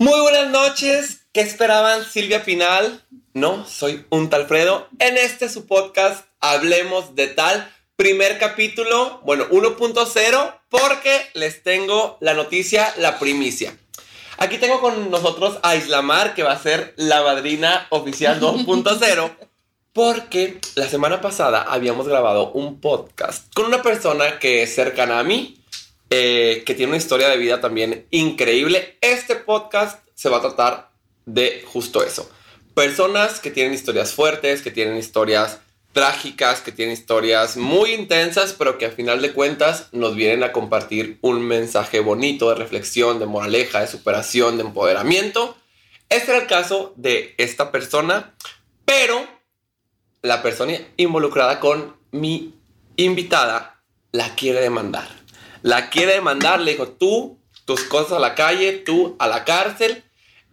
Muy 0.00 0.18
buenas 0.18 0.48
noches. 0.48 1.26
¿Qué 1.30 1.42
esperaban 1.42 2.06
Silvia 2.06 2.42
Pinal? 2.42 3.04
No, 3.34 3.66
soy 3.66 4.06
un 4.08 4.30
Talfredo. 4.30 4.88
En 4.98 5.18
este 5.18 5.50
su 5.50 5.66
podcast 5.66 6.24
Hablemos 6.40 7.14
de 7.16 7.26
Tal. 7.26 7.70
Primer 7.96 8.38
capítulo, 8.38 9.20
bueno, 9.24 9.44
1.0, 9.50 10.54
porque 10.70 11.20
les 11.34 11.62
tengo 11.62 12.16
la 12.22 12.32
noticia, 12.32 12.94
la 12.96 13.18
primicia. 13.18 13.76
Aquí 14.38 14.56
tengo 14.56 14.80
con 14.80 15.10
nosotros 15.10 15.58
a 15.62 15.76
Islamar, 15.76 16.34
que 16.34 16.44
va 16.44 16.52
a 16.52 16.62
ser 16.62 16.94
la 16.96 17.20
madrina 17.20 17.86
oficial 17.90 18.40
2.0, 18.40 19.30
porque 19.92 20.62
la 20.76 20.88
semana 20.88 21.20
pasada 21.20 21.66
habíamos 21.68 22.08
grabado 22.08 22.52
un 22.52 22.80
podcast 22.80 23.52
con 23.52 23.66
una 23.66 23.82
persona 23.82 24.38
que 24.38 24.62
es 24.62 24.74
cercana 24.74 25.18
a 25.18 25.24
mí, 25.24 25.59
eh, 26.12 26.64
que 26.66 26.74
tiene 26.74 26.90
una 26.90 26.96
historia 26.96 27.28
de 27.28 27.36
vida 27.36 27.60
también 27.60 28.06
increíble. 28.10 28.98
Este 29.00 29.36
podcast 29.36 30.04
se 30.14 30.28
va 30.28 30.38
a 30.38 30.40
tratar 30.40 30.90
de 31.24 31.64
justo 31.66 32.02
eso. 32.04 32.28
Personas 32.74 33.38
que 33.38 33.52
tienen 33.52 33.74
historias 33.74 34.12
fuertes, 34.12 34.60
que 34.62 34.72
tienen 34.72 34.96
historias 34.96 35.60
trágicas, 35.92 36.60
que 36.62 36.72
tienen 36.72 36.94
historias 36.94 37.56
muy 37.56 37.92
intensas, 37.92 38.54
pero 38.58 38.76
que 38.76 38.86
a 38.86 38.90
final 38.90 39.22
de 39.22 39.32
cuentas 39.32 39.88
nos 39.92 40.16
vienen 40.16 40.42
a 40.42 40.52
compartir 40.52 41.18
un 41.20 41.42
mensaje 41.42 42.00
bonito 42.00 42.48
de 42.48 42.56
reflexión, 42.56 43.20
de 43.20 43.26
moraleja, 43.26 43.80
de 43.80 43.86
superación, 43.86 44.56
de 44.56 44.64
empoderamiento. 44.64 45.56
Este 46.08 46.32
era 46.32 46.40
el 46.40 46.48
caso 46.48 46.92
de 46.96 47.34
esta 47.38 47.70
persona, 47.70 48.34
pero 48.84 49.28
la 50.22 50.42
persona 50.42 50.72
involucrada 50.96 51.60
con 51.60 51.96
mi 52.10 52.54
invitada 52.96 53.80
la 54.10 54.34
quiere 54.34 54.60
demandar 54.60 55.19
la 55.62 55.90
quiere 55.90 56.14
demandar, 56.14 56.60
le 56.60 56.72
dijo, 56.72 56.88
tú, 56.88 57.38
tus 57.64 57.82
cosas 57.84 58.12
a 58.12 58.18
la 58.18 58.34
calle, 58.34 58.72
tú 58.72 59.16
a 59.18 59.28
la 59.28 59.44
cárcel. 59.44 60.04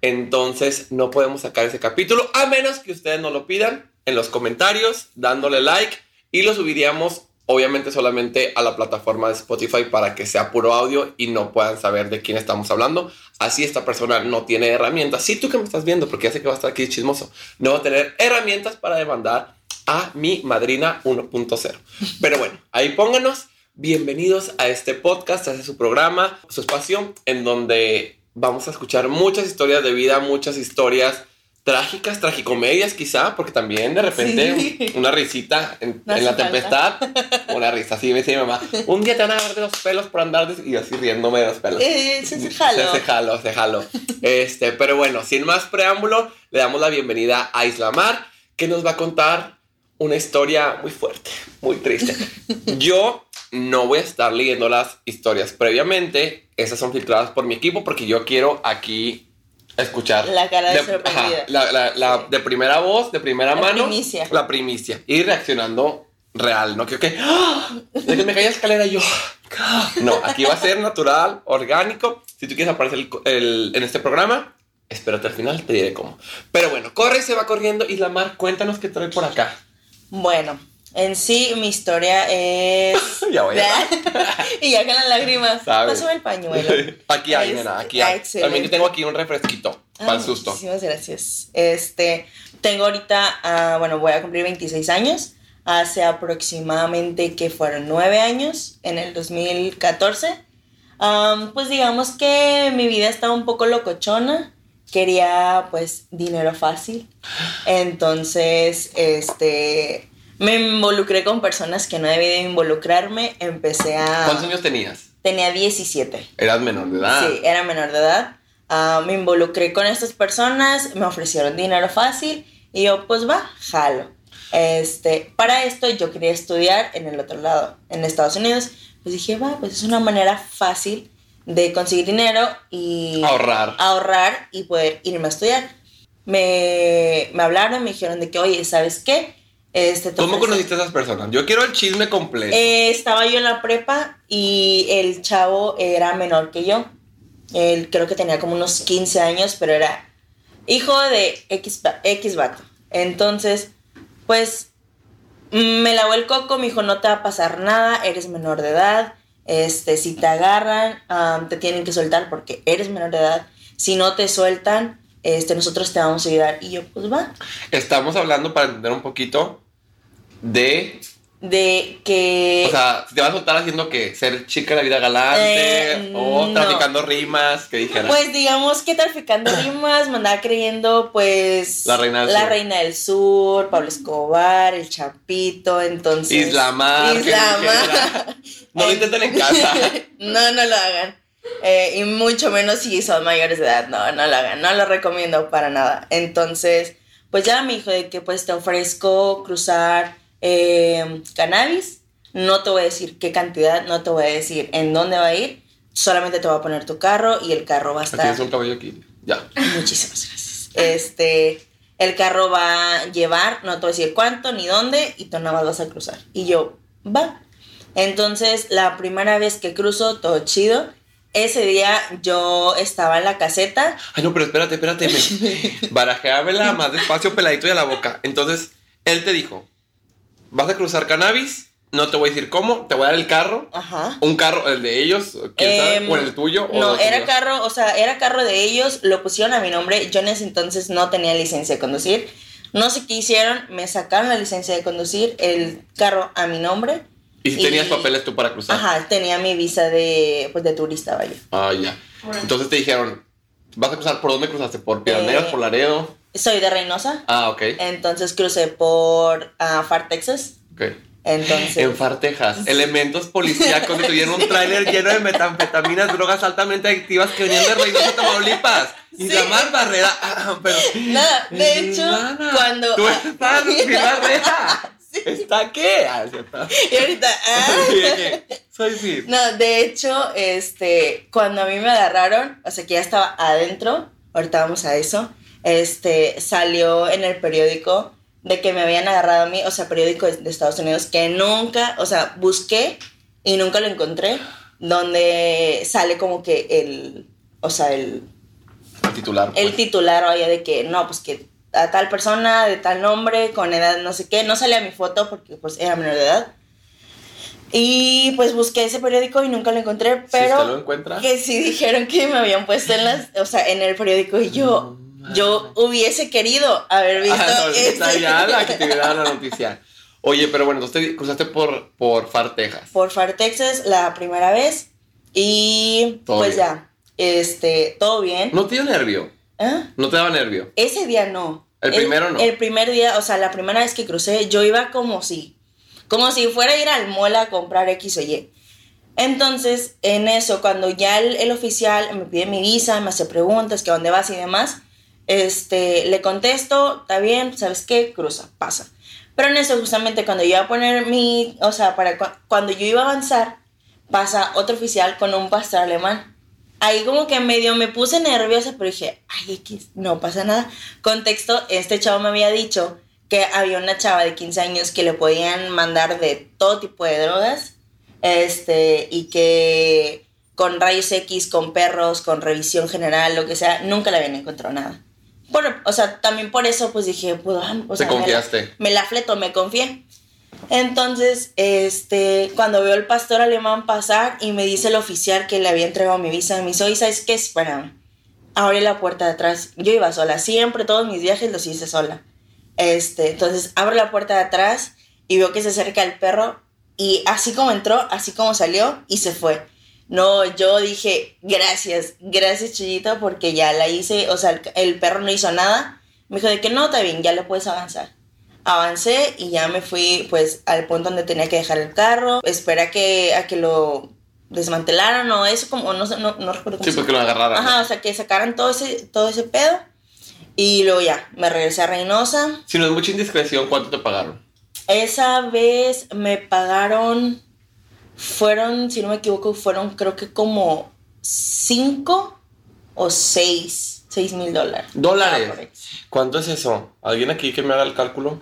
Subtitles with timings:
[0.02, 4.30] Entonces no podemos sacar ese capítulo a menos que ustedes nos lo pidan en los
[4.30, 5.97] comentarios, dándole like
[6.31, 11.14] y lo subiríamos obviamente solamente a la plataforma de Spotify para que sea puro audio
[11.17, 13.11] y no puedan saber de quién estamos hablando.
[13.39, 15.23] Así esta persona no tiene herramientas.
[15.23, 17.31] Sí, tú que me estás viendo, porque ya sé que va a estar aquí chismoso,
[17.58, 19.55] no va a tener herramientas para demandar
[19.88, 21.77] a mi madrina 1.0.
[22.21, 23.47] Pero bueno, ahí pónganos.
[23.80, 29.08] Bienvenidos a este podcast, a este su programa, su espacio, en donde vamos a escuchar
[29.08, 31.25] muchas historias de vida, muchas historias
[31.64, 36.95] trágicas, tragicomedias quizá, porque también de repente una risita en, la tempestad,
[37.55, 39.78] una risa así, me decía mi mamá, un día te van a dar de los
[39.83, 41.80] pelos por andar y yo así riéndome de los pelos.
[41.80, 42.81] Eh, se, se jalo.
[42.81, 43.86] Se, se jalo, se jalo.
[44.23, 48.92] este, pero bueno, sin más preámbulo, le damos la bienvenida a Islamar, que nos va
[48.92, 49.59] a contar
[50.00, 51.30] una historia muy fuerte,
[51.61, 52.16] muy triste.
[52.80, 56.50] Yo no voy a estar leyendo las historias previamente.
[56.58, 59.28] Esas son filtradas por mi equipo porque yo quiero aquí
[59.78, 60.28] escuchar.
[60.30, 60.81] La cara de,
[61.48, 63.86] la, de primera voz, de primera la mano.
[63.86, 64.28] Primicia.
[64.31, 65.02] La primicia.
[65.08, 66.76] Y reaccionando real.
[66.78, 67.17] No quiero que.
[67.20, 67.70] ¡Ah!
[67.94, 68.99] De que me caiga la escalera y yo.
[70.02, 72.23] No, aquí va a ser natural, orgánico.
[72.26, 74.55] Si tú quieres aparecer en este programa,
[74.89, 76.17] espérate al final, te diré cómo.
[76.52, 77.86] Pero bueno, corre, se va corriendo.
[77.86, 79.58] Islamar, cuéntanos qué trae por acá.
[80.10, 80.60] Bueno,
[80.97, 82.99] en sí, mi historia es.
[83.31, 83.63] ya voy a
[84.61, 85.61] Y ya con las lágrimas.
[85.63, 86.93] Pásame el pañuelo.
[87.08, 88.21] aquí hay, nena, aquí hay.
[88.41, 90.49] También tengo aquí un refresquito para el susto.
[90.49, 91.49] Muchísimas gracias.
[91.53, 92.25] Este,
[92.61, 95.33] tengo ahorita, uh, bueno, voy a cumplir 26 años.
[95.65, 100.45] Hace aproximadamente que fueron 9 años, en el 2014.
[100.99, 104.52] Um, pues digamos que mi vida estaba un poco locochona
[104.91, 107.08] quería pues dinero fácil.
[107.65, 110.07] Entonces, este,
[110.39, 113.36] me involucré con personas que no debía de involucrarme.
[113.39, 114.25] Empecé a...
[114.25, 115.09] ¿Cuántos años tenías?
[115.21, 116.27] Tenía 17.
[116.37, 117.27] ¿Eras menor de edad?
[117.27, 118.37] Sí, era menor de edad.
[118.70, 124.11] Ah, me involucré con estas personas, me ofrecieron dinero fácil y yo pues va, jalo.
[124.52, 128.71] Este, para esto yo quería estudiar en el otro lado, en Estados Unidos.
[129.03, 131.09] Pues dije, va, pues es una manera fácil
[131.45, 133.75] de conseguir dinero y ahorrar.
[133.80, 135.69] Ahorrar y poder irme a estudiar.
[136.25, 139.33] Me, me hablaron, me dijeron de que, oye, ¿sabes qué?
[139.74, 141.30] Este, ¿Cómo conociste a esas personas?
[141.31, 142.56] Yo quiero el chisme completo.
[142.56, 146.86] Eh, estaba yo en la prepa y el chavo era menor que yo.
[147.54, 150.10] Él creo que tenía como unos 15 años, pero era
[150.66, 152.63] hijo de X, X vato.
[152.89, 153.72] Entonces,
[154.25, 154.72] pues
[155.51, 158.69] me lavó el coco, me dijo, no te va a pasar nada, eres menor de
[158.69, 159.13] edad.
[159.45, 161.01] Este, si te agarran,
[161.48, 163.48] te tienen que soltar porque eres menor de edad.
[163.77, 166.57] Si no te sueltan, este, nosotros te vamos a ayudar.
[166.62, 167.33] Y yo, pues va.
[167.71, 169.62] Estamos hablando para entender un poquito
[170.42, 171.01] de
[171.42, 172.65] de que.
[172.68, 176.13] O sea, te vas a soltar haciendo que ser chica de la vida galante eh,
[176.15, 178.07] o traficando rimas, que dijeras.
[178.07, 181.86] Pues digamos que traficando rimas, me andaba creyendo, pues.
[181.86, 182.50] La reina del la sur.
[182.50, 186.48] Reina del Sur, Pablo Escobar, el Chapito, entonces.
[186.48, 187.18] Islamar.
[187.18, 188.36] Islamar.
[188.74, 189.74] no lo intenten en casa.
[190.19, 191.26] no, no lo hagan.
[191.63, 193.88] Eh, y mucho menos si son mayores de edad.
[193.88, 194.62] No, no lo hagan.
[194.62, 196.07] No lo recomiendo para nada.
[196.09, 196.95] Entonces,
[197.31, 202.01] pues ya me dijo de que pues te ofrezco cruzar eh, cannabis.
[202.33, 205.27] No te voy a decir qué cantidad, no te voy a decir en dónde va
[205.27, 205.63] a ir.
[205.94, 208.21] Solamente te voy a poner tu carro y el carro va a estar.
[208.21, 209.03] Tienes un cabello aquí.
[209.23, 209.47] Ya.
[209.75, 210.69] Muchísimas gracias.
[210.75, 211.67] Este,
[211.97, 215.39] el carro va a llevar, no te voy a decir cuánto ni dónde, y tú
[215.39, 216.19] nada más vas a cruzar.
[216.33, 217.41] Y yo, va.
[217.95, 220.88] Entonces, la primera vez que cruzo, todo chido.
[221.38, 223.95] Ese día yo estaba en la caseta.
[224.16, 225.07] Ay, no, pero espérate, espérate.
[225.92, 228.19] Barajéamela más despacio, peladito y a la boca.
[228.24, 228.72] Entonces,
[229.06, 229.68] él te dijo,
[230.51, 233.28] vas a cruzar cannabis no te voy a decir cómo, te voy a dar el
[233.28, 233.69] carro.
[233.72, 234.18] Ajá.
[234.19, 235.95] Un carro, el de ellos, ¿quién sabe?
[235.98, 236.69] Em, o el tuyo.
[236.74, 240.10] No, era carro, o sea, era carro de ellos, lo pusieron a mi nombre.
[240.10, 242.30] Yo en ese entonces no tenía licencia de conducir.
[242.74, 247.04] No sé qué hicieron, me sacaron la licencia de conducir, el carro a mi nombre.
[247.47, 248.75] Y si tenías y- papeles tú para cruzar.
[248.77, 251.33] Ajá, tenía mi visa de, pues, de turista, vaya.
[251.51, 251.97] Ah, ya.
[252.41, 253.23] Entonces te dijeron,
[253.75, 254.79] ¿vas a cruzar por dónde cruzaste?
[254.79, 256.15] ¿Por Piraneras, Eh, por Laredo?
[256.33, 257.61] Soy de Reynosa, Ah, ok.
[257.79, 260.55] entonces crucé por ah, Far, Texas.
[260.73, 260.81] ok.
[261.23, 267.31] Entonces, En Far, Texas, elementos policíacos detuvieron un tráiler lleno de metanfetaminas, drogas altamente adictivas
[267.31, 268.89] que venían de Reynosa, Tamaulipas.
[269.17, 269.33] Y Sí.
[269.35, 270.77] la más barrera, ah, pero...
[271.07, 272.95] nada, de hecho, Hermana, cuando...
[272.95, 274.91] Tú estás mi barrera.
[275.25, 276.05] ¿Está qué?
[276.07, 276.25] Ah,
[276.91, 277.27] y ahorita...
[277.47, 277.75] ah.
[278.71, 279.25] Soy Phil.
[279.27, 284.09] No, de hecho, este, cuando a mí me agarraron, o sea que ya estaba adentro,
[284.33, 285.31] ahorita vamos a eso,
[285.63, 290.25] este, salió en el periódico de que me habían agarrado a mí, o sea, periódico
[290.27, 292.99] de, Estados Unidos, que nunca, o sea, busqué
[293.43, 294.39] y nunca lo encontré,
[294.79, 297.27] donde sale como que el,
[297.61, 298.23] o sea, el,
[299.03, 299.51] El titular.
[299.55, 299.75] el pues.
[299.75, 301.47] titular vaya de que no, pues que
[301.83, 305.29] a tal persona de tal nombre, con edad no sé qué, no salía mi foto
[305.29, 306.47] porque pues era menor de edad.
[307.71, 311.19] Y pues busqué ese periódico y nunca lo encontré, pero lo encuentra.
[311.19, 314.51] que sí dijeron que me habían puesto en las, o sea, en el periódico y
[314.51, 314.97] yo,
[315.33, 319.81] yo hubiese querido haber visto Ah, no, está ya la actividad, la noticia.
[320.21, 322.89] Oye, pero bueno, entonces te cruzaste por, por Far, Texas.
[322.94, 324.91] por Far Texas la primera vez
[325.33, 326.68] y Todo pues bien.
[326.68, 328.51] ya, este, todo bien.
[328.53, 329.29] ¿No te dio nervio?
[329.59, 329.89] ¿Ah?
[329.97, 330.71] ¿No te daba nervio?
[330.77, 331.66] Ese día no.
[331.81, 332.39] ¿El primero no?
[332.39, 335.56] El primer día, o sea, la primera vez que crucé, yo iba como si,
[336.07, 338.51] como si fuera a ir al mall a comprar X o Y.
[339.15, 343.81] Entonces, en eso, cuando ya el, el oficial me pide mi visa, me hace preguntas,
[343.83, 344.77] que a dónde vas y demás,
[345.25, 348.13] este, le contesto, está bien, ¿sabes qué?
[348.13, 348.88] Cruza, pasa.
[349.35, 352.71] Pero en eso, justamente cuando yo iba a poner mi, o sea, para cu- cuando
[352.71, 353.57] yo iba a avanzar,
[354.09, 356.37] pasa otro oficial con un pastor alemán.
[356.79, 360.69] Ahí como que medio me puse nerviosa, pero dije, ay, X, no pasa nada.
[361.01, 362.97] Contexto, este chavo me había dicho
[363.29, 367.19] que había una chava de 15 años que le podían mandar de todo tipo de
[367.19, 367.74] drogas,
[368.21, 370.25] este, y que
[370.56, 374.74] con rayos X, con perros, con revisión general, lo que sea, nunca le habían encontrado
[374.74, 375.01] nada.
[375.51, 378.19] Por, o sea, también por eso, pues dije, pues, ah, o Te sea, me la-
[378.19, 378.74] confiaste.
[378.79, 380.03] me la fleto, me confié.
[380.69, 385.69] Entonces, este, cuando veo al pastor alemán pasar y me dice el oficial que le
[385.69, 387.33] había entregado mi visa, me dice, oye, ¿sabes qué?
[387.33, 387.98] Espérame.
[388.54, 389.71] Abre la puerta de atrás.
[389.77, 392.24] Yo iba sola, siempre todos mis viajes los hice sola.
[392.75, 394.94] Este, entonces abro la puerta de atrás
[395.27, 396.62] y veo que se acerca el perro
[396.95, 399.65] y así como entró, así como salió y se fue.
[400.10, 405.21] No, yo dije, gracias, gracias Chuyito, porque ya la hice, o sea, el, el perro
[405.21, 406.01] no hizo nada.
[406.30, 408.16] Me dijo de que no, está bien, ya le puedes avanzar.
[408.67, 412.41] Avancé y ya me fui pues al punto donde tenía que dejar el carro.
[412.43, 414.09] Esperé a que, a que lo
[414.49, 417.57] desmantelaran o eso, como no, no, no recuerdo cómo Sí, porque lo agarraron.
[417.57, 419.79] Ajá, o sea, que sacaran todo ese, todo ese pedo.
[420.57, 422.61] Y luego ya, me regresé a Reynosa.
[422.65, 424.45] Si no es mucha indiscreción, ¿cuánto te pagaron?
[424.87, 427.41] Esa vez me pagaron,
[428.17, 430.91] fueron, si no me equivoco, fueron creo que como
[431.21, 432.39] 5
[432.95, 434.87] o 6, 6 mil dólares.
[434.95, 435.51] ¿Dólares?
[435.53, 436.05] Ah.
[436.09, 436.89] ¿Cuánto es eso?
[437.03, 438.39] ¿Alguien aquí que me haga el cálculo?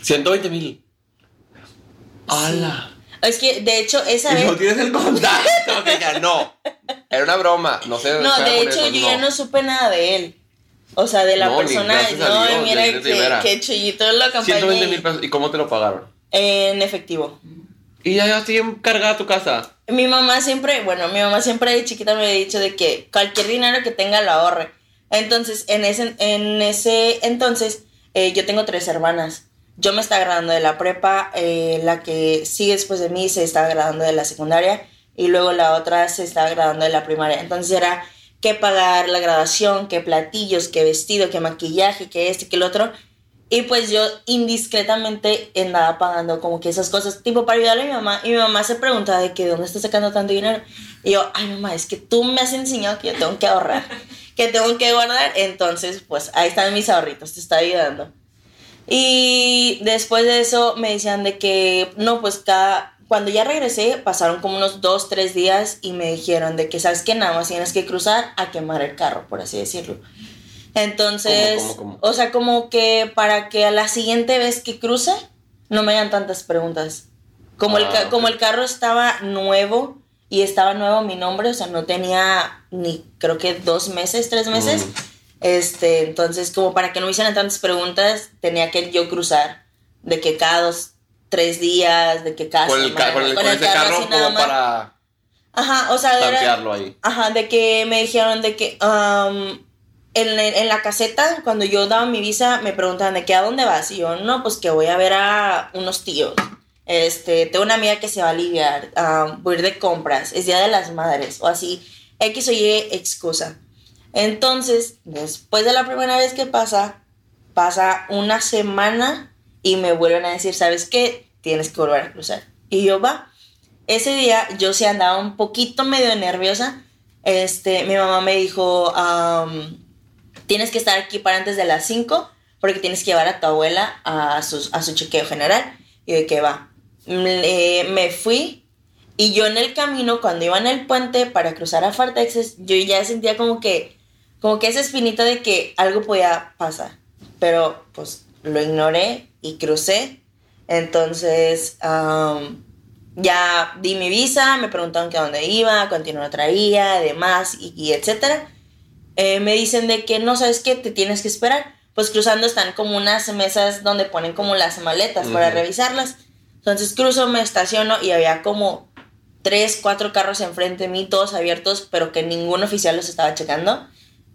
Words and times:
120 0.00 0.48
mil. 0.48 0.82
¡Hala! 2.26 2.90
Es 3.20 3.38
que, 3.38 3.60
de 3.60 3.80
hecho, 3.80 4.02
esa 4.04 4.32
vez... 4.32 4.46
no 4.46 4.56
tienes 4.56 4.78
el 4.78 4.92
contacto, 4.92 5.84
que 5.84 5.98
ya 6.00 6.18
no. 6.20 6.54
Era 7.10 7.24
una 7.24 7.36
broma, 7.36 7.80
no 7.86 7.98
sé. 7.98 8.18
No, 8.22 8.34
de 8.38 8.62
hecho, 8.62 8.80
eso, 8.80 8.88
yo 8.88 9.00
ya 9.02 9.18
no 9.18 9.30
supe 9.30 9.62
nada 9.62 9.90
de 9.90 10.16
él. 10.16 10.34
O 10.94 11.06
sea, 11.06 11.26
de 11.26 11.36
la 11.36 11.50
No, 11.50 11.58
persona. 11.58 12.00
No, 12.16 12.46
Dios, 12.46 12.62
mira 12.64 13.42
que, 13.42 13.42
que 13.42 13.60
Chuyito 13.60 14.10
lo 14.10 14.24
acompañé 14.24 14.58
120 14.58 14.86
mil 14.86 15.02
pesos. 15.02 15.22
¿Y 15.22 15.28
cómo 15.28 15.50
te 15.50 15.58
lo 15.58 15.68
pagaron? 15.68 16.06
en 16.30 16.80
efectivo. 16.80 17.38
Y 18.06 18.14
ya, 18.14 18.28
ya 18.28 18.38
estoy 18.38 18.58
encargada 18.58 19.16
tu 19.16 19.26
casa. 19.26 19.68
Mi 19.88 20.06
mamá 20.06 20.40
siempre, 20.40 20.82
bueno, 20.84 21.08
mi 21.08 21.18
mamá 21.18 21.42
siempre 21.42 21.72
de 21.72 21.84
chiquita 21.84 22.14
me 22.14 22.24
ha 22.24 22.30
dicho 22.30 22.60
de 22.60 22.76
que 22.76 23.08
cualquier 23.12 23.48
dinero 23.48 23.82
que 23.82 23.90
tenga 23.90 24.22
lo 24.22 24.30
ahorre. 24.30 24.70
Entonces, 25.10 25.64
en 25.66 25.84
ese, 25.84 26.14
en 26.20 26.62
ese 26.62 27.18
entonces, 27.26 27.82
eh, 28.14 28.32
yo 28.32 28.46
tengo 28.46 28.64
tres 28.64 28.86
hermanas. 28.86 29.46
Yo 29.76 29.92
me 29.92 30.02
estaba 30.02 30.20
graduando 30.20 30.52
de 30.52 30.60
la 30.60 30.78
prepa, 30.78 31.32
eh, 31.34 31.80
la 31.82 32.04
que 32.04 32.46
sigue 32.46 32.74
después 32.74 33.00
de 33.00 33.08
mí 33.08 33.28
se 33.28 33.42
estaba 33.42 33.66
graduando 33.66 34.04
de 34.04 34.12
la 34.12 34.24
secundaria 34.24 34.86
y 35.16 35.26
luego 35.26 35.50
la 35.50 35.74
otra 35.74 36.08
se 36.08 36.22
estaba 36.22 36.48
graduando 36.48 36.84
de 36.84 36.92
la 36.92 37.02
primaria. 37.02 37.40
Entonces 37.40 37.76
era 37.76 38.04
que 38.40 38.54
pagar 38.54 39.08
la 39.08 39.18
graduación, 39.18 39.88
que 39.88 40.00
platillos, 40.00 40.68
que 40.68 40.84
vestido, 40.84 41.28
que 41.28 41.40
maquillaje, 41.40 42.08
que 42.08 42.30
este, 42.30 42.48
que 42.48 42.54
el 42.54 42.62
otro. 42.62 42.92
Y 43.48 43.62
pues 43.62 43.90
yo 43.90 44.00
indiscretamente 44.26 45.52
andaba 45.56 45.98
pagando 45.98 46.40
como 46.40 46.58
que 46.58 46.68
esas 46.68 46.90
cosas, 46.90 47.22
tipo 47.22 47.46
para 47.46 47.58
ayudarle 47.58 47.82
a 47.82 47.86
mi 47.86 47.92
mamá. 47.92 48.20
Y 48.24 48.30
mi 48.30 48.36
mamá 48.36 48.64
se 48.64 48.74
preguntaba 48.74 49.20
de 49.20 49.34
que 49.34 49.44
de 49.44 49.50
dónde 49.50 49.66
está 49.66 49.78
sacando 49.78 50.12
tanto 50.12 50.32
dinero. 50.32 50.60
Y 51.04 51.12
yo, 51.12 51.30
ay 51.34 51.46
mamá, 51.48 51.74
es 51.74 51.86
que 51.86 51.96
tú 51.96 52.24
me 52.24 52.40
has 52.40 52.52
enseñado 52.52 52.98
que 52.98 53.08
yo 53.08 53.18
tengo 53.18 53.38
que 53.38 53.46
ahorrar, 53.46 53.84
que 54.34 54.48
tengo 54.48 54.76
que 54.78 54.92
guardar. 54.92 55.32
Entonces, 55.36 56.02
pues 56.06 56.32
ahí 56.34 56.48
están 56.48 56.74
mis 56.74 56.88
ahorritos, 56.88 57.34
te 57.34 57.40
está 57.40 57.58
ayudando. 57.58 58.12
Y 58.88 59.80
después 59.82 60.24
de 60.24 60.40
eso 60.40 60.74
me 60.76 60.90
decían 60.90 61.22
de 61.22 61.38
que, 61.38 61.92
no, 61.96 62.20
pues 62.20 62.38
cada, 62.38 62.96
cuando 63.06 63.30
ya 63.30 63.44
regresé, 63.44 63.98
pasaron 63.98 64.40
como 64.40 64.56
unos 64.56 64.80
dos, 64.80 65.08
tres 65.08 65.34
días 65.34 65.78
y 65.82 65.92
me 65.92 66.12
dijeron 66.12 66.56
de 66.56 66.68
que, 66.68 66.80
¿sabes 66.80 67.02
qué? 67.02 67.14
Nada 67.14 67.34
más 67.34 67.48
tienes 67.48 67.72
que 67.72 67.86
cruzar 67.86 68.32
a 68.36 68.50
quemar 68.50 68.82
el 68.82 68.96
carro, 68.96 69.26
por 69.28 69.40
así 69.40 69.56
decirlo. 69.56 69.98
Entonces, 70.76 71.56
¿Cómo, 71.62 71.76
cómo, 71.76 71.98
cómo? 72.00 72.10
o 72.10 72.12
sea, 72.12 72.30
como 72.30 72.68
que 72.70 73.10
para 73.14 73.48
que 73.48 73.64
a 73.64 73.70
la 73.70 73.88
siguiente 73.88 74.38
vez 74.38 74.62
que 74.62 74.78
cruce, 74.78 75.12
no 75.68 75.82
me 75.82 75.92
hagan 75.94 76.10
tantas 76.10 76.42
preguntas. 76.42 77.04
Como, 77.56 77.78
el, 77.78 77.84
Ah, 77.86 77.90
ca- 77.92 78.02
ok. 78.04 78.10
como 78.10 78.28
el 78.28 78.36
carro 78.38 78.62
estaba 78.62 79.20
nuevo 79.22 79.96
y 80.28 80.42
estaba 80.42 80.74
nuevo 80.74 81.00
mi 81.00 81.16
nombre, 81.16 81.48
o 81.48 81.54
sea, 81.54 81.66
no 81.68 81.84
tenía 81.84 82.64
ni 82.70 83.04
creo 83.18 83.38
que 83.38 83.54
dos 83.54 83.88
meses, 83.88 84.28
tres 84.28 84.48
meses. 84.48 84.84
Mm. 84.86 84.90
Este, 85.40 86.04
entonces, 86.04 86.52
como 86.52 86.74
para 86.74 86.92
que 86.92 87.00
no 87.00 87.06
me 87.06 87.12
hicieran 87.12 87.34
tantas 87.34 87.58
preguntas, 87.58 88.30
tenía 88.40 88.70
que 88.70 88.90
yo 88.90 89.08
cruzar 89.08 89.64
de 90.02 90.20
que 90.20 90.36
cada 90.36 90.60
dos, 90.62 90.92
tres 91.30 91.58
días, 91.60 92.22
de 92.24 92.34
que 92.34 92.48
cada 92.50 92.66
Con, 92.68 92.82
el, 92.82 92.94
ca- 92.94 93.06
semana, 93.08 93.14
con, 93.14 93.22
el, 93.24 93.34
con 93.34 93.44
con 93.44 93.52
el 93.52 93.56
ese 93.62 93.72
carro 93.72 94.08
como 94.10 94.34
para 94.34 94.92
Ajá, 95.52 95.92
o 95.94 95.98
sea, 95.98 96.18
era- 96.28 96.72
ahí. 96.74 96.96
Ajá, 97.00 97.30
de 97.30 97.48
que 97.48 97.86
me 97.88 98.02
dijeron 98.02 98.42
de 98.42 98.56
que 98.56 98.78
um, 98.82 99.58
en, 100.16 100.38
en 100.38 100.68
la 100.68 100.82
caseta, 100.82 101.42
cuando 101.44 101.64
yo 101.64 101.86
daba 101.86 102.06
mi 102.06 102.20
visa, 102.20 102.60
me 102.62 102.72
preguntaban 102.72 103.14
de 103.14 103.24
que 103.24 103.34
a 103.34 103.42
dónde 103.42 103.64
vas. 103.64 103.90
Y 103.90 103.98
yo, 103.98 104.16
no, 104.16 104.42
pues 104.42 104.56
que 104.56 104.70
voy 104.70 104.86
a 104.86 104.96
ver 104.96 105.12
a 105.12 105.70
unos 105.74 106.04
tíos. 106.04 106.34
Este, 106.86 107.46
tengo 107.46 107.64
una 107.64 107.74
amiga 107.74 108.00
que 108.00 108.08
se 108.08 108.22
va 108.22 108.28
a 108.28 108.30
aliviar, 108.30 108.92
um, 108.96 109.42
voy 109.42 109.56
a 109.56 109.58
ir 109.58 109.64
de 109.64 109.78
compras, 109.78 110.32
es 110.32 110.46
Día 110.46 110.60
de 110.60 110.68
las 110.68 110.92
Madres, 110.92 111.38
o 111.40 111.48
así, 111.48 111.84
X 112.20 112.48
o 112.48 112.52
Y 112.52 112.88
excusa. 112.92 113.58
Entonces, 114.12 114.98
después 115.04 115.64
de 115.64 115.72
la 115.72 115.84
primera 115.84 116.16
vez 116.16 116.32
que 116.32 116.46
pasa, 116.46 117.02
pasa 117.54 118.06
una 118.08 118.40
semana 118.40 119.34
y 119.62 119.76
me 119.76 119.92
vuelven 119.92 120.24
a 120.24 120.30
decir, 120.30 120.54
¿sabes 120.54 120.88
qué? 120.88 121.28
Tienes 121.42 121.70
que 121.70 121.80
volver 121.80 122.02
a 122.02 122.12
cruzar. 122.12 122.42
Y 122.70 122.84
yo, 122.84 123.00
va. 123.00 123.30
Ese 123.86 124.14
día 124.14 124.48
yo 124.58 124.72
sí 124.72 124.84
andaba 124.84 125.18
un 125.18 125.36
poquito 125.36 125.84
medio 125.84 126.14
nerviosa. 126.16 126.82
Este, 127.24 127.84
mi 127.84 127.96
mamá 127.96 128.20
me 128.20 128.36
dijo, 128.36 128.94
am, 128.94 129.85
tienes 130.46 130.70
que 130.70 130.78
estar 130.78 130.98
aquí 130.98 131.18
para 131.18 131.36
antes 131.38 131.56
de 131.56 131.64
las 131.64 131.86
5 131.86 132.30
porque 132.60 132.80
tienes 132.80 133.00
que 133.00 133.06
llevar 133.12 133.28
a 133.28 133.40
tu 133.40 133.46
abuela 133.46 134.00
a, 134.04 134.42
sus- 134.42 134.72
a 134.72 134.82
su 134.82 134.94
chequeo 134.94 135.24
general. 135.26 135.76
Y 136.06 136.12
de 136.12 136.26
que 136.26 136.40
va. 136.40 136.70
Me, 137.06 137.84
me 137.90 138.10
fui 138.10 138.64
y 139.16 139.32
yo 139.32 139.46
en 139.46 139.56
el 139.56 139.72
camino, 139.74 140.20
cuando 140.20 140.44
iba 140.44 140.58
en 140.58 140.66
el 140.66 140.86
puente 140.86 141.26
para 141.26 141.54
cruzar 141.54 141.84
a 141.84 141.92
Far 141.92 142.12
Texas, 142.14 142.54
yo 142.58 142.76
ya 142.76 143.02
sentía 143.04 143.36
como 143.36 143.60
que, 143.60 143.96
como 144.40 144.58
que 144.58 144.66
esa 144.68 144.80
espinita 144.80 145.24
de 145.24 145.40
que 145.42 145.72
algo 145.78 146.02
podía 146.02 146.54
pasar. 146.58 146.98
Pero 147.40 147.84
pues 147.92 148.24
lo 148.42 148.60
ignoré 148.60 149.28
y 149.40 149.56
crucé. 149.58 150.20
Entonces, 150.68 151.76
am, 151.80 152.62
ya 153.14 153.74
di 153.80 153.94
mi 153.94 154.08
visa, 154.08 154.58
me 154.58 154.68
preguntaron 154.68 155.10
que 155.10 155.16
a 155.18 155.22
dónde 155.22 155.44
iba, 155.46 155.88
cuánto 155.88 156.06
dinero 156.06 156.28
traía, 156.30 157.00
demás, 157.00 157.56
y, 157.58 157.72
y 157.76 157.92
etcétera. 157.92 158.50
Eh, 159.16 159.40
me 159.40 159.54
dicen 159.54 159.86
de 159.88 160.04
que 160.04 160.18
no 160.18 160.36
sabes 160.36 160.60
qué, 160.60 160.76
te 160.76 160.90
tienes 160.90 161.22
que 161.22 161.28
esperar. 161.28 161.74
Pues 161.94 162.10
cruzando 162.10 162.46
están 162.46 162.72
como 162.74 162.96
unas 162.96 163.32
mesas 163.32 163.82
donde 163.82 164.04
ponen 164.04 164.34
como 164.34 164.54
las 164.54 164.78
maletas 164.80 165.28
para 165.28 165.48
Ujú. 165.48 165.56
revisarlas. 165.56 166.16
Entonces 166.56 166.94
cruzo, 166.94 167.26
me 167.28 167.40
estaciono 167.40 167.94
y 168.02 168.10
había 168.10 168.42
como 168.42 168.92
tres, 169.42 169.78
cuatro 169.80 170.12
carros 170.12 170.40
enfrente 170.40 170.84
de 170.84 170.88
mí, 170.88 171.06
todos 171.06 171.32
abiertos, 171.32 171.86
pero 171.90 172.12
que 172.12 172.22
ningún 172.22 172.62
oficial 172.64 172.96
los 172.96 173.08
estaba 173.08 173.34
checando. 173.34 173.86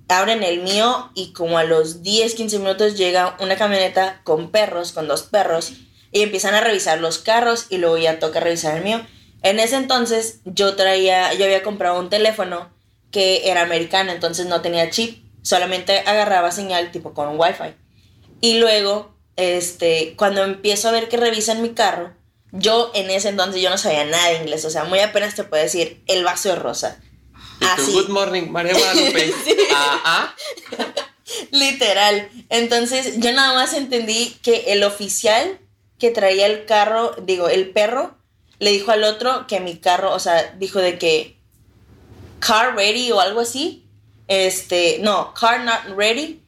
Abren 0.07 0.41
el 0.41 0.61
mío 0.61 1.11
y 1.13 1.33
como 1.33 1.57
a 1.57 1.63
los 1.63 2.01
10, 2.01 2.33
15 2.33 2.59
minutos 2.59 2.97
llega 2.97 3.37
una 3.39 3.57
camioneta 3.57 4.21
con 4.23 4.51
perros, 4.51 4.93
con 4.93 5.07
dos 5.07 5.23
perros, 5.23 5.73
y 6.13 6.21
empiezan 6.21 6.55
a 6.55 6.61
revisar 6.61 6.99
los 6.99 7.19
carros 7.19 7.67
y 7.69 7.77
luego 7.77 7.97
ya 7.97 8.19
toca 8.19 8.39
revisar 8.39 8.77
el 8.77 8.83
mío. 8.83 9.05
En 9.43 9.59
ese 9.59 9.75
entonces 9.75 10.39
yo 10.45 10.75
traía, 10.75 11.33
yo 11.33 11.45
había 11.45 11.63
comprado 11.63 11.99
un 11.99 12.09
teléfono 12.09 12.69
que 13.11 13.49
era 13.49 13.61
americano, 13.61 14.11
entonces 14.11 14.45
no 14.45 14.61
tenía 14.61 14.89
chip, 14.89 15.23
solamente 15.41 15.99
agarraba 15.99 16.51
señal 16.51 16.91
tipo 16.91 17.13
con 17.13 17.39
wifi. 17.39 17.75
Y 18.41 18.59
luego, 18.59 19.13
este, 19.35 20.15
cuando 20.17 20.43
empiezo 20.43 20.89
a 20.89 20.91
ver 20.91 21.09
que 21.09 21.17
revisan 21.17 21.61
mi 21.61 21.69
carro, 21.69 22.13
yo 22.51 22.91
en 22.93 23.09
ese 23.09 23.29
entonces 23.29 23.61
yo 23.61 23.69
no 23.69 23.77
sabía 23.77 24.05
nada 24.05 24.29
de 24.29 24.37
inglés, 24.37 24.65
o 24.65 24.69
sea, 24.69 24.83
muy 24.83 24.99
apenas 24.99 25.35
te 25.35 25.43
puedo 25.43 25.63
decir 25.63 26.01
el 26.07 26.23
vaso 26.23 26.49
de 26.49 26.55
rosa. 26.55 26.99
Así. 27.61 27.91
Good 27.91 28.09
morning, 28.09 28.49
María 28.49 28.73
Guadalupe. 28.73 29.33
Ah, 29.73 30.01
ah. 30.03 30.35
Literal. 31.51 32.29
Entonces 32.49 33.19
yo 33.19 33.31
nada 33.31 33.53
más 33.53 33.73
entendí 33.73 34.35
que 34.43 34.73
el 34.73 34.83
oficial 34.83 35.59
que 35.97 36.09
traía 36.09 36.45
el 36.45 36.65
carro, 36.65 37.15
digo, 37.21 37.47
el 37.47 37.69
perro, 37.69 38.17
le 38.59 38.71
dijo 38.71 38.91
al 38.91 39.03
otro 39.03 39.47
que 39.47 39.59
mi 39.59 39.77
carro, 39.77 40.13
o 40.13 40.19
sea, 40.19 40.55
dijo 40.57 40.79
de 40.79 40.97
que 40.97 41.40
car 42.41 42.75
ready 42.75 43.11
o 43.13 43.21
algo 43.21 43.39
así. 43.39 43.87
Este, 44.27 44.97
no, 45.01 45.33
car 45.33 45.61
not 45.63 45.95
ready. 45.97 46.39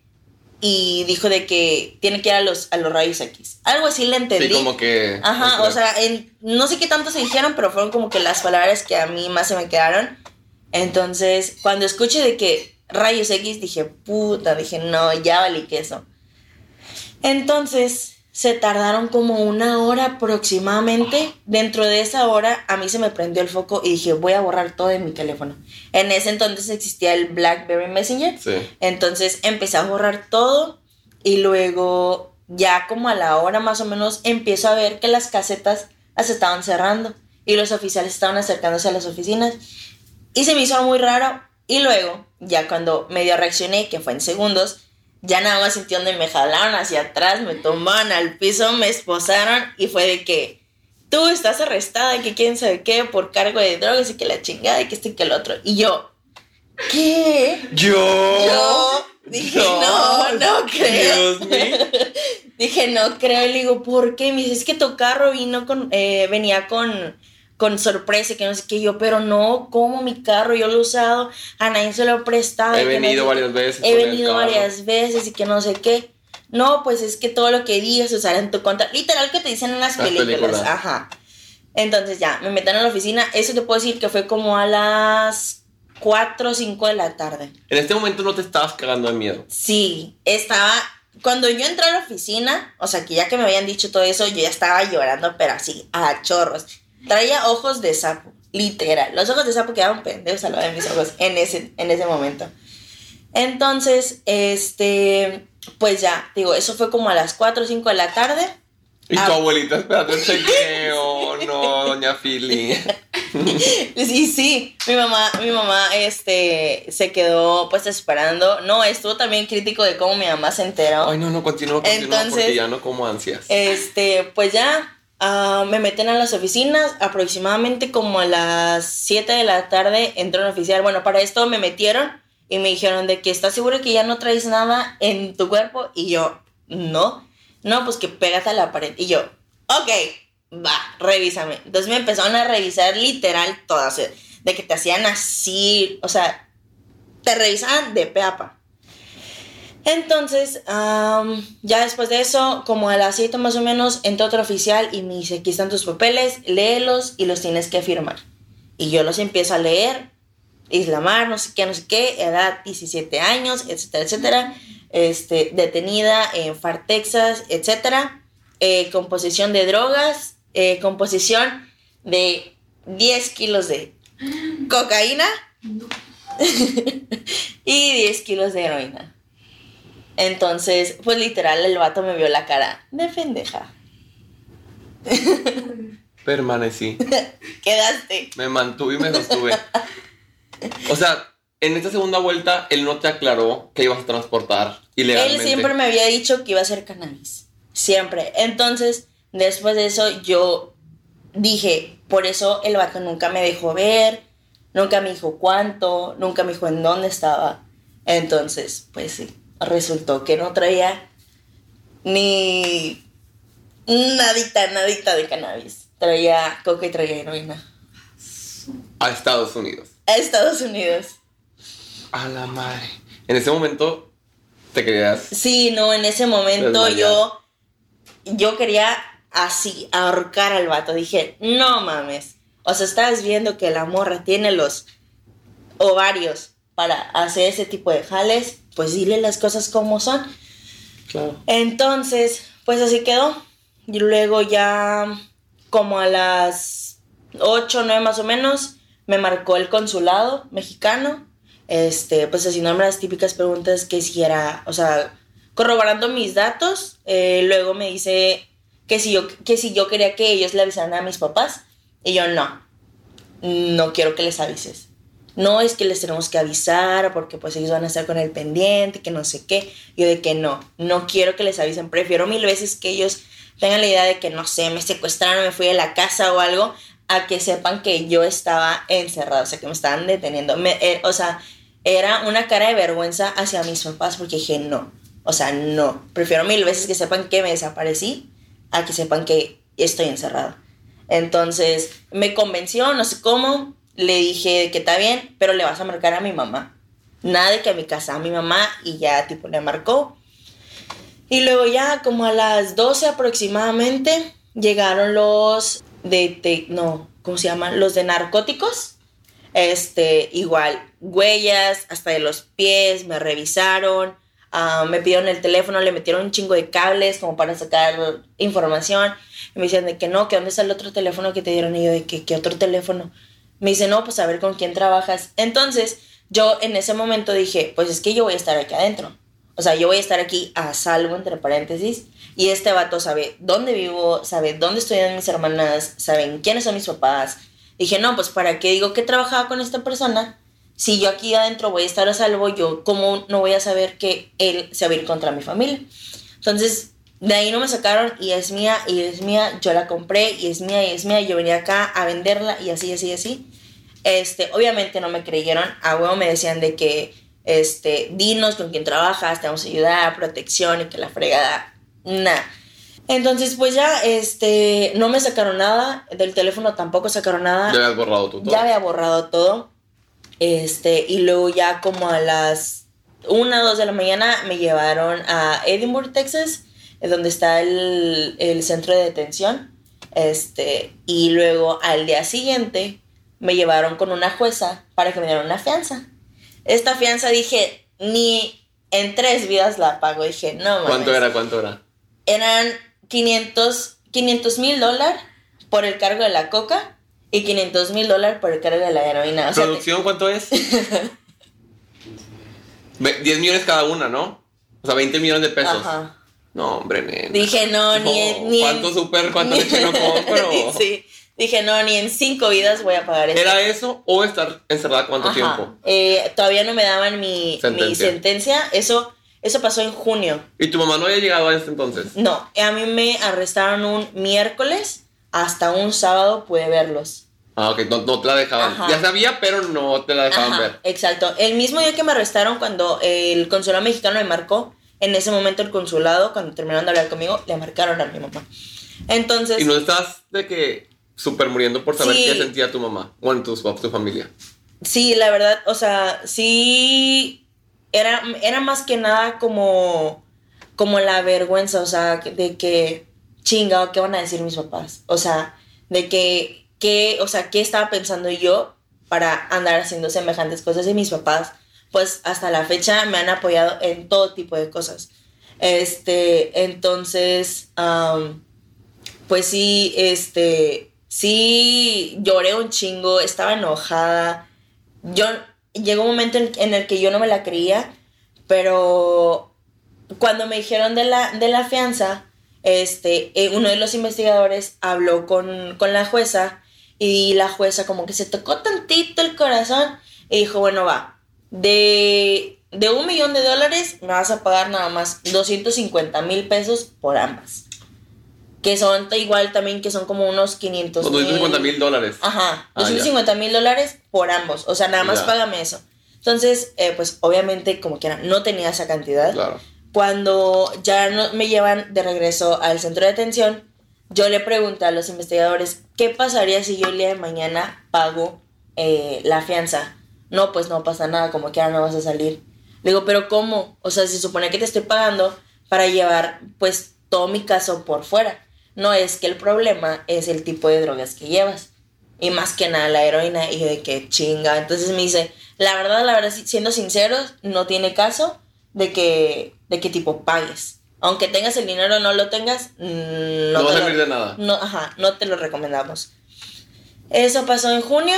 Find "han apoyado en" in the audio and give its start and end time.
463.19-464.09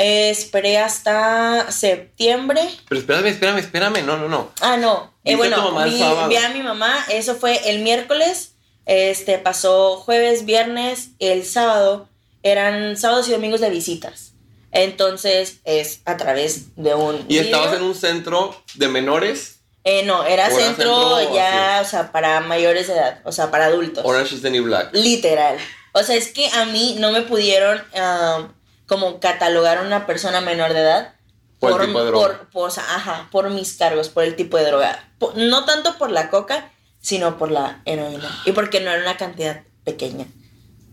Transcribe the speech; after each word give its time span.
Eh, 0.00 0.30
esperé 0.30 0.78
hasta 0.78 1.70
septiembre. 1.70 2.62
Pero 2.88 3.00
espérame, 3.00 3.26
espérame, 3.26 3.58
espérame. 3.58 4.02
No, 4.02 4.16
no, 4.16 4.30
no. 4.30 4.50
Ah, 4.62 4.78
no. 4.78 5.12
Eh, 5.24 5.36
¿Viste 5.36 5.52
a 5.52 5.56
tu 5.56 5.72
bueno, 5.72 5.84
vi, 5.84 6.02
vi 6.28 6.36
a 6.36 6.48
mi 6.48 6.62
mamá. 6.62 7.04
Eso 7.10 7.34
fue 7.34 7.70
el 7.70 7.80
miércoles. 7.80 8.54
Este 8.86 9.36
pasó 9.36 9.98
jueves, 9.98 10.46
viernes, 10.46 11.10
el 11.18 11.44
sábado. 11.44 12.08
Eran 12.42 12.96
sábados 12.96 13.28
y 13.28 13.32
domingos 13.32 13.60
de 13.60 13.68
visitas. 13.68 14.32
Entonces 14.72 15.60
es 15.64 16.00
a 16.06 16.16
través 16.16 16.74
de 16.76 16.94
un. 16.94 17.26
Y 17.28 17.36
estabas 17.36 17.72
video. 17.72 17.80
en 17.80 17.88
un 17.90 17.94
centro 17.94 18.56
de 18.76 18.88
menores. 18.88 19.60
Eh, 19.84 20.04
no, 20.04 20.24
era 20.24 20.48
¿O 20.48 20.50
era 20.50 20.66
centro, 20.66 21.18
centro 21.18 21.34
ya, 21.34 21.80
o 21.82 21.84
sea, 21.86 22.10
para 22.10 22.40
mayores 22.40 22.86
de 22.86 22.94
edad, 22.94 23.20
o 23.24 23.32
sea, 23.32 23.50
para 23.50 23.66
adultos. 23.66 24.02
Orange 24.06 24.34
is 24.34 24.40
the 24.40 24.50
New 24.50 24.64
Black. 24.64 24.94
Literal. 24.94 25.58
O 25.92 26.02
sea, 26.02 26.16
es 26.16 26.32
que 26.32 26.48
a 26.48 26.64
mí 26.64 26.96
no 26.98 27.12
me 27.12 27.22
pudieron 27.22 27.82
ah, 27.94 28.48
como 28.90 29.20
catalogar 29.20 29.78
a 29.78 29.82
una 29.82 30.04
persona 30.04 30.40
menor 30.40 30.72
de 30.72 30.80
edad 30.80 31.14
Por 31.60 31.80
el 31.80 31.86
tipo 31.86 32.00
de 32.00 32.06
droga. 32.06 32.26
por, 32.50 32.50
por- 32.50 32.70
ajá, 32.80 33.28
por 33.30 33.48
mis 33.50 33.74
cargos, 33.74 34.08
por 34.08 34.24
el 34.24 34.34
tipo 34.34 34.56
de 34.56 34.64
droga. 34.64 35.08
No 35.36 35.64
tanto 35.64 35.96
por 35.96 36.10
la 36.10 36.28
coca, 36.28 36.72
sino 37.00 37.38
por 37.38 37.52
la 37.52 37.82
heroína. 37.84 38.42
Y 38.46 38.50
porque 38.50 38.80
no 38.80 38.90
era 38.90 39.00
una 39.00 39.16
cantidad 39.16 39.62
pequeña. 39.84 40.26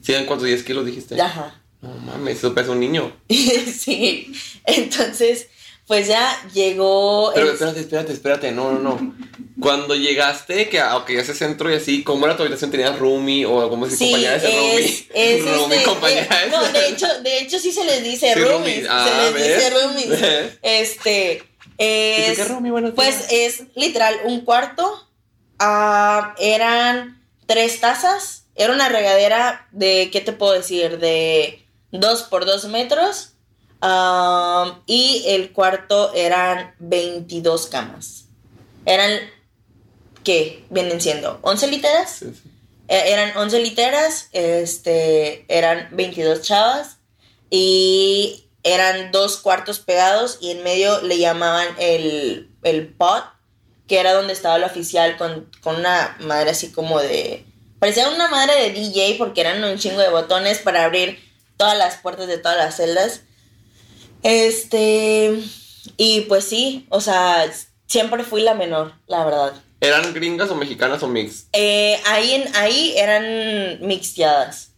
¿Sí, 0.03 0.13
en 0.13 0.27
cuántos 0.27 0.45
10 0.47 0.62
kilos 0.63 0.86
dijiste? 0.86 1.19
Ajá. 1.19 1.60
No 1.81 1.89
mames, 1.95 2.38
eso 2.38 2.53
pesa 2.53 2.69
un 2.69 2.79
niño. 2.81 3.12
sí. 3.29 4.31
Entonces, 4.65 5.47
pues 5.88 6.08
ya 6.08 6.38
llegó. 6.54 7.32
Pero 7.34 7.47
el- 7.47 7.54
espérate, 7.54 7.80
espérate, 7.80 8.13
espérate. 8.13 8.52
No, 8.52 8.71
no, 8.73 8.80
no. 8.80 9.15
Cuando 9.60 9.95
llegaste, 9.95 10.69
que 10.69 10.80
a 10.80 10.97
okay, 10.97 11.15
ese 11.17 11.34
centro 11.34 11.71
y 11.71 11.76
así, 11.76 12.04
¿cómo 12.04 12.26
era 12.26 12.36
tu 12.38 12.43
habitación? 12.43 12.69
¿Tenías 12.69 13.00
roomie 13.00 13.45
o 13.45 13.67
cómo 13.69 13.89
se 13.89 13.95
Sí, 13.97 14.06
compañera 14.12 14.32
de 14.34 14.38
ese 14.38 14.58
roomie? 14.58 14.86
es, 14.86 15.06
es 15.13 15.45
roomie, 15.45 15.78
este, 15.78 15.89
compañera 15.89 16.41
eh, 16.43 16.45
de 16.45 16.52
no, 16.52 16.63
de 16.71 16.89
hecho, 16.89 17.08
de 17.23 17.39
hecho 17.39 17.58
sí 17.60 17.71
se 17.71 17.84
les 17.86 18.04
dice 18.04 18.34
Sí, 18.34 18.39
roomies, 18.39 18.52
roomies. 18.52 18.88
Ah, 18.89 19.08
se 19.08 19.23
les 19.23 19.34
¿ves? 19.47 19.56
dice 19.58 19.69
roomies. 19.82 20.21
¿Ves? 20.21 20.60
Este, 20.62 21.43
es, 21.80 22.38
¿qué 22.38 22.43
roomie? 22.45 22.71
Buenos 22.71 22.91
pues 22.93 23.26
es 23.32 23.63
literal 23.76 24.15
un 24.26 24.41
cuarto, 24.41 25.08
ah, 25.58 26.36
eran 26.39 27.23
tres 27.47 27.80
tazas, 27.80 28.43
era 28.56 28.73
una 28.73 28.89
regadera 28.89 29.67
de, 29.71 30.10
¿qué 30.12 30.21
te 30.21 30.34
puedo 30.34 30.54
decir? 30.54 31.00
De 31.00 31.65
dos 31.91 32.23
por 32.23 32.45
dos 32.45 32.65
metros, 32.65 33.32
y 34.86 35.24
el 35.28 35.52
cuarto 35.54 36.13
eran 36.13 36.76
22 36.80 37.68
camas. 37.68 38.26
Eran, 38.86 39.12
¿qué? 40.24 40.66
Vienen 40.70 41.02
siendo 41.02 41.40
11 41.42 41.68
literas. 41.68 42.12
Sí, 42.12 42.34
sí. 42.34 42.50
Eh, 42.88 43.04
eran 43.08 43.36
11 43.36 43.60
literas, 43.60 44.30
este, 44.32 45.46
eran 45.50 45.90
22 45.92 46.42
chavas 46.42 46.98
y 47.50 48.50
eran 48.63 49.12
dos 49.12 49.38
cuartos 49.38 49.80
pegados 49.80 50.38
y 50.42 50.52
en 50.52 50.63
medio 50.63 51.02
le 51.02 51.18
llamaban 51.18 51.68
el, 51.80 52.50
el 52.63 52.88
pot, 52.88 53.26
que 53.88 54.00
era 54.00 54.13
donde 54.13 54.34
estaba 54.34 54.56
el 54.56 54.63
oficial 54.63 55.18
con, 55.18 55.50
con 55.62 55.76
una 55.78 56.16
madre 56.22 56.52
así 56.52 56.72
como 56.72 57.00
de... 57.00 57.46
Parecía 57.80 58.10
una 58.10 58.30
madre 58.30 58.54
de 58.56 58.72
DJ 58.72 59.16
porque 59.18 59.42
eran 59.42 59.63
un 59.63 59.78
chingo 59.78 60.02
de 60.02 60.10
botones 60.10 60.60
para 60.60 60.86
abrir 60.86 61.20
todas 61.58 61.78
las 61.78 61.98
puertas 61.98 62.28
de 62.28 62.38
todas 62.38 62.58
las 62.58 62.76
celdas. 62.76 63.22
Este... 64.23 65.41
Y 65.95 66.21
pues 66.21 66.43
sí, 66.43 66.86
o 66.89 66.99
sea, 66.99 67.49
siempre 67.86 68.23
fui 68.23 68.41
la 68.41 68.53
menor, 68.53 68.93
la 69.08 69.23
verdad. 69.23 69.53
¿Eran 69.80 70.13
gringas 70.13 70.49
o 70.49 70.56
mexicanas 70.56 71.01
o 71.03 71.08
mix? 71.08 71.47
Eh, 71.53 71.99
ahí, 72.06 72.34
en, 72.34 72.56
ahí 72.56 72.93
eran 72.97 73.88
mixteadas. 73.88 74.71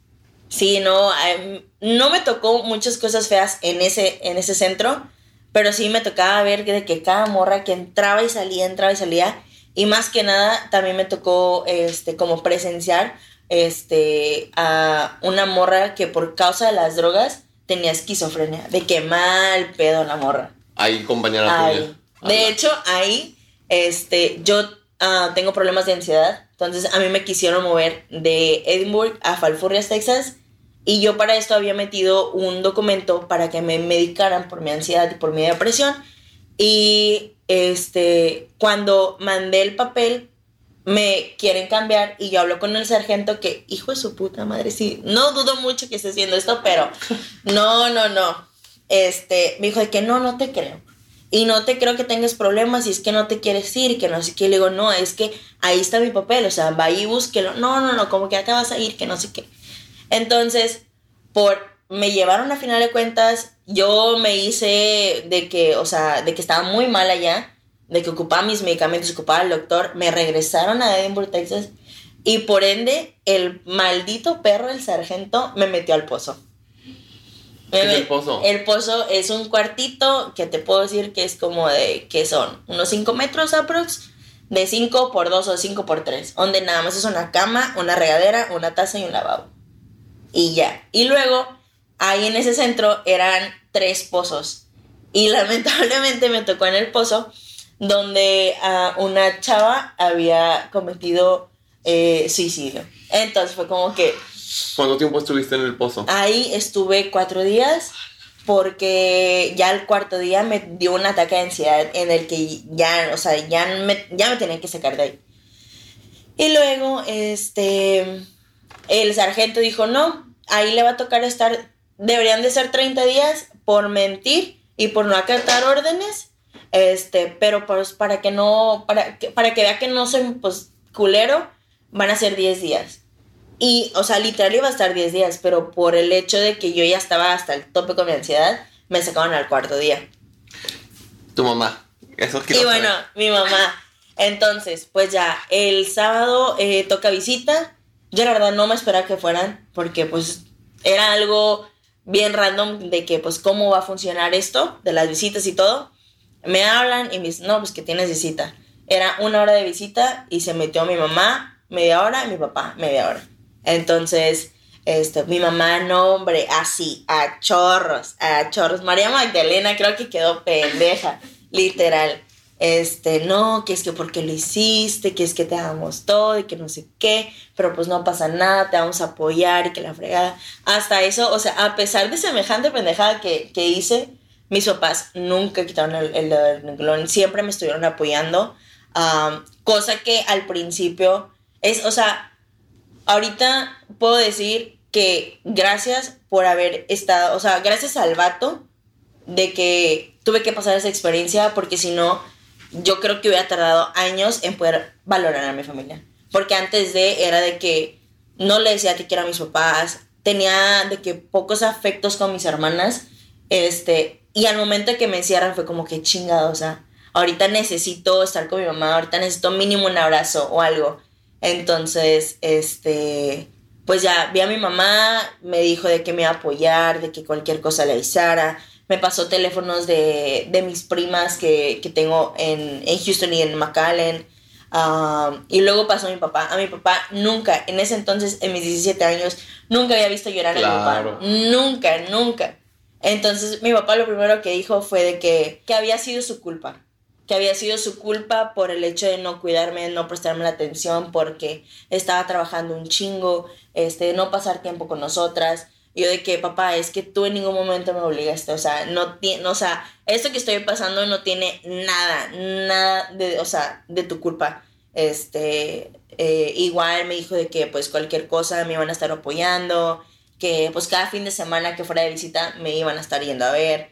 Sí, 0.49 0.79
no, 0.79 1.11
em, 1.25 1.63
no 1.79 2.09
me 2.09 2.21
tocó 2.21 2.63
muchas 2.63 2.97
cosas 2.97 3.27
feas 3.27 3.59
en 3.61 3.81
ese, 3.81 4.19
en 4.23 4.37
ese 4.37 4.55
centro, 4.55 5.07
pero 5.51 5.71
sí 5.73 5.89
me 5.89 6.01
tocaba 6.01 6.41
ver 6.43 6.65
que, 6.65 6.73
de 6.73 6.85
que 6.85 7.01
cada 7.01 7.27
morra 7.27 7.63
que 7.63 7.73
entraba 7.73 8.23
y 8.23 8.29
salía, 8.29 8.65
entraba 8.65 8.91
y 8.91 8.97
salía, 8.97 9.41
y 9.73 9.85
más 9.85 10.09
que 10.09 10.23
nada 10.23 10.67
también 10.71 10.97
me 10.97 11.05
tocó 11.05 11.63
este, 11.67 12.15
como 12.15 12.43
presenciar 12.43 13.15
este, 13.47 14.51
a 14.55 15.17
una 15.21 15.45
morra 15.45 15.95
que 15.95 16.07
por 16.07 16.35
causa 16.35 16.67
de 16.67 16.73
las 16.73 16.95
drogas 16.95 17.43
tenía 17.69 17.91
esquizofrenia, 17.91 18.67
de 18.71 18.81
que 18.81 19.01
mal 19.01 19.73
pedo 19.77 20.03
la 20.03 20.17
morra. 20.17 20.49
Ahí, 20.75 21.03
compañera 21.03 21.67
Ay, 21.67 21.77
tuya. 21.77 21.93
De 22.23 22.49
hecho, 22.49 22.67
ahí, 22.87 23.37
este, 23.69 24.39
yo 24.43 24.67
ah, 24.99 25.33
tengo 25.35 25.53
problemas 25.53 25.85
de 25.85 25.93
ansiedad. 25.93 26.47
Entonces, 26.49 26.91
a 26.91 26.99
mí 26.99 27.09
me 27.09 27.23
quisieron 27.23 27.63
mover 27.63 28.05
de 28.09 28.63
Edinburgh 28.65 29.19
a 29.21 29.37
Falfurrias, 29.37 29.87
Texas. 29.87 30.37
Y 30.83 30.99
yo 30.99 31.15
para 31.15 31.35
esto 31.35 31.53
había 31.53 31.75
metido 31.75 32.31
un 32.31 32.63
documento 32.63 33.27
para 33.27 33.51
que 33.51 33.61
me 33.61 33.77
medicaran 33.77 34.47
por 34.47 34.61
mi 34.61 34.71
ansiedad 34.71 35.11
y 35.11 35.15
por 35.15 35.31
mi 35.31 35.43
depresión. 35.43 35.93
Y 36.57 37.33
este, 37.47 38.49
cuando 38.57 39.15
mandé 39.19 39.61
el 39.61 39.75
papel, 39.75 40.28
me 40.89 41.35
quieren 41.37 41.67
cambiar 41.67 42.15
y 42.17 42.31
yo 42.31 42.39
hablo 42.39 42.57
con 42.57 42.75
el 42.75 42.83
sargento 42.83 43.39
que, 43.39 43.63
hijo 43.67 43.91
de 43.91 43.97
su 43.97 44.15
puta 44.15 44.45
madre, 44.45 44.71
sí, 44.71 45.01
no 45.03 45.33
dudo 45.33 45.57
mucho 45.57 45.87
que 45.87 45.97
esté 45.97 46.09
haciendo 46.09 46.35
esto, 46.35 46.61
pero 46.63 46.89
no, 47.43 47.89
no, 47.89 48.09
no. 48.09 48.49
Este, 48.87 49.55
me 49.59 49.67
dijo 49.67 49.81
de 49.81 49.91
que 49.91 50.01
no, 50.01 50.19
no 50.19 50.39
te 50.39 50.51
creo. 50.51 50.81
Y 51.29 51.45
no 51.45 51.63
te 51.63 51.77
creo 51.77 51.95
que 51.95 52.05
tengas 52.05 52.33
problemas 52.33 52.87
y 52.87 52.89
es 52.89 53.01
que 53.01 53.11
no 53.11 53.27
te 53.27 53.39
quieres 53.39 53.77
ir 53.77 53.99
que 53.99 54.09
no 54.09 54.23
sé 54.23 54.33
qué. 54.33 54.49
Le 54.49 54.55
digo, 54.55 54.71
no, 54.71 54.91
es 54.91 55.13
que 55.13 55.31
ahí 55.61 55.79
está 55.79 55.99
mi 55.99 56.09
papel, 56.09 56.47
o 56.47 56.51
sea, 56.51 56.71
va 56.71 56.89
y 56.89 57.05
búsquelo. 57.05 57.53
No, 57.53 57.81
no, 57.81 57.93
no, 57.93 58.09
como 58.09 58.27
que 58.27 58.37
ya 58.37 58.43
te 58.43 58.51
vas 58.51 58.71
a 58.71 58.79
ir, 58.79 58.97
que 58.97 59.05
no 59.05 59.15
sé 59.15 59.31
qué. 59.31 59.45
Entonces, 60.09 60.81
por, 61.33 61.59
me 61.87 62.09
llevaron 62.11 62.51
a 62.51 62.57
final 62.57 62.81
de 62.81 62.89
cuentas, 62.89 63.51
yo 63.67 64.17
me 64.17 64.37
hice 64.37 65.23
de 65.27 65.49
que, 65.49 65.75
o 65.75 65.85
sea, 65.85 66.23
de 66.23 66.33
que 66.33 66.41
estaba 66.41 66.63
muy 66.63 66.87
mal 66.87 67.11
allá, 67.11 67.55
de 67.89 68.03
que 68.03 68.09
ocupaba 68.09 68.43
mis 68.43 68.61
medicamentos, 68.61 69.11
ocupaba 69.11 69.39
al 69.39 69.49
doctor, 69.49 69.95
me 69.95 70.11
regresaron 70.11 70.81
a 70.81 70.99
Edinburgh, 70.99 71.31
Texas, 71.31 71.69
y 72.23 72.39
por 72.39 72.63
ende, 72.63 73.15
el 73.25 73.61
maldito 73.65 74.41
perro, 74.41 74.69
el 74.69 74.81
sargento, 74.81 75.51
me 75.55 75.67
metió 75.67 75.95
al 75.95 76.05
pozo. 76.05 76.37
¿Qué 77.71 77.81
es 77.81 77.93
el 77.93 78.07
pozo? 78.07 78.41
El 78.43 78.63
pozo 78.63 79.07
es 79.09 79.29
un 79.29 79.47
cuartito 79.47 80.33
que 80.35 80.45
te 80.45 80.59
puedo 80.59 80.81
decir 80.81 81.13
que 81.13 81.23
es 81.23 81.35
como 81.35 81.67
de, 81.67 82.07
que 82.09 82.25
son? 82.25 82.63
Unos 82.67 82.89
5 82.89 83.13
metros 83.13 83.53
aprox, 83.53 84.09
de 84.49 84.65
5 84.65 85.11
por 85.11 85.29
2 85.29 85.47
o 85.47 85.57
5 85.57 85.85
por 85.85 86.03
3, 86.03 86.35
donde 86.35 86.61
nada 86.61 86.81
más 86.81 86.97
es 86.97 87.05
una 87.05 87.31
cama, 87.31 87.73
una 87.77 87.95
regadera, 87.95 88.49
una 88.51 88.73
taza 88.73 88.99
y 88.99 89.03
un 89.03 89.11
lavabo. 89.11 89.45
Y 90.33 90.55
ya. 90.55 90.87
Y 90.91 91.05
luego, 91.05 91.47
ahí 91.99 92.25
en 92.25 92.35
ese 92.35 92.53
centro 92.53 92.99
eran 93.05 93.53
tres 93.71 94.03
pozos. 94.03 94.67
Y 95.13 95.29
lamentablemente 95.29 96.29
me 96.29 96.41
tocó 96.41 96.65
en 96.65 96.75
el 96.75 96.91
pozo 96.91 97.31
donde 97.79 98.55
ah, 98.61 98.95
una 98.97 99.39
chava 99.39 99.95
había 99.97 100.69
cometido 100.71 101.49
eh, 101.83 102.27
suicidio. 102.29 102.85
Entonces 103.09 103.55
fue 103.55 103.67
como 103.67 103.95
que 103.95 104.13
¿Cuánto 104.75 104.97
tiempo 104.97 105.19
estuviste 105.19 105.55
en 105.55 105.61
el 105.61 105.75
pozo? 105.75 106.05
Ahí 106.07 106.51
estuve 106.53 107.11
cuatro 107.11 107.43
días 107.43 107.91
porque 108.45 109.53
ya 109.55 109.71
el 109.71 109.85
cuarto 109.85 110.17
día 110.17 110.41
me 110.43 110.59
dio 110.59 110.95
un 110.95 111.05
ataque 111.05 111.35
de 111.35 111.41
ansiedad 111.41 111.87
en 111.93 112.09
el 112.09 112.25
que 112.25 112.61
ya, 112.71 113.11
o 113.13 113.17
sea, 113.17 113.35
ya 113.47 113.65
me, 113.85 114.07
ya 114.11 114.29
me 114.29 114.37
tenían 114.37 114.59
que 114.59 114.67
sacar 114.67 114.97
de 114.97 115.03
ahí. 115.03 115.19
Y 116.37 116.53
luego, 116.53 117.03
este, 117.05 118.23
el 118.87 119.13
sargento 119.13 119.59
dijo, 119.59 119.85
no, 119.85 120.33
ahí 120.47 120.73
le 120.73 120.83
va 120.83 120.91
a 120.91 120.97
tocar 120.97 121.23
estar, 121.23 121.71
deberían 121.97 122.41
de 122.41 122.49
ser 122.49 122.71
30 122.71 123.05
días 123.05 123.47
por 123.65 123.89
mentir 123.89 124.59
y 124.77 124.87
por 124.87 125.05
no 125.05 125.15
acatar 125.15 125.63
órdenes, 125.65 126.28
este, 126.71 127.35
pero 127.39 127.65
pues 127.65 127.93
para 127.93 128.21
que 128.21 128.31
no, 128.31 128.85
para 128.87 129.17
que, 129.17 129.31
para 129.31 129.53
que 129.53 129.61
vea 129.61 129.79
que 129.79 129.87
no 129.87 130.07
soy, 130.07 130.35
pues, 130.41 130.71
culero, 130.93 131.49
van 131.91 132.09
a 132.09 132.15
ser 132.15 132.35
10 132.35 132.61
días. 132.61 132.99
Y, 133.57 133.91
o 133.95 134.03
sea, 134.03 134.19
literal 134.19 134.55
iba 134.55 134.67
a 134.67 134.71
estar 134.71 134.93
10 134.93 135.11
días, 135.11 135.39
pero 135.41 135.71
por 135.71 135.95
el 135.95 136.11
hecho 136.11 136.37
de 136.37 136.57
que 136.57 136.73
yo 136.73 136.83
ya 136.85 136.97
estaba 136.97 137.33
hasta 137.33 137.53
el 137.53 137.65
tope 137.71 137.95
con 137.95 138.05
mi 138.05 138.13
ansiedad, 138.13 138.65
me 138.87 139.01
sacaron 139.01 139.33
al 139.33 139.47
cuarto 139.47 139.77
día. 139.77 140.07
Tu 141.35 141.43
mamá. 141.43 141.85
Eso 142.17 142.41
Y 142.47 142.63
bueno, 142.63 142.89
mi 143.15 143.29
mamá. 143.29 143.75
Entonces, 144.17 144.87
pues 144.91 145.11
ya, 145.11 145.37
el 145.49 145.87
sábado 145.87 146.55
eh, 146.59 146.85
toca 146.87 147.09
visita. 147.09 147.75
Yo 148.11 148.25
la 148.25 148.33
verdad 148.33 148.53
no 148.53 148.67
me 148.67 148.75
esperaba 148.75 149.05
que 149.05 149.17
fueran, 149.17 149.67
porque 149.73 150.05
pues 150.05 150.41
era 150.83 151.13
algo 151.13 151.69
bien 152.05 152.33
random 152.33 152.89
de 152.89 153.05
que 153.05 153.19
pues 153.19 153.39
cómo 153.39 153.69
va 153.69 153.79
a 153.79 153.83
funcionar 153.83 154.33
esto, 154.33 154.79
de 154.83 154.93
las 154.93 155.07
visitas 155.07 155.45
y 155.47 155.53
todo. 155.53 155.91
Me 156.43 156.63
hablan 156.63 157.13
y 157.13 157.19
me 157.19 157.25
dicen, 157.25 157.47
no, 157.47 157.59
pues 157.59 157.71
que 157.71 157.81
tienes 157.81 158.09
visita. 158.09 158.53
Era 158.87 159.15
una 159.19 159.41
hora 159.41 159.53
de 159.53 159.63
visita 159.63 160.25
y 160.29 160.41
se 160.41 160.53
metió 160.53 160.85
mi 160.85 160.95
mamá 160.95 161.59
media 161.69 162.01
hora 162.01 162.25
y 162.25 162.29
mi 162.29 162.37
papá 162.37 162.73
media 162.77 163.07
hora. 163.07 163.27
Entonces, 163.63 164.51
este, 164.85 165.23
mi 165.25 165.39
mamá, 165.39 165.81
no, 165.81 166.15
hombre, 166.15 166.47
así, 166.49 167.05
a 167.07 167.39
chorros, 167.39 168.15
a 168.19 168.49
chorros. 168.49 168.83
María 168.83 169.09
Magdalena 169.09 169.77
creo 169.77 169.95
que 169.95 170.09
quedó 170.09 170.43
pendeja, 170.43 171.19
literal. 171.51 172.23
Este, 172.57 173.21
no, 173.21 173.63
que 173.63 173.71
es 173.71 173.83
que 173.83 173.93
porque 173.93 174.21
lo 174.21 174.33
hiciste, 174.33 175.15
que 175.15 175.23
es 175.23 175.33
que 175.33 175.45
te 175.45 175.55
damos 175.55 176.05
todo 176.05 176.37
y 176.37 176.43
que 176.43 176.57
no 176.57 176.67
sé 176.67 176.87
qué, 176.97 177.31
pero 177.55 177.73
pues 177.73 177.87
no 177.87 178.03
pasa 178.03 178.27
nada, 178.27 178.69
te 178.69 178.77
vamos 178.77 178.99
a 178.99 179.05
apoyar 179.05 179.67
y 179.67 179.73
que 179.73 179.81
la 179.81 179.93
fregada. 179.93 180.37
Hasta 180.65 181.01
eso, 181.03 181.31
o 181.31 181.39
sea, 181.39 181.53
a 181.63 181.75
pesar 181.77 182.09
de 182.09 182.17
semejante 182.17 182.71
pendejada 182.71 183.21
que, 183.21 183.51
que 183.53 183.67
hice, 183.67 184.09
mis 184.49 184.65
papás 184.65 185.11
nunca 185.13 185.65
quitaron 185.65 185.95
el, 185.95 186.33
el, 186.33 187.09
siempre 187.09 187.43
me 187.43 187.49
estuvieron 187.49 187.85
apoyando, 187.85 188.55
cosa 189.63 189.99
que 189.99 190.23
al 190.27 190.45
principio 190.45 191.29
es, 191.61 191.85
o 191.85 191.91
sea, 191.91 192.37
ahorita 193.05 193.77
puedo 193.97 194.15
decir 194.15 194.79
que 194.91 195.39
gracias 195.43 196.17
por 196.29 196.45
haber 196.45 196.85
estado, 196.89 197.35
o 197.35 197.39
sea, 197.39 197.59
gracias 197.59 197.97
al 197.97 198.15
vato 198.15 198.67
de 199.25 199.53
que 199.53 200.17
tuve 200.23 200.41
que 200.41 200.53
pasar 200.53 200.75
esa 200.75 200.89
experiencia 200.89 201.53
porque 201.53 201.77
si 201.77 201.91
no, 201.91 202.21
yo 202.71 202.99
creo 202.99 203.21
que 203.21 203.29
hubiera 203.29 203.47
tardado 203.47 203.91
años 203.95 204.39
en 204.43 204.57
poder 204.57 204.93
valorar 205.05 205.43
a 205.45 205.53
mi 205.53 205.63
familia. 205.63 206.03
Porque 206.31 206.55
antes 206.55 206.93
de 206.93 207.25
era 207.25 207.41
de 207.41 207.57
que 207.57 207.99
no 208.37 208.59
le 208.59 208.71
decía 208.71 208.95
que 208.95 209.07
quiero 209.07 209.23
a 209.23 209.27
mis 209.27 209.39
papás, 209.39 210.01
tenía 210.23 210.85
de 210.85 211.01
que 211.01 211.15
pocos 211.15 211.63
afectos 211.63 212.17
con 212.17 212.33
mis 212.33 212.45
hermanas, 212.45 213.07
este, 213.49 214.18
y 214.33 214.45
al 214.45 214.57
momento 214.57 214.97
que 214.97 215.07
me 215.07 215.17
encierran 215.17 215.55
fue 215.55 215.65
como 215.65 215.85
que 215.85 216.01
chingado, 216.01 216.51
o 216.51 216.55
sea, 216.55 216.85
ahorita 217.13 217.47
necesito 217.47 218.23
estar 218.23 218.47
con 218.47 218.61
mi 218.61 218.67
mamá, 218.67 218.95
ahorita 218.95 219.19
necesito 219.19 219.51
mínimo 219.51 219.87
un 219.87 219.97
abrazo 219.97 220.49
o 220.51 220.61
algo. 220.61 220.99
Entonces, 221.41 222.37
este, 222.41 223.47
pues 223.85 224.01
ya 224.01 224.29
vi 224.33 224.41
a 224.41 224.47
mi 224.47 224.57
mamá, 224.57 225.19
me 225.41 225.61
dijo 225.61 225.87
de 225.87 226.03
que 226.03 226.13
me 226.13 226.21
iba 226.21 226.31
a 226.31 226.35
apoyar, 226.35 227.01
de 227.01 227.11
que 227.11 227.25
cualquier 227.25 227.61
cosa 227.61 227.85
le 227.85 227.93
avisara. 227.93 228.59
Me 228.87 228.97
pasó 228.97 229.27
teléfonos 229.27 229.87
de, 229.87 230.47
de 230.51 230.61
mis 230.61 230.83
primas 230.83 231.37
que, 231.37 231.79
que 231.81 231.89
tengo 231.89 232.33
en, 232.37 232.83
en, 232.85 232.99
Houston 233.03 233.33
y 233.33 233.41
en 233.41 233.55
McAllen. 233.55 234.27
Um, 234.71 235.45
y 235.47 235.61
luego 235.61 235.87
pasó 235.87 236.09
mi 236.09 236.17
papá. 236.17 236.49
A 236.51 236.57
mi 236.57 236.67
papá 236.67 236.99
nunca, 237.11 237.63
en 237.65 237.79
ese 237.79 237.95
entonces, 237.95 238.37
en 238.41 238.53
mis 238.53 238.63
17 238.63 239.03
años, 239.03 239.37
nunca 239.69 239.95
había 239.95 240.07
visto 240.07 240.29
llorar 240.29 240.55
a 240.57 240.59
mi 240.59 240.65
papá. 240.65 241.19
Nunca, 241.21 241.97
nunca. 242.11 242.58
Entonces 243.01 243.61
mi 243.61 243.73
papá 243.73 243.95
lo 243.95 244.05
primero 244.05 244.41
que 244.41 244.51
dijo 244.51 244.81
fue 244.81 245.03
de 245.03 245.19
que, 245.19 245.63
que 245.65 245.73
había 245.73 245.97
sido 245.97 246.21
su 246.21 246.41
culpa 246.41 246.85
que 247.29 247.35
había 247.35 247.53
sido 247.53 247.77
su 247.77 247.99
culpa 247.99 248.55
por 248.55 248.71
el 248.71 248.83
hecho 248.83 249.05
de 249.05 249.19
no 249.19 249.39
cuidarme, 249.39 249.87
no 249.89 250.07
prestarme 250.07 250.43
la 250.43 250.49
atención, 250.49 251.11
porque 251.11 251.63
estaba 251.91 252.25
trabajando 252.25 252.75
un 252.75 252.87
chingo, 252.87 253.47
este, 253.75 254.13
no 254.13 254.31
pasar 254.31 254.63
tiempo 254.63 254.87
con 254.87 254.99
nosotras. 254.99 255.67
yo 255.93 256.07
de 256.09 256.23
que, 256.23 256.39
papá, 256.39 256.75
es 256.75 256.89
que 256.89 257.03
tú 257.03 257.25
en 257.25 257.35
ningún 257.35 257.53
momento 257.53 257.93
me 257.93 258.01
obligaste, 258.01 258.51
o 258.51 258.57
sea, 258.57 258.87
no 258.87 259.19
tiene, 259.19 259.45
o 259.45 259.53
sea, 259.53 259.85
esto 260.07 260.31
que 260.31 260.39
estoy 260.39 260.57
pasando 260.61 261.05
no 261.05 261.21
tiene 261.21 261.61
nada, 261.65 262.31
nada 262.31 263.11
de, 263.13 263.39
o 263.39 263.45
sea, 263.45 263.85
de 263.87 264.01
tu 264.01 264.19
culpa. 264.19 264.63
Este, 264.95 265.91
eh, 266.17 266.53
igual 266.55 267.05
me 267.05 267.15
dijo 267.15 267.35
de 267.35 267.47
que 267.47 267.67
pues 267.67 267.89
cualquier 267.89 268.27
cosa 268.27 268.65
me 268.65 268.73
iban 268.73 268.89
a 268.89 268.91
estar 268.91 269.11
apoyando, 269.11 270.03
que 270.39 270.69
pues 270.71 270.87
cada 270.87 271.07
fin 271.09 271.25
de 271.25 271.31
semana 271.31 271.75
que 271.75 271.83
fuera 271.83 272.01
de 272.01 272.09
visita 272.09 272.55
me 272.59 272.75
iban 272.75 272.97
a 272.97 273.01
estar 273.01 273.21
yendo 273.21 273.45
a 273.45 273.51
ver. 273.51 273.91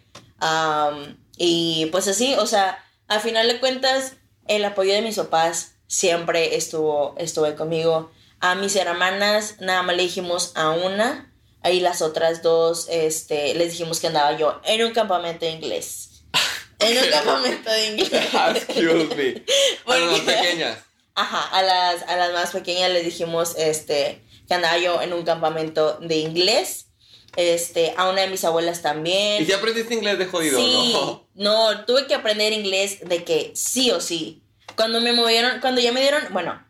y 1.38 1.88
pues 1.92 2.08
así, 2.08 2.34
o 2.36 2.48
sea, 2.48 2.84
al 3.08 3.20
final 3.20 3.48
de 3.48 3.60
cuentas, 3.60 4.14
el 4.48 4.64
apoyo 4.66 4.94
de 4.94 5.02
mis 5.02 5.18
papás 5.18 5.74
siempre 5.88 6.56
estuvo, 6.56 7.16
estuvo 7.18 7.54
conmigo. 7.56 8.12
A 8.40 8.56
mis 8.56 8.76
hermanas 8.76 9.56
nada 9.60 9.82
más 9.84 9.96
le 9.96 10.04
dijimos 10.04 10.52
a 10.56 10.70
una, 10.70 11.34
ahí 11.64 11.80
las 11.80 12.02
otras 12.02 12.42
dos, 12.42 12.88
este, 12.90 13.54
les 13.56 13.72
dijimos 13.72 14.00
que 14.00 14.08
andaba 14.08 14.38
yo 14.38 14.62
en 14.66 14.84
un 14.84 14.94
campamento 14.94 15.46
de 15.46 15.52
inglés. 15.52 16.24
En 16.80 16.96
un 16.96 17.10
campamento 17.10 17.72
de 17.72 17.88
inglés. 17.88 18.12
Excuse 18.56 19.16
me. 19.16 19.44
a 19.94 19.98
las 19.98 20.20
pequeñas. 20.20 20.78
Ajá, 21.16 21.42
a 21.58 21.64
las, 21.64 22.04
a 22.04 22.16
las 22.18 22.34
más 22.34 22.52
pequeñas 22.52 22.92
les 22.92 23.04
dijimos 23.04 23.56
este, 23.58 24.22
que 24.48 24.54
andaba 24.54 24.78
yo 24.78 25.02
en 25.02 25.14
un 25.14 25.24
campamento 25.24 25.98
de 26.00 26.18
inglés 26.18 26.88
este, 27.38 27.94
a 27.96 28.10
una 28.10 28.22
de 28.22 28.28
mis 28.28 28.44
abuelas 28.44 28.82
también. 28.82 29.42
¿Y 29.42 29.46
si 29.46 29.54
aprendiste 29.54 29.94
inglés 29.94 30.18
de 30.18 30.26
jodido, 30.26 30.60
sí, 30.60 30.92
no? 30.94 31.28
No, 31.36 31.86
tuve 31.86 32.08
que 32.08 32.16
aprender 32.16 32.52
inglés 32.52 33.00
de 33.02 33.24
que 33.24 33.52
sí 33.56 33.92
o 33.92 34.02
sí. 34.02 34.42
Cuando 34.76 35.00
me 35.02 35.14
movieron, 35.14 35.62
cuando 35.62 35.80
ya 35.80 35.92
me 35.92 36.02
dieron, 36.02 36.24
bueno, 36.32 36.62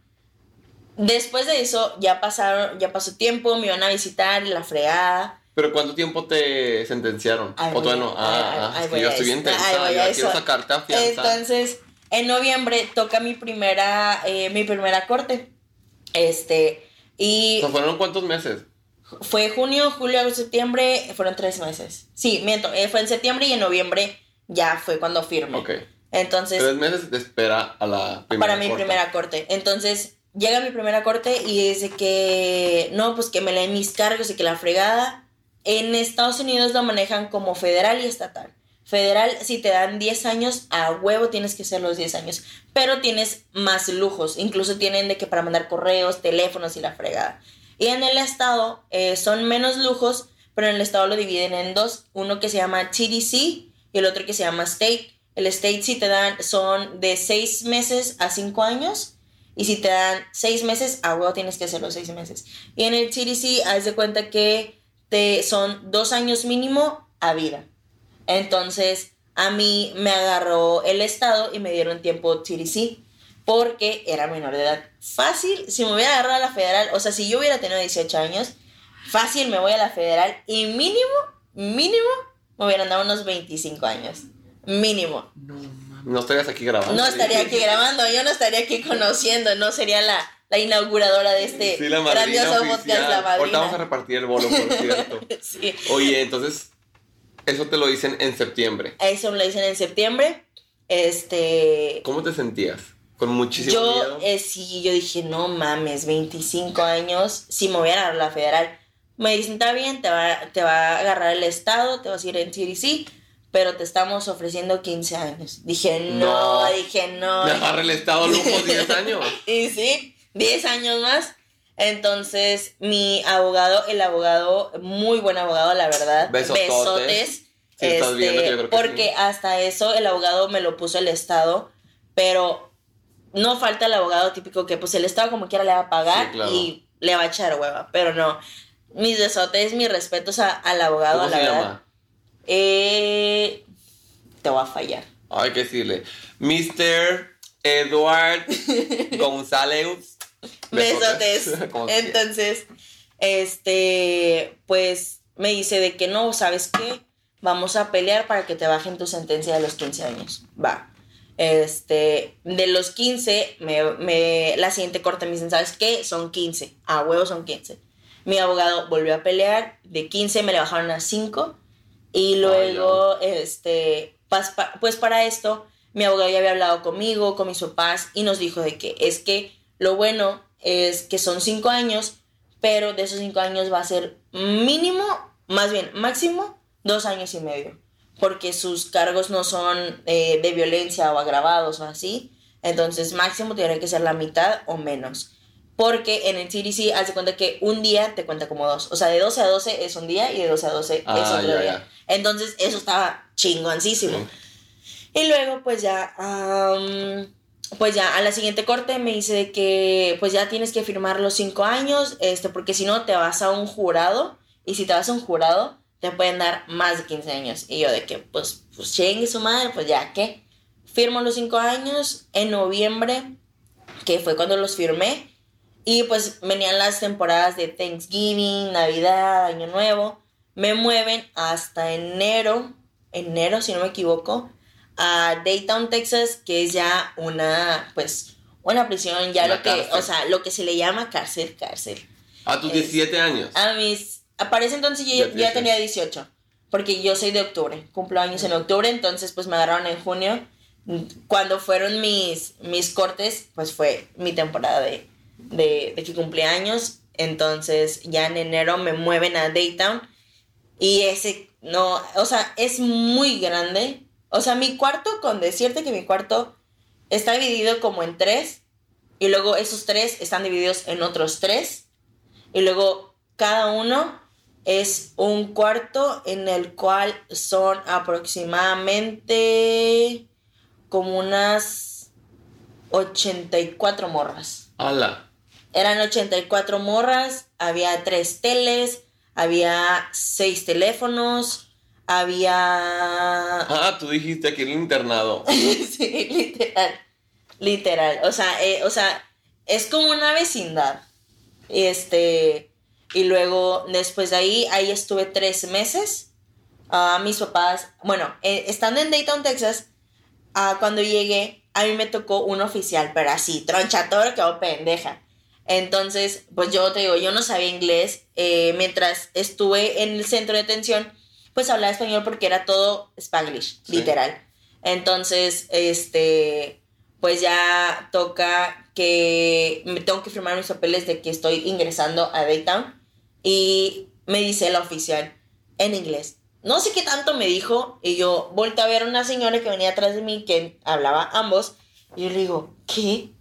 después 0.98 1.46
de 1.46 1.62
eso 1.62 1.96
ya 2.00 2.20
pasaron, 2.20 2.80
ya 2.80 2.92
pasó 2.92 3.16
tiempo, 3.16 3.56
me 3.58 3.68
iban 3.68 3.82
a 3.82 3.88
visitar 3.88 4.46
la 4.46 4.64
fregada. 4.64 5.42
¿Pero 5.56 5.72
cuánto 5.72 5.96
tiempo 5.96 6.26
te 6.26 6.86
sentenciaron? 6.86 7.56
¿O 7.74 7.82
todavía 7.82 8.04
no? 8.04 8.14
Ah, 8.18 8.74
ah 8.76 8.88
yo 8.98 9.10
estoy 9.10 9.26
bien 9.26 9.40
interesada, 9.40 9.92
yo 9.92 10.14
quiero 10.14 10.32
sacarte 10.32 10.74
a 10.74 10.82
fianza. 10.82 11.08
Entonces, 11.08 11.80
en 12.12 12.28
noviembre 12.28 12.90
toca 12.94 13.20
mi 13.22 13.34
primera, 13.34 14.22
eh, 14.26 14.50
mi 14.50 14.66
primera 14.66 15.08
corte. 15.08 15.52
Este, 16.14 16.87
y... 17.18 17.62
¿Fueron 17.72 17.98
cuántos 17.98 18.24
meses? 18.24 18.64
Fue 19.22 19.50
junio, 19.50 19.90
julio, 19.92 20.20
agosto, 20.20 20.42
septiembre, 20.42 21.12
fueron 21.16 21.36
tres 21.36 21.60
meses. 21.60 22.08
Sí, 22.14 22.42
miento, 22.44 22.72
eh, 22.74 22.88
fue 22.90 23.00
en 23.00 23.08
septiembre 23.08 23.48
y 23.48 23.54
en 23.54 23.60
noviembre 23.60 24.20
ya 24.48 24.82
fue 24.84 25.00
cuando 25.00 25.24
firmé. 25.24 25.58
Ok. 25.58 25.70
Entonces. 26.12 26.60
Tres 26.60 26.76
meses 26.76 27.12
de 27.12 27.18
espera 27.18 27.76
a 27.80 27.88
la 27.88 28.26
primera 28.28 28.54
Para 28.54 28.60
mi 28.60 28.74
primera 28.74 29.12
corte. 29.12 29.46
Entonces, 29.50 30.18
llega 30.34 30.60
mi 30.62 30.72
primera 30.72 31.04
corte 31.04 31.42
y 31.46 31.70
dice 31.70 31.90
que. 31.90 32.90
No, 32.94 33.16
pues 33.16 33.30
que 33.30 33.42
me 33.42 33.52
leen 33.52 33.74
mis 33.74 33.92
cargos 33.92 34.30
y 34.30 34.36
que 34.36 34.44
la 34.44 34.58
fregada. 34.58 35.24
En 35.64 35.96
Estados 35.96 36.40
Unidos 36.40 36.74
lo 36.74 36.84
manejan 36.84 37.28
como 37.28 37.56
federal 37.56 38.02
y 38.02 38.06
estatal. 38.06 38.54
Federal, 38.88 39.30
si 39.44 39.58
te 39.58 39.68
dan 39.68 40.00
10 40.00 40.26
años, 40.26 40.68
a 40.70 40.92
huevo 40.92 41.28
tienes 41.28 41.56
que 41.56 41.66
ser 41.66 41.82
los 41.82 41.98
10 41.98 42.16
años. 42.16 42.44
Pero 42.72 43.02
tienes 43.02 43.44
más 43.52 43.90
lujos. 43.90 44.38
Incluso 44.38 44.78
tienen 44.78 45.10
de 45.10 45.18
que 45.18 45.28
para 45.28 45.42
mandar 45.42 45.68
correos, 45.68 46.22
teléfonos 46.22 46.78
y 46.78 46.80
la 46.80 46.94
fregada. 46.94 47.42
Y 47.78 47.88
en 47.88 48.02
el 48.02 48.18
estado 48.18 48.86
eh, 48.90 49.18
son 49.18 49.44
menos 49.44 49.76
lujos, 49.76 50.30
pero 50.56 50.70
en 50.70 50.76
el 50.76 50.82
estado 50.82 51.08
lo 51.08 51.18
dividen 51.18 51.54
en 51.54 51.74
dos, 51.74 52.06
uno 52.14 52.40
que 52.40 52.48
se 52.48 52.58
llama 52.58 52.90
TDC 52.90 53.34
y 53.34 53.74
el 53.92 54.06
otro 54.06 54.26
que 54.26 54.34
se 54.34 54.44
llama 54.44 54.64
State. 54.64 55.12
El 55.36 55.48
State 55.48 55.84
si 55.84 55.96
te 56.00 56.08
dan 56.08 56.42
son 56.42 57.02
de 57.02 57.18
seis 57.18 57.66
meses 57.66 58.16
a 58.20 58.30
cinco 58.30 58.64
años 58.64 59.16
y 59.58 59.66
si 59.66 59.76
te 59.76 59.90
dan 59.90 60.24
seis 60.32 60.64
meses, 60.64 61.00
a 61.04 61.14
huevo 61.16 61.34
tienes 61.34 61.58
que 61.58 61.66
hacer 61.66 61.82
los 61.82 61.94
seis 61.94 62.08
meses. 62.12 62.46
Y 62.78 62.86
en 62.86 62.94
el 62.94 63.10
TDC 63.10 63.66
haz 63.68 63.84
de 63.84 63.96
cuenta 63.96 64.30
que 64.30 64.82
te 65.10 65.44
son 65.44 65.92
dos 65.92 66.14
años 66.14 66.46
mínimo 66.46 67.06
a 67.20 67.34
vida. 67.34 67.66
Entonces 68.28 69.12
a 69.36 69.52
mí 69.52 69.94
me 69.96 70.12
agarró 70.12 70.84
el 70.84 71.02
estado 71.02 71.52
y 71.54 71.60
me 71.60 71.72
dieron 71.72 72.02
tiempo 72.02 72.42
TDC 72.44 72.98
porque 73.46 74.04
era 74.08 74.28
menor 74.28 74.54
de 74.56 74.64
edad. 74.64 74.84
Fácil, 75.00 75.72
si 75.72 75.86
me 75.86 75.94
hubiera 75.94 76.14
agarrado 76.14 76.36
a 76.36 76.40
la 76.48 76.52
federal, 76.54 76.90
o 76.94 77.00
sea, 77.00 77.12
si 77.12 77.30
yo 77.30 77.40
hubiera 77.40 77.60
tenido 77.60 77.80
18 77.80 78.18
años, 78.18 78.54
fácil 79.10 79.50
me 79.50 79.60
voy 79.60 79.72
a 79.72 79.78
la 79.78 79.90
federal 79.90 80.36
y 80.48 80.66
mínimo, 80.66 81.00
mínimo, 81.54 82.10
me 82.58 82.66
hubieran 82.66 82.90
dado 82.90 83.04
unos 83.04 83.24
25 83.26 83.86
años. 83.86 84.24
Mínimo. 84.66 85.32
No, 85.36 85.56
no 86.04 86.20
estarías 86.20 86.50
aquí 86.50 86.66
grabando. 86.66 86.94
No 86.96 87.06
estaría 87.08 87.40
aquí 87.40 87.58
grabando, 87.58 88.04
yo 88.12 88.24
no 88.24 88.30
estaría 88.32 88.60
aquí 88.60 88.82
conociendo, 88.82 89.56
no 89.56 89.72
sería 89.72 90.02
la, 90.02 90.20
la 90.50 90.58
inauguradora 90.58 91.32
de 91.32 91.46
este 91.46 91.78
Sí, 91.78 91.88
la 91.88 92.02
madrina 92.02 92.22
grandioso 92.26 92.52
oficial. 92.64 92.78
podcast, 92.78 93.10
la 93.10 93.18
Ahorita 93.36 93.58
vamos 93.60 93.74
a 93.74 93.78
madrina. 93.78 93.78
repartir 93.78 94.18
el 94.18 94.26
bolo, 94.26 94.50
por 94.50 94.74
cierto. 94.74 95.20
Sí. 95.42 95.74
Oye, 95.92 96.22
entonces, 96.22 96.72
eso 97.48 97.66
te 97.68 97.78
lo 97.78 97.88
dicen 97.88 98.16
en 98.20 98.38
septiembre. 98.38 98.96
Eso 99.00 99.32
me 99.32 99.40
lo 99.40 99.46
dicen 99.46 99.64
en 99.64 99.76
septiembre. 99.76 100.46
Este. 100.88 102.02
¿Cómo 102.04 102.24
te 102.24 102.34
sentías? 102.34 102.80
Con 103.18 103.30
muchísimo 103.30 103.74
Yo, 103.74 103.82
miedo. 103.94 104.20
eh, 104.22 104.38
sí, 104.40 104.84
yo 104.84 104.92
dije, 104.92 105.24
no 105.24 105.48
mames, 105.48 106.06
25 106.06 106.82
años, 106.84 107.46
si 107.50 107.68
me 107.68 107.78
voy 107.78 107.90
a 107.90 108.14
la 108.14 108.30
federal. 108.30 108.78
Me 109.18 109.36
dicen, 109.36 109.54
está 109.54 109.74
bien, 109.74 110.02
te 110.04 110.10
va, 110.12 110.38
te 110.54 110.62
va 110.62 110.90
a 110.96 111.00
agarrar 111.00 111.36
el 111.36 111.42
estado, 111.44 112.02
te 112.02 112.10
vas 112.10 112.24
a 112.24 112.28
ir 112.30 112.38
en 112.38 112.52
CDC, 112.52 113.10
pero 113.50 113.76
te 113.76 113.84
estamos 113.84 114.28
ofreciendo 114.28 114.84
15 114.84 115.16
años. 115.16 115.66
Dije, 115.66 116.00
no, 116.14 116.66
No. 116.68 116.72
dije, 116.76 117.08
no. 117.20 117.46
Me 117.46 117.52
agarra 117.52 117.82
el 117.82 117.90
estado 117.90 118.28
lujo 118.28 118.44
10 118.66 118.90
años. 118.92 119.26
Y 119.48 119.70
sí, 119.70 120.16
10 120.36 120.66
años 120.66 121.02
más. 121.02 121.34
Entonces, 121.78 122.74
mi 122.80 123.24
abogado, 123.26 123.86
el 123.88 124.02
abogado, 124.02 124.72
muy 124.82 125.20
buen 125.20 125.38
abogado, 125.38 125.74
la 125.76 125.86
verdad. 125.88 126.30
Besototes. 126.32 126.68
Besotes. 126.68 127.44
Si 127.80 127.86
estás 127.86 128.16
viendo, 128.16 128.42
que 128.42 128.50
yo 128.50 128.58
creo 128.58 128.70
que 128.72 128.76
porque 128.76 129.04
sí. 129.04 129.14
hasta 129.16 129.62
eso 129.62 129.94
el 129.94 130.08
abogado 130.08 130.50
me 130.50 130.60
lo 130.62 130.76
puso 130.78 130.98
el 130.98 131.08
Estado, 131.08 131.72
pero 132.16 132.74
no 133.34 133.60
falta 133.60 133.86
el 133.86 133.94
abogado 133.94 134.32
típico 134.34 134.66
que 134.66 134.78
pues 134.78 134.96
el 134.96 135.06
Estado 135.06 135.30
como 135.30 135.48
quiera 135.48 135.64
le 135.64 135.72
va 135.72 135.82
a 135.82 135.90
pagar 135.90 136.26
Sí, 136.28 136.32
claro. 136.34 136.52
y 136.52 136.88
le 137.00 137.16
va 137.16 137.22
a 137.22 137.26
echar 137.28 137.60
hueva, 137.60 137.90
pero 137.94 138.16
no. 138.16 138.40
Mis 138.96 139.20
besotes, 139.20 139.74
mis 139.74 139.90
respetos 139.90 140.40
a- 140.40 140.50
al 140.50 140.82
abogado, 140.82 141.20
¿Cómo 141.20 141.30
la 141.30 141.38
se 141.38 141.44
verdad. 141.44 141.62
llama? 141.62 141.84
Eh, 142.48 143.64
te 144.42 144.50
voy 144.50 144.64
a 144.64 144.66
fallar. 144.66 145.04
Hay 145.30 145.52
que 145.54 145.64
decirle. 145.66 146.04
Mr. 146.40 147.28
Edward 147.62 148.46
González. 149.20 150.17
Besotes. 150.72 151.44
Quiera. 151.72 151.98
Entonces, 151.98 152.66
este, 153.20 154.58
pues 154.66 155.22
me 155.36 155.50
dice 155.50 155.80
de 155.80 155.96
que 155.96 156.08
no, 156.08 156.34
¿sabes 156.34 156.68
qué? 156.70 157.02
Vamos 157.42 157.76
a 157.76 157.92
pelear 157.92 158.28
para 158.28 158.46
que 158.48 158.56
te 158.56 158.68
bajen 158.68 158.98
tu 158.98 159.06
sentencia 159.08 159.54
de 159.56 159.62
los 159.62 159.76
15 159.76 160.04
años. 160.04 160.44
Va. 160.64 160.92
Este, 161.38 162.40
de 162.44 162.68
los 162.68 162.90
15, 162.92 163.58
me, 163.60 163.84
me- 163.94 164.56
la 164.58 164.72
siguiente 164.72 165.02
corte 165.04 165.26
me 165.28 165.34
dicen, 165.34 165.52
¿sabes 165.52 165.74
qué? 165.78 166.04
Son 166.04 166.32
15. 166.32 166.74
A 166.86 167.02
huevo 167.04 167.26
son 167.28 167.46
15. 167.46 167.78
Mi 168.26 168.40
abogado 168.40 168.90
volvió 168.90 169.14
a 169.16 169.24
pelear, 169.24 169.80
de 169.84 170.10
15 170.10 170.42
me 170.44 170.52
le 170.52 170.60
bajaron 170.60 170.90
a 170.92 171.00
5 171.00 171.56
y 172.12 172.38
luego, 172.38 173.20
este, 173.22 174.18
pas- 174.30 174.54
pues 174.82 174.96
para 174.96 175.26
esto, 175.26 175.68
mi 175.94 176.04
abogado 176.06 176.30
ya 176.32 176.40
había 176.40 176.52
hablado 176.52 176.82
conmigo, 176.82 177.36
con 177.36 177.48
mis 177.48 177.60
papás 177.60 178.10
y 178.16 178.24
nos 178.24 178.40
dijo 178.40 178.62
de 178.62 178.78
que 178.80 178.96
es 179.00 179.20
que 179.20 179.56
lo 179.78 179.96
bueno 179.96 180.42
es 180.62 181.04
que 181.04 181.18
son 181.18 181.42
5 181.42 181.70
años, 181.70 182.16
pero 182.62 182.94
de 182.94 183.04
esos 183.04 183.20
5 183.20 183.40
años 183.40 183.72
va 183.72 183.80
a 183.80 183.84
ser 183.86 184.18
mínimo, 184.32 185.04
más 185.48 185.72
bien 185.72 185.92
máximo, 185.94 186.60
2 186.84 187.06
años 187.06 187.34
y 187.34 187.40
medio, 187.40 187.80
porque 188.20 188.54
sus 188.54 188.88
cargos 188.92 189.30
no 189.30 189.44
son 189.44 190.02
eh, 190.06 190.40
de 190.42 190.52
violencia 190.54 191.14
o 191.14 191.20
agravados 191.20 191.80
o 191.80 191.84
así, 191.86 192.32
entonces 192.64 193.14
máximo 193.14 193.56
tiene 193.56 193.80
que 193.80 193.88
ser 193.88 194.02
la 194.02 194.14
mitad 194.14 194.62
o 194.66 194.78
menos. 194.78 195.34
Porque 195.76 196.32
en 196.32 196.38
el 196.38 196.48
CDC, 196.48 196.92
haz 196.96 197.06
de 197.06 197.14
cuenta 197.14 197.36
que 197.38 197.60
un 197.62 197.84
día 197.84 198.16
te 198.16 198.26
cuenta 198.26 198.50
como 198.50 198.66
dos. 198.66 198.92
O 198.92 198.96
sea, 198.96 199.10
de 199.10 199.20
12 199.20 199.42
a 199.42 199.48
12 199.48 199.86
es 199.86 199.96
un 199.96 200.08
día 200.08 200.32
y 200.32 200.42
de 200.42 200.48
12 200.48 200.66
a 200.66 200.70
12 200.72 200.96
es 200.96 201.04
Ah, 201.06 201.36
otro 201.38 201.48
ya, 201.50 201.62
día. 201.62 201.72
ya. 202.08 202.16
Entonces, 202.16 202.56
eso 202.58 202.80
estaba 202.80 203.30
chingoncísimo. 203.36 204.18
Sí. 204.84 205.10
Y 205.14 205.28
luego, 205.28 205.62
pues 205.64 205.84
ya, 205.84 206.16
pues 207.78 207.96
ya 207.96 208.16
a 208.18 208.22
la 208.22 208.32
siguiente 208.32 208.66
corte 208.66 209.00
me 209.00 209.14
dice 209.14 209.34
de 209.34 209.52
que 209.52 210.18
pues 210.20 210.34
ya 210.34 210.50
tienes 210.50 210.72
que 210.72 210.84
firmar 210.84 211.20
los 211.20 211.34
cinco 211.34 211.64
años, 211.64 212.18
este, 212.20 212.50
porque 212.50 212.74
si 212.74 212.86
no 212.86 213.04
te 213.06 213.16
vas 213.16 213.42
a 213.42 213.52
un 213.52 213.68
jurado 213.68 214.38
y 214.66 214.76
si 214.76 214.86
te 214.86 214.94
vas 214.94 215.10
a 215.10 215.14
un 215.14 215.22
jurado 215.22 215.78
te 216.00 216.12
pueden 216.12 216.38
dar 216.40 216.64
más 216.68 216.98
de 217.00 217.06
15 217.06 217.32
años. 217.32 217.66
Y 217.68 217.80
yo 217.80 217.92
de 217.92 218.06
que, 218.06 218.20
pues, 218.20 218.66
pues 218.76 218.94
chingue 218.94 219.28
su 219.28 219.40
madre, 219.40 219.72
pues 219.74 219.88
ya, 219.88 220.14
¿qué? 220.14 220.44
Firmo 220.86 221.22
los 221.22 221.36
cinco 221.36 221.58
años 221.58 222.28
en 222.34 222.52
noviembre, 222.52 223.38
que 224.06 224.20
fue 224.20 224.36
cuando 224.36 224.58
los 224.58 224.76
firmé. 224.76 225.34
Y 225.86 226.04
pues 226.04 226.42
venían 226.42 226.78
las 226.78 227.00
temporadas 227.00 227.56
de 227.56 227.70
Thanksgiving, 227.70 228.74
Navidad, 228.74 229.46
Año 229.46 229.68
Nuevo. 229.68 230.22
Me 230.54 230.74
mueven 230.74 231.26
hasta 231.34 231.94
enero, 231.94 232.74
enero 233.14 233.62
si 233.62 233.74
no 233.74 233.80
me 233.80 233.88
equivoco, 233.88 234.52
a 234.98 235.42
Daytown, 235.46 235.90
Texas, 235.90 236.40
que 236.46 236.64
es 236.64 236.74
ya 236.74 237.14
una, 237.18 237.92
pues, 237.94 238.36
una 238.64 238.88
prisión, 238.88 239.32
ya 239.34 239.46
Una 239.46 239.56
lo 239.56 239.64
que, 239.64 239.70
cárcel. 239.70 239.90
o 239.94 240.02
sea, 240.02 240.26
lo 240.26 240.44
que 240.44 240.52
se 240.52 240.64
le 240.64 240.76
llama 240.76 241.10
cárcel, 241.10 241.56
cárcel. 241.60 242.00
A 242.46 242.60
tus 242.60 242.72
Es- 242.74 242.92
17 242.92 243.20
años. 243.20 243.50
A 243.56 243.74
mis, 243.74 244.22
aparece 244.38 244.76
entonces 244.76 245.06
yo 245.08 245.28
Ya 245.36 245.54
tenía 245.54 245.76
18, 245.78 246.28
porque 246.70 247.02
yo 247.02 247.16
soy 247.16 247.32
de 247.32 247.42
octubre, 247.42 247.88
cumplo 247.94 248.20
años 248.22 248.44
en 248.44 248.54
octubre, 248.54 248.90
entonces 248.90 249.32
pues 249.32 249.48
me 249.48 249.56
agarraron 249.56 249.88
en 249.88 250.00
junio. 250.04 250.46
Cuando 251.28 251.60
fueron 251.60 252.00
mis, 252.00 252.54
mis 252.62 252.92
cortes, 252.94 253.48
pues 253.56 253.74
fue 253.74 254.08
mi 254.16 254.32
temporada 254.34 254.80
de, 254.80 255.06
de, 255.38 255.94
de 255.96 256.04
que 256.04 256.14
cumplí 256.14 256.42
años. 256.44 257.00
Entonces 257.16 258.02
ya 258.04 258.28
en 258.28 258.38
enero 258.38 258.78
me 258.78 258.94
mueven 258.94 259.36
a 259.36 259.50
Daytown 259.50 260.02
y 260.80 261.02
ese, 261.02 261.50
no, 261.62 262.00
o 262.16 262.26
sea, 262.26 262.54
es 262.56 262.80
muy 262.80 263.40
grande. 263.40 264.07
O 264.30 264.42
sea, 264.42 264.56
mi 264.56 264.78
cuarto, 264.78 265.22
con 265.22 265.40
decirte 265.40 265.84
que 265.84 265.92
mi 265.92 266.06
cuarto 266.06 266.56
está 267.10 267.34
dividido 267.34 267.80
como 267.80 268.02
en 268.04 268.18
tres 268.18 268.64
y 269.20 269.30
luego 269.30 269.56
esos 269.56 269.86
tres 269.86 270.22
están 270.22 270.44
divididos 270.44 270.88
en 270.88 271.02
otros 271.02 271.40
tres 271.40 271.88
y 272.54 272.62
luego 272.62 273.16
cada 273.36 273.72
uno 273.72 274.22
es 274.66 275.14
un 275.16 275.54
cuarto 275.54 276.22
en 276.26 276.50
el 276.50 276.76
cual 276.76 277.16
son 277.30 277.80
aproximadamente 277.86 280.28
como 280.90 281.18
unas 281.18 282.12
84 282.92 284.10
morras. 284.10 284.72
Ala. 284.78 285.32
Eran 285.74 286.00
84 286.02 286.80
morras, 286.80 287.48
había 287.60 288.04
tres 288.04 288.42
teles, 288.42 289.04
había 289.36 290.10
seis 290.12 290.66
teléfonos, 290.66 291.67
había... 292.08 293.60
Ah, 293.62 293.98
tú 294.00 294.10
dijiste 294.10 294.48
aquí 294.48 294.64
el 294.64 294.70
internado. 294.70 295.44
sí, 295.50 296.28
literal. 296.32 297.00
Literal. 297.60 298.20
O 298.24 298.32
sea, 298.32 298.64
eh, 298.64 298.84
o 298.84 298.90
sea, 298.90 299.24
es 299.66 299.88
como 299.88 300.10
una 300.10 300.34
vecindad. 300.34 301.02
Este. 301.70 302.72
Y 303.14 303.24
luego, 303.26 303.86
después 303.92 304.30
de 304.32 304.38
ahí, 304.38 304.68
ahí 304.72 304.92
estuve 304.92 305.26
tres 305.26 305.68
meses. 305.70 306.32
Ah, 306.90 307.20
mis 307.24 307.38
papás, 307.38 307.90
bueno, 308.04 308.34
eh, 308.42 308.66
estando 308.68 309.02
en 309.02 309.12
Dayton, 309.12 309.44
Texas, 309.44 309.88
ah, 310.54 310.78
cuando 310.80 311.02
llegué, 311.02 311.64
a 311.74 311.84
mí 311.84 311.94
me 311.94 312.06
tocó 312.06 312.46
un 312.46 312.62
oficial, 312.62 313.12
pero 313.14 313.30
así, 313.32 313.62
troncha 313.62 314.10
todo, 314.10 314.34
quedó 314.36 314.60
pendeja. 314.60 315.22
Entonces, 315.66 316.46
pues 316.56 316.72
yo 316.72 316.94
te 316.94 317.02
digo, 317.02 317.18
yo 317.18 317.32
no 317.32 317.42
sabía 317.42 317.68
inglés. 317.68 318.28
eh, 318.36 318.74
mientras 318.78 319.30
estuve 319.34 320.04
en 320.04 320.12
el 320.16 320.26
centro 320.26 320.56
de 320.56 320.64
detención, 320.64 321.12
pues 321.58 321.72
hablaba 321.72 321.92
español 321.92 322.24
porque 322.24 322.46
era 322.46 322.66
todo 322.66 323.12
spanglish, 323.18 323.82
Sí. 323.82 323.94
literal. 323.94 324.46
Entonces, 324.84 325.66
este, 325.72 326.84
pues 327.20 327.42
ya 327.42 328.10
toca 328.12 328.92
que 328.94 329.82
me 329.88 330.02
tengo 330.02 330.22
que 330.22 330.30
firmar 330.30 330.56
mis 330.56 330.68
papeles 330.68 331.08
de 331.08 331.20
que 331.20 331.32
estoy 331.32 331.68
ingresando 331.68 332.30
a 332.32 332.44
Daytown. 332.44 333.02
Y 333.42 334.10
me 334.28 334.38
dice 334.38 334.70
la 334.70 334.82
oficial 334.82 335.36
en 335.80 335.96
inglés. 335.96 336.38
No 336.62 336.80
sé 336.80 336.92
qué 336.92 337.02
tanto 337.02 337.34
me 337.34 337.48
dijo. 337.48 337.98
Y 338.04 338.18
yo 338.18 338.52
volteé 338.54 338.84
a 338.84 338.88
ver 338.88 339.02
a 339.02 339.08
una 339.08 339.24
señora 339.24 339.60
que 339.60 339.68
venía 339.68 339.90
atrás 339.90 340.14
de 340.14 340.22
mí 340.22 340.46
que 340.46 340.78
hablaba 340.84 341.28
ambos. 341.34 341.74
Y 342.16 342.26
yo 342.26 342.30
le 342.30 342.38
digo, 342.38 342.76
¿qué? 342.86 343.32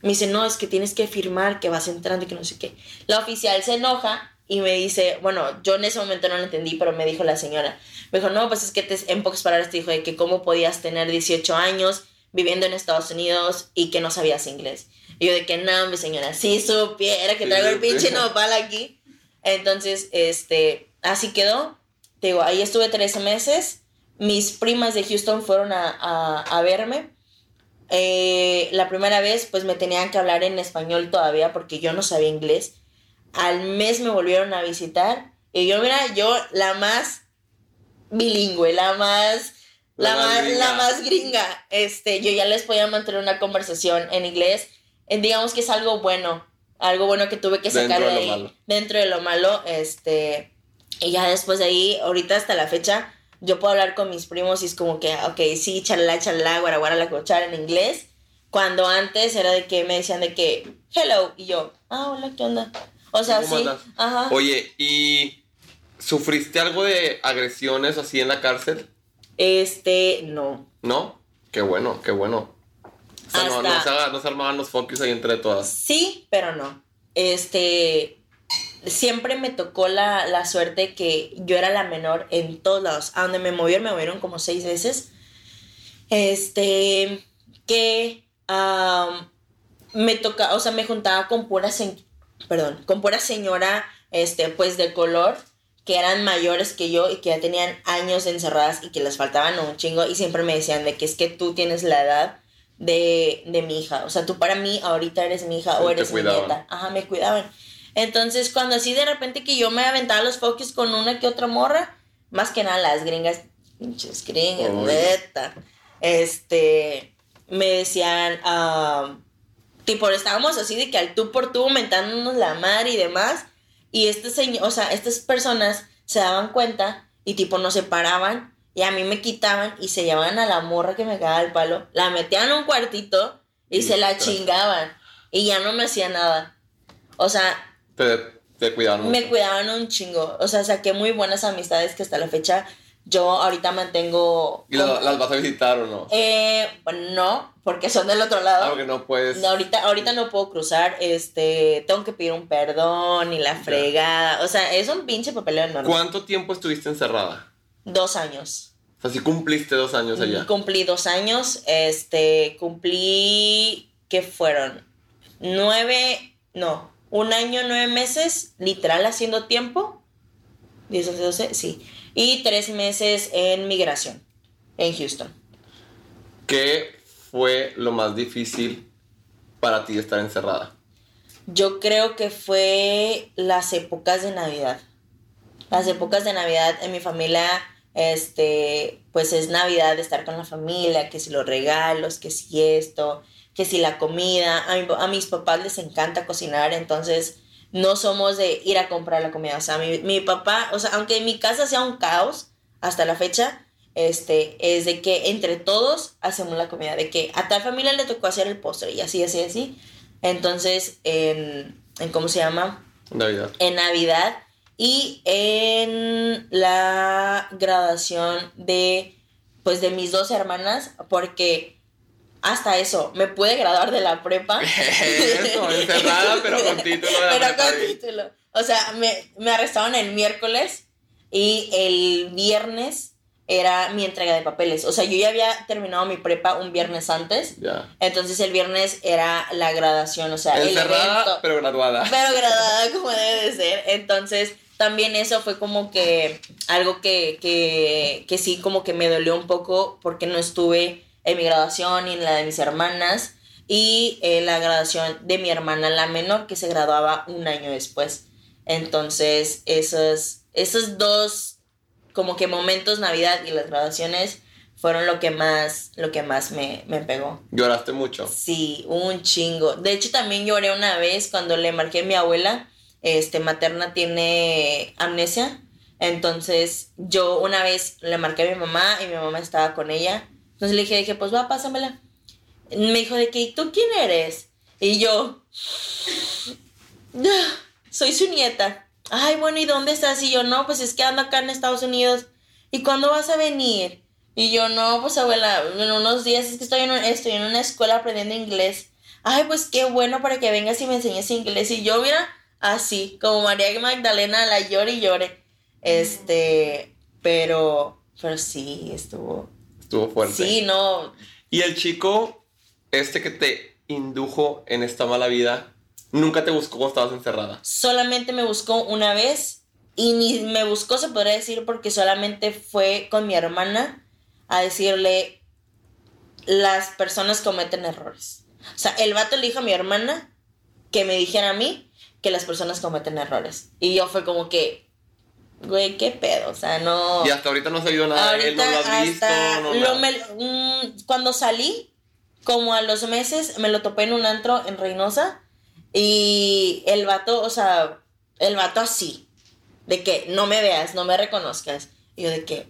Me 0.00 0.10
dice, 0.10 0.28
no, 0.28 0.44
es 0.46 0.56
que 0.58 0.68
tienes 0.68 0.94
que 0.94 1.08
firmar 1.08 1.58
que 1.58 1.70
vas 1.70 1.88
entrando 1.88 2.24
y 2.24 2.28
que 2.28 2.36
no 2.36 2.44
sé 2.44 2.56
qué. 2.56 2.76
La 3.08 3.18
oficial 3.18 3.60
se 3.64 3.74
enoja 3.74 4.30
y 4.46 4.60
me 4.60 4.74
dice, 4.74 5.18
bueno, 5.22 5.62
yo 5.62 5.76
en 5.76 5.84
ese 5.84 5.98
momento 5.98 6.28
no 6.28 6.36
lo 6.36 6.44
entendí, 6.44 6.74
pero 6.76 6.92
me 6.92 7.06
dijo 7.06 7.24
la 7.24 7.36
señora. 7.36 7.78
Me 8.12 8.20
dijo, 8.20 8.30
no, 8.30 8.48
pues 8.48 8.62
es 8.62 8.70
que 8.72 8.82
te, 8.82 8.98
en 9.10 9.22
pocas 9.22 9.42
palabras 9.42 9.70
te 9.70 9.78
dijo 9.78 9.90
de 9.90 10.02
que 10.02 10.16
cómo 10.16 10.42
podías 10.42 10.82
tener 10.82 11.10
18 11.10 11.54
años 11.56 12.04
viviendo 12.32 12.66
en 12.66 12.72
Estados 12.74 13.10
Unidos 13.10 13.70
y 13.74 13.90
que 13.90 14.00
no 14.00 14.10
sabías 14.10 14.46
inglés. 14.46 14.88
Y 15.18 15.26
yo 15.26 15.32
de 15.32 15.46
que 15.46 15.56
no, 15.58 15.86
mi 15.88 15.96
señora, 15.96 16.34
si 16.34 16.60
supiera 16.60 17.36
que 17.38 17.44
Sí, 17.44 17.50
traigo 17.50 17.68
el 17.68 17.74
sí. 17.76 17.80
pinche 17.80 18.10
nopal 18.10 18.52
aquí. 18.52 19.00
Entonces, 19.42 20.08
este, 20.12 20.90
así 21.02 21.32
quedó. 21.32 21.78
Te 22.20 22.28
digo, 22.28 22.42
ahí 22.42 22.60
estuve 22.62 22.88
13 22.88 23.20
meses. 23.20 23.80
Mis 24.18 24.52
primas 24.52 24.94
de 24.94 25.04
Houston 25.04 25.42
fueron 25.42 25.72
a, 25.72 25.88
a, 26.00 26.40
a 26.42 26.62
verme. 26.62 27.10
Eh, 27.90 28.68
la 28.72 28.88
primera 28.88 29.20
vez, 29.20 29.46
pues 29.50 29.64
me 29.64 29.74
tenían 29.74 30.10
que 30.10 30.18
hablar 30.18 30.42
en 30.42 30.58
español 30.58 31.10
todavía 31.10 31.52
porque 31.52 31.78
yo 31.80 31.92
no 31.92 32.02
sabía 32.02 32.28
inglés. 32.28 32.74
Al 33.34 33.62
mes 33.62 34.00
me 34.00 34.10
volvieron 34.10 34.52
a 34.54 34.62
visitar. 34.62 35.32
Y 35.52 35.66
yo, 35.66 35.80
mira, 35.80 35.98
yo 36.14 36.34
la 36.52 36.74
más 36.74 37.22
bilingüe, 38.10 38.72
la 38.72 38.94
más 38.94 39.52
La 39.96 40.14
la, 40.14 40.16
más 40.16 40.42
gringa. 40.44 40.58
la 40.58 40.72
más 40.74 41.04
gringa. 41.04 41.66
Este, 41.70 42.20
yo 42.20 42.30
ya 42.30 42.44
les 42.44 42.62
podía 42.62 42.86
mantener 42.86 43.20
una 43.20 43.38
conversación 43.38 44.08
en 44.12 44.26
inglés. 44.26 44.68
Eh, 45.08 45.18
digamos 45.20 45.52
que 45.54 45.60
es 45.60 45.70
algo 45.70 46.00
bueno 46.00 46.44
algo 46.78 47.06
bueno 47.06 47.28
que 47.28 47.36
tuve 47.36 47.60
que 47.60 47.70
sacar 47.70 48.00
Dentro 48.00 48.06
de 48.10 48.16
ahí. 48.20 48.28
malo. 48.30 48.52
Dentro 48.66 48.98
de 48.98 49.06
lo 49.06 49.20
malo, 49.20 49.62
este. 49.66 50.52
Y 51.00 51.12
ya 51.12 51.28
después 51.28 51.58
de 51.58 51.66
ahí, 51.66 51.98
ahorita 52.02 52.36
hasta 52.36 52.54
la 52.54 52.66
fecha, 52.66 53.12
yo 53.40 53.58
puedo 53.58 53.72
hablar 53.72 53.94
con 53.94 54.10
mis 54.10 54.26
primos 54.26 54.62
y 54.62 54.66
es 54.66 54.74
como 54.74 55.00
que, 55.00 55.14
ok, 55.26 55.40
sí, 55.56 55.82
chalala, 55.82 56.18
chalala, 56.18 56.60
guaraguara, 56.60 56.96
la 56.96 57.10
cochara 57.10 57.46
en 57.46 57.54
inglés. 57.54 58.06
Cuando 58.50 58.86
antes 58.86 59.34
era 59.34 59.50
de 59.52 59.64
que 59.66 59.84
me 59.84 59.96
decían 59.96 60.20
de 60.20 60.34
que, 60.34 60.74
hello, 60.94 61.32
y 61.36 61.46
yo, 61.46 61.72
ah, 61.88 62.10
hola, 62.10 62.32
¿qué 62.36 62.44
onda? 62.44 62.70
O 63.16 63.22
sea, 63.22 63.40
¿Cómo 63.42 63.58
sí, 63.58 63.64
ajá. 63.96 64.28
Oye, 64.32 64.72
¿y 64.76 65.44
sufriste 66.00 66.58
algo 66.58 66.82
de 66.82 67.20
agresiones 67.22 67.96
así 67.96 68.20
en 68.20 68.26
la 68.26 68.40
cárcel? 68.40 68.88
Este, 69.36 70.22
no. 70.24 70.66
¿No? 70.82 71.20
Qué 71.52 71.60
bueno, 71.62 72.02
qué 72.02 72.10
bueno. 72.10 72.52
O 72.82 73.30
sea, 73.30 73.44
no, 73.48 73.62
se, 73.62 73.88
haga- 73.88 74.08
no 74.08 74.20
se 74.20 74.26
armaban 74.26 74.56
los 74.56 74.68
focus 74.70 75.00
ahí 75.00 75.12
entre 75.12 75.36
todas. 75.36 75.68
Sí, 75.70 76.26
pero 76.30 76.56
no. 76.56 76.82
Este, 77.14 78.20
siempre 78.84 79.36
me 79.38 79.50
tocó 79.50 79.86
la, 79.86 80.26
la 80.26 80.44
suerte 80.44 80.96
que 80.96 81.34
yo 81.38 81.56
era 81.56 81.70
la 81.70 81.84
menor 81.84 82.26
en 82.30 82.60
todos 82.60 82.82
lados. 82.82 83.12
A 83.14 83.22
donde 83.22 83.38
me 83.38 83.52
movieron, 83.52 83.84
me 83.84 83.90
movieron 83.92 84.18
como 84.18 84.40
seis 84.40 84.64
veces. 84.64 85.10
Este, 86.10 87.24
que 87.66 88.24
me 89.94 90.16
toca, 90.16 90.54
o 90.54 90.60
sea, 90.60 90.72
me 90.72 90.84
juntaba 90.84 91.28
con 91.28 91.48
pura, 91.48 91.70
se- 91.70 92.03
perdón, 92.48 92.82
con 92.86 93.00
pura 93.00 93.18
señora, 93.18 93.84
este, 94.10 94.48
pues 94.48 94.76
de 94.76 94.92
color, 94.92 95.36
que 95.84 95.98
eran 95.98 96.24
mayores 96.24 96.72
que 96.72 96.90
yo 96.90 97.10
y 97.10 97.16
que 97.16 97.30
ya 97.30 97.40
tenían 97.40 97.76
años 97.84 98.26
encerradas 98.26 98.82
y 98.82 98.90
que 98.90 99.02
les 99.02 99.16
faltaban 99.16 99.58
un 99.58 99.76
chingo 99.76 100.06
y 100.06 100.14
siempre 100.14 100.42
me 100.42 100.54
decían 100.54 100.84
de 100.84 100.96
que 100.96 101.04
es 101.04 101.14
que 101.14 101.28
tú 101.28 101.54
tienes 101.54 101.82
la 101.82 102.02
edad 102.02 102.38
de, 102.78 103.42
de 103.46 103.62
mi 103.62 103.80
hija, 103.80 104.04
o 104.04 104.10
sea, 104.10 104.26
tú 104.26 104.38
para 104.38 104.54
mí 104.54 104.80
ahorita 104.82 105.24
eres 105.24 105.46
mi 105.46 105.58
hija 105.58 105.76
Sí, 105.76 105.82
o 105.82 105.90
eres 105.90 106.12
mi 106.12 106.22
nieta, 106.22 106.66
ajá, 106.68 106.90
me 106.90 107.06
cuidaban. 107.06 107.50
Entonces, 107.94 108.50
cuando 108.52 108.76
así 108.76 108.94
de 108.94 109.04
repente 109.04 109.44
que 109.44 109.56
yo 109.56 109.70
me 109.70 109.84
aventaba 109.84 110.22
los 110.22 110.38
focus 110.38 110.72
con 110.72 110.92
una 110.94 111.20
que 111.20 111.28
otra 111.28 111.46
morra, 111.46 111.96
más 112.30 112.50
que 112.50 112.64
nada 112.64 112.78
las 112.78 113.04
gringas, 113.04 113.42
pinches 113.78 114.24
gringas, 114.26 114.72
neta, 114.72 115.54
este, 116.00 117.14
me 117.48 117.66
decían, 117.66 118.40
ah, 118.42 119.16
tipo, 119.84 120.08
estábamos 120.10 120.58
así 120.58 120.76
de 120.76 120.90
que 120.90 120.98
al 120.98 121.14
tú 121.14 121.30
por 121.32 121.52
tú 121.52 121.68
mentándonos 121.70 122.34
la 122.34 122.54
madre 122.54 122.90
y 122.90 122.96
demás, 122.96 123.46
y 123.90 124.08
este 124.08 124.30
señor, 124.30 124.64
o 124.64 124.70
sea, 124.70 124.92
estas 124.92 125.20
personas 125.20 125.86
se 126.04 126.18
daban 126.18 126.52
cuenta 126.52 127.08
y 127.24 127.34
tipo 127.34 127.58
nos 127.58 127.74
separaban 127.74 128.54
y 128.74 128.82
a 128.82 128.90
mí 128.90 129.04
me 129.04 129.20
quitaban 129.20 129.74
y 129.80 129.88
se 129.88 130.04
llevaban 130.04 130.38
a 130.38 130.46
la 130.46 130.60
morra 130.60 130.96
que 130.96 131.04
me 131.04 131.18
cagaba 131.18 131.42
el 131.42 131.52
palo, 131.52 131.86
la 131.92 132.10
metían 132.10 132.48
en 132.48 132.56
un 132.56 132.64
cuartito 132.64 133.40
y 133.70 133.82
se 133.82 133.96
la 133.96 134.18
chingaban 134.18 134.92
y 135.30 135.46
ya 135.46 135.60
no 135.60 135.72
me 135.72 135.84
hacía 135.84 136.08
nada. 136.08 136.56
O 137.16 137.28
sea, 137.28 137.42
Te, 137.96 138.18
te 138.58 138.74
cuidaban 138.74 139.10
me 139.10 139.28
cuidaban 139.28 139.68
un 139.70 139.88
chingo. 139.88 140.36
O 140.40 140.48
sea, 140.48 140.64
saqué 140.64 140.92
muy 140.92 141.12
buenas 141.12 141.44
amistades 141.44 141.94
que 141.94 142.02
hasta 142.02 142.18
la 142.18 142.28
fecha 142.28 142.66
yo 143.06 143.30
ahorita 143.30 143.72
mantengo. 143.72 144.66
¿Y 144.70 144.76
las, 144.76 145.02
las 145.02 145.18
vas 145.18 145.30
a 145.30 145.36
visitar 145.36 145.78
o 145.78 145.86
no? 145.86 146.08
Eh, 146.10 146.66
bueno, 146.84 147.10
no, 147.10 147.54
porque 147.62 147.90
son 147.90 148.06
del 148.06 148.20
otro 148.20 148.40
lado. 148.42 148.64
Ah, 148.64 148.68
porque 148.70 148.86
no 148.86 149.06
puedes. 149.06 149.38
No, 149.38 149.48
ahorita, 149.48 149.82
ahorita 149.82 150.12
no 150.12 150.30
puedo 150.30 150.50
cruzar, 150.50 150.96
este, 151.00 151.84
tengo 151.86 152.04
que 152.04 152.12
pedir 152.12 152.32
un 152.32 152.48
perdón 152.48 153.32
y 153.32 153.38
la 153.38 153.56
fregada. 153.56 154.42
O 154.42 154.48
sea, 154.48 154.74
es 154.74 154.88
un 154.88 155.06
pinche 155.06 155.32
papeleo 155.32 155.64
enorme. 155.64 155.88
¿Cuánto 155.88 156.24
tiempo 156.24 156.52
estuviste 156.52 156.88
encerrada? 156.88 157.52
Dos 157.84 158.16
años. 158.16 158.74
O 158.98 159.02
sea, 159.02 159.10
si 159.10 159.20
cumpliste 159.20 159.74
dos 159.74 159.92
años 159.94 160.20
allá. 160.20 160.46
Cumplí 160.46 160.84
dos 160.84 161.06
años, 161.06 161.62
este, 161.66 162.56
cumplí, 162.58 163.92
¿qué 164.08 164.22
fueron? 164.22 164.82
Nueve, 165.40 166.38
no, 166.54 166.90
un 167.10 167.34
año, 167.34 167.60
nueve 167.66 167.86
meses, 167.86 168.54
literal 168.58 169.04
haciendo 169.04 169.44
tiempo. 169.44 170.00
10, 170.88 171.08
11, 171.08 171.22
12, 171.22 171.54
sí. 171.54 171.86
Y 172.14 172.42
tres 172.42 172.68
meses 172.68 173.30
en 173.32 173.66
migración, 173.68 174.22
en 174.78 174.96
Houston. 174.96 175.32
¿Qué 176.46 176.94
fue 177.30 177.72
lo 177.76 177.92
más 177.92 178.14
difícil 178.14 178.90
para 179.60 179.84
ti 179.84 179.98
estar 179.98 180.20
encerrada? 180.20 180.74
Yo 181.46 181.80
creo 181.80 182.16
que 182.16 182.30
fue 182.30 183.32
las 183.36 183.72
épocas 183.72 184.22
de 184.22 184.30
Navidad. 184.32 184.80
Las 185.70 185.86
épocas 185.88 186.24
de 186.24 186.32
Navidad 186.32 186.76
en 186.82 186.92
mi 186.92 187.00
familia, 187.00 187.46
este, 187.94 189.02
pues 189.12 189.32
es 189.32 189.48
Navidad 189.48 189.98
estar 189.98 190.24
con 190.24 190.36
la 190.36 190.44
familia, 190.44 191.08
que 191.10 191.20
si 191.20 191.30
los 191.30 191.44
regalos, 191.46 192.18
que 192.18 192.30
si 192.30 192.62
esto, 192.62 193.22
que 193.54 193.64
si 193.64 193.78
la 193.78 193.98
comida. 193.98 194.64
A, 194.70 194.76
mi- 194.76 194.86
a 194.96 195.06
mis 195.08 195.26
papás 195.26 195.62
les 195.62 195.78
encanta 195.78 196.26
cocinar, 196.26 196.72
entonces 196.72 197.40
no 197.74 197.96
somos 197.96 198.36
de 198.36 198.62
ir 198.64 198.78
a 198.78 198.88
comprar 198.88 199.20
la 199.20 199.32
comida. 199.32 199.56
O 199.58 199.60
sea, 199.60 199.78
mi, 199.78 199.98
mi 199.98 200.20
papá, 200.20 200.70
o 200.72 200.78
sea, 200.78 200.90
aunque 200.94 201.18
en 201.18 201.24
mi 201.24 201.40
casa 201.40 201.66
sea 201.66 201.82
un 201.82 201.96
caos 201.96 202.52
hasta 202.80 203.04
la 203.04 203.16
fecha, 203.16 203.66
este, 203.96 204.56
es 204.60 204.84
de 204.84 205.02
que 205.02 205.30
entre 205.30 205.56
todos 205.56 206.14
hacemos 206.20 206.56
la 206.56 206.68
comida, 206.68 206.94
de 206.94 207.10
que 207.10 207.32
a 207.34 207.48
tal 207.48 207.62
familia 207.62 207.92
le 207.92 208.04
tocó 208.04 208.28
hacer 208.28 208.46
el 208.46 208.58
postre 208.58 208.92
y 208.92 209.00
así, 209.00 209.24
así, 209.24 209.42
así. 209.42 209.76
Entonces, 210.22 210.98
en, 211.02 211.82
en 211.98 212.12
¿cómo 212.12 212.28
se 212.28 212.38
llama? 212.38 212.86
Navidad. 213.10 213.50
En 213.58 213.74
Navidad 213.74 214.36
y 214.76 215.20
en 215.24 216.46
la 216.50 217.48
graduación 217.58 218.52
de, 218.54 219.18
pues, 219.64 219.80
de 219.80 219.90
mis 219.90 220.12
dos 220.12 220.30
hermanas, 220.30 220.92
porque 221.08 221.73
hasta 222.44 222.76
eso, 222.76 223.10
me 223.14 223.26
pude 223.26 223.56
graduar 223.56 223.90
de 223.90 224.02
la 224.02 224.22
prepa. 224.22 224.60
Eso, 225.02 225.70
encerrada, 225.70 226.40
pero 226.42 226.62
con 226.62 226.76
título 226.82 227.18
de 227.18 227.38
la 227.40 227.56
Pero 227.56 227.56
con 227.56 227.86
título. 227.86 228.30
O 228.52 228.62
sea, 228.62 228.92
me, 228.98 229.32
me 229.38 229.50
arrestaron 229.50 229.94
el 229.94 230.12
miércoles 230.12 230.84
y 231.30 231.70
el 231.72 232.34
viernes 232.34 233.14
era 233.46 233.88
mi 233.94 234.04
entrega 234.04 234.34
de 234.34 234.42
papeles. 234.42 234.84
O 234.84 234.92
sea, 234.92 235.04
yo 235.04 235.16
ya 235.16 235.28
había 235.30 235.48
terminado 235.66 236.04
mi 236.04 236.18
prepa 236.18 236.56
un 236.58 236.70
viernes 236.70 237.08
antes. 237.08 237.56
Ya. 237.60 237.88
Entonces 237.98 238.38
el 238.40 238.52
viernes 238.52 238.98
era 239.02 239.46
la 239.52 239.72
graduación, 239.72 240.30
o 240.30 240.36
sea, 240.36 240.60
el 240.60 240.68
Encerrada, 240.68 241.22
evento. 241.22 241.38
pero 241.40 241.56
graduada. 241.56 242.04
Pero 242.10 242.32
graduada 242.36 242.90
como 242.92 243.08
debe 243.08 243.46
de 243.46 243.56
ser. 243.56 243.84
Entonces, 243.86 244.54
también 244.76 245.16
eso 245.16 245.40
fue 245.40 245.58
como 245.58 245.90
que 245.90 246.42
algo 246.68 247.00
que, 247.00 247.38
que, 247.40 248.26
que 248.28 248.36
sí 248.36 248.58
como 248.58 248.84
que 248.84 248.92
me 248.92 249.08
dolió 249.08 249.34
un 249.34 249.46
poco 249.46 249.98
porque 250.02 250.26
no 250.26 250.36
estuve 250.36 251.04
en 251.24 251.36
mi 251.36 251.44
graduación 251.44 252.08
y 252.08 252.14
en 252.14 252.24
la 252.24 252.36
de 252.36 252.44
mis 252.44 252.58
hermanas 252.58 253.34
y 253.66 254.18
en 254.22 254.46
la 254.46 254.58
graduación 254.58 255.18
de 255.22 255.38
mi 255.38 255.50
hermana 255.50 255.90
la 255.90 256.06
menor 256.06 256.46
que 256.46 256.56
se 256.56 256.68
graduaba 256.68 257.24
un 257.28 257.48
año 257.48 257.70
después. 257.70 258.26
Entonces, 258.66 259.62
esos, 259.66 260.42
esos 260.52 260.98
dos 260.98 261.58
como 262.12 262.36
que 262.36 262.46
momentos, 262.46 263.00
Navidad 263.00 263.40
y 263.44 263.50
las 263.50 263.66
graduaciones, 263.66 264.40
fueron 264.76 265.06
lo 265.06 265.20
que 265.20 265.30
más, 265.30 265.92
lo 265.96 266.12
que 266.12 266.22
más 266.22 266.50
me, 266.52 266.84
me 266.86 267.00
pegó. 267.00 267.42
Lloraste 267.50 267.92
mucho. 267.92 268.28
Sí, 268.28 268.84
un 268.88 269.22
chingo. 269.22 269.74
De 269.76 269.92
hecho, 269.92 270.10
también 270.10 270.46
lloré 270.46 270.74
una 270.74 270.98
vez 270.98 271.28
cuando 271.30 271.56
le 271.56 271.72
marqué 271.72 272.00
a 272.00 272.04
mi 272.04 272.14
abuela. 272.14 272.68
Este, 273.02 273.40
materna 273.40 273.94
tiene 273.94 274.94
amnesia. 274.96 275.60
Entonces, 276.00 276.92
yo 276.96 277.40
una 277.40 277.62
vez 277.62 277.98
le 278.00 278.18
marqué 278.18 278.42
a 278.42 278.54
mi 278.54 278.60
mamá 278.60 278.98
y 279.02 279.06
mi 279.06 279.14
mamá 279.14 279.38
estaba 279.38 279.74
con 279.74 279.90
ella. 279.90 280.28
Entonces 280.54 280.74
le 280.74 280.82
dije, 280.82 280.96
dije, 280.96 281.14
pues 281.14 281.32
va, 281.32 281.48
pásamela. 281.48 282.00
Me 282.70 282.92
dijo 282.94 283.14
de 283.14 283.28
que, 283.30 283.40
¿y 283.40 283.52
tú 283.52 283.70
quién 283.72 283.88
eres? 283.98 284.48
Y 284.80 284.98
yo, 284.98 285.44
"Ah, 287.16 287.56
soy 287.90 288.12
su 288.12 288.28
nieta. 288.28 288.88
Ay, 289.10 289.36
bueno, 289.36 289.58
¿y 289.58 289.66
dónde 289.66 289.92
estás? 289.92 290.22
Y 290.22 290.30
yo, 290.30 290.42
no, 290.42 290.66
pues 290.66 290.80
es 290.80 290.94
que 290.94 291.02
ando 291.02 291.22
acá 291.22 291.38
en 291.40 291.50
Estados 291.50 291.82
Unidos. 291.82 292.26
¿Y 292.70 292.82
cuándo 292.82 293.10
vas 293.10 293.28
a 293.30 293.36
venir? 293.36 294.02
Y 294.34 294.50
yo, 294.50 294.68
no, 294.68 295.00
pues 295.00 295.16
abuela, 295.18 295.62
en 295.78 295.92
unos 295.92 296.24
días 296.24 296.46
es 296.46 296.58
que 296.58 296.64
estoy 296.64 296.80
en, 296.80 296.90
estoy 296.90 297.32
en 297.32 297.42
una 297.42 297.60
escuela 297.60 297.96
aprendiendo 297.96 298.34
inglés. 298.34 298.88
Ay, 299.22 299.44
pues 299.44 299.66
qué 299.66 299.84
bueno 299.84 300.20
para 300.22 300.40
que 300.40 300.50
vengas 300.50 300.80
y 300.80 300.86
me 300.86 300.96
enseñes 300.96 301.30
inglés. 301.30 301.70
Y 301.70 301.82
yo, 301.84 302.02
mira, 302.02 302.28
así, 302.60 303.18
como 303.20 303.42
María 303.42 303.78
Magdalena, 303.78 304.44
la 304.46 304.60
llore 304.60 304.92
y 304.92 305.00
llore. 305.00 305.44
Este, 305.82 306.94
pero, 307.22 308.02
pero 308.20 308.38
sí, 308.38 308.90
estuvo. 308.92 309.48
Estuvo 309.84 310.08
fuerte. 310.08 310.34
Sí, 310.34 310.62
no, 310.62 311.12
Y 311.50 311.60
el 311.60 311.76
chico, 311.76 312.46
este 312.90 313.22
que 313.22 313.30
te 313.30 313.78
indujo 313.86 314.64
en 314.66 314.82
esta 314.82 315.06
mala 315.06 315.26
vida, 315.28 315.74
nunca 316.10 316.44
te 316.44 316.50
buscó 316.50 316.78
cuando 316.78 316.88
estabas 316.88 317.12
encerrada. 317.12 317.60
solamente 317.62 318.32
me 318.32 318.44
buscó 318.44 318.82
una 318.82 319.14
vez 319.14 319.64
y 319.94 320.14
ni 320.14 320.40
me 320.40 320.64
buscó, 320.64 320.98
se 320.98 321.08
podría 321.08 321.34
decir, 321.34 321.64
porque 321.64 321.90
solamente 321.90 322.50
fue 322.52 323.08
con 323.10 323.26
mi 323.26 323.34
hermana 323.34 324.06
a 324.48 324.60
decirle 324.60 325.42
las 326.46 326.90
personas 326.96 327.40
cometen 327.40 327.84
errores. 327.84 328.46
O 328.74 328.78
sea, 328.78 328.92
el 328.92 329.14
vato 329.14 329.36
le 329.36 329.46
dijo 329.46 329.58
a 329.58 329.62
mi 329.62 329.72
hermana 329.72 330.34
que 330.90 331.04
me 331.04 331.16
dijera 331.16 331.50
a 331.50 331.54
mí 331.54 331.92
que 332.22 332.30
las 332.30 332.44
personas 332.44 332.80
cometen 332.80 333.18
errores. 333.18 333.70
Y 333.80 333.94
yo 333.94 334.08
fue 334.08 334.24
como 334.24 334.48
que, 334.48 334.83
güey, 335.62 335.96
qué 335.96 336.10
pedo, 336.10 336.50
o 336.50 336.54
sea, 336.54 336.78
no... 336.80 337.24
Y 337.26 337.30
hasta 337.30 337.48
ahorita 337.48 337.70
no 337.70 337.78
has 337.78 337.86
oído 337.86 338.06
nada 338.06 338.32
de 338.36 338.48
él, 338.48 338.56
no 338.56 338.64
lo 338.64 338.78
has 338.78 339.02
visto. 339.02 339.26
no 339.62 339.74
lo 339.74 339.94
me- 339.96 340.18
mm, 340.38 340.96
cuando 341.06 341.32
salí, 341.32 341.94
como 342.44 342.74
a 342.74 342.82
los 342.82 343.04
meses, 343.08 343.58
me 343.58 343.68
lo 343.70 343.80
topé 343.82 344.02
en 344.04 344.12
un 344.12 344.26
antro 344.26 344.62
en 344.66 344.76
Reynosa 344.76 345.40
Y 345.96 346.82
el 346.86 347.06
vato, 347.06 347.40
o 347.40 347.48
sea, 347.50 347.98
el 348.40 348.56
vato 348.56 348.80
así, 348.80 349.28
de 349.86 350.02
que 350.02 350.26
no 350.28 350.46
me 350.46 350.60
veas, 350.60 350.94
no 350.94 351.04
me 351.04 351.16
reconozcas. 351.16 351.88
Y 352.16 352.22
yo 352.24 352.30
de 352.30 352.44
que, 352.44 352.66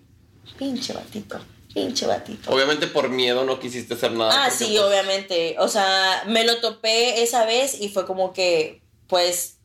pinche 0.58 0.92
batito, 0.92 1.40
pinche 1.72 2.06
batito. 2.06 2.50
Obviamente 2.52 2.86
por 2.86 3.08
miedo 3.08 3.44
no 3.44 3.58
quisiste 3.58 3.94
hacer 3.94 4.12
nada. 4.12 4.44
Ah, 4.44 4.50
sí, 4.50 4.66
pues, 4.76 4.80
obviamente. 4.80 5.56
O 5.58 5.68
sea, 5.68 6.24
me 6.26 6.44
lo 6.44 6.60
topé 6.60 7.22
esa 7.22 7.44
vez 7.46 7.80
y 7.80 7.88
fue 7.88 8.06
como 8.06 8.32
que, 8.34 8.82
pues, 9.08 9.56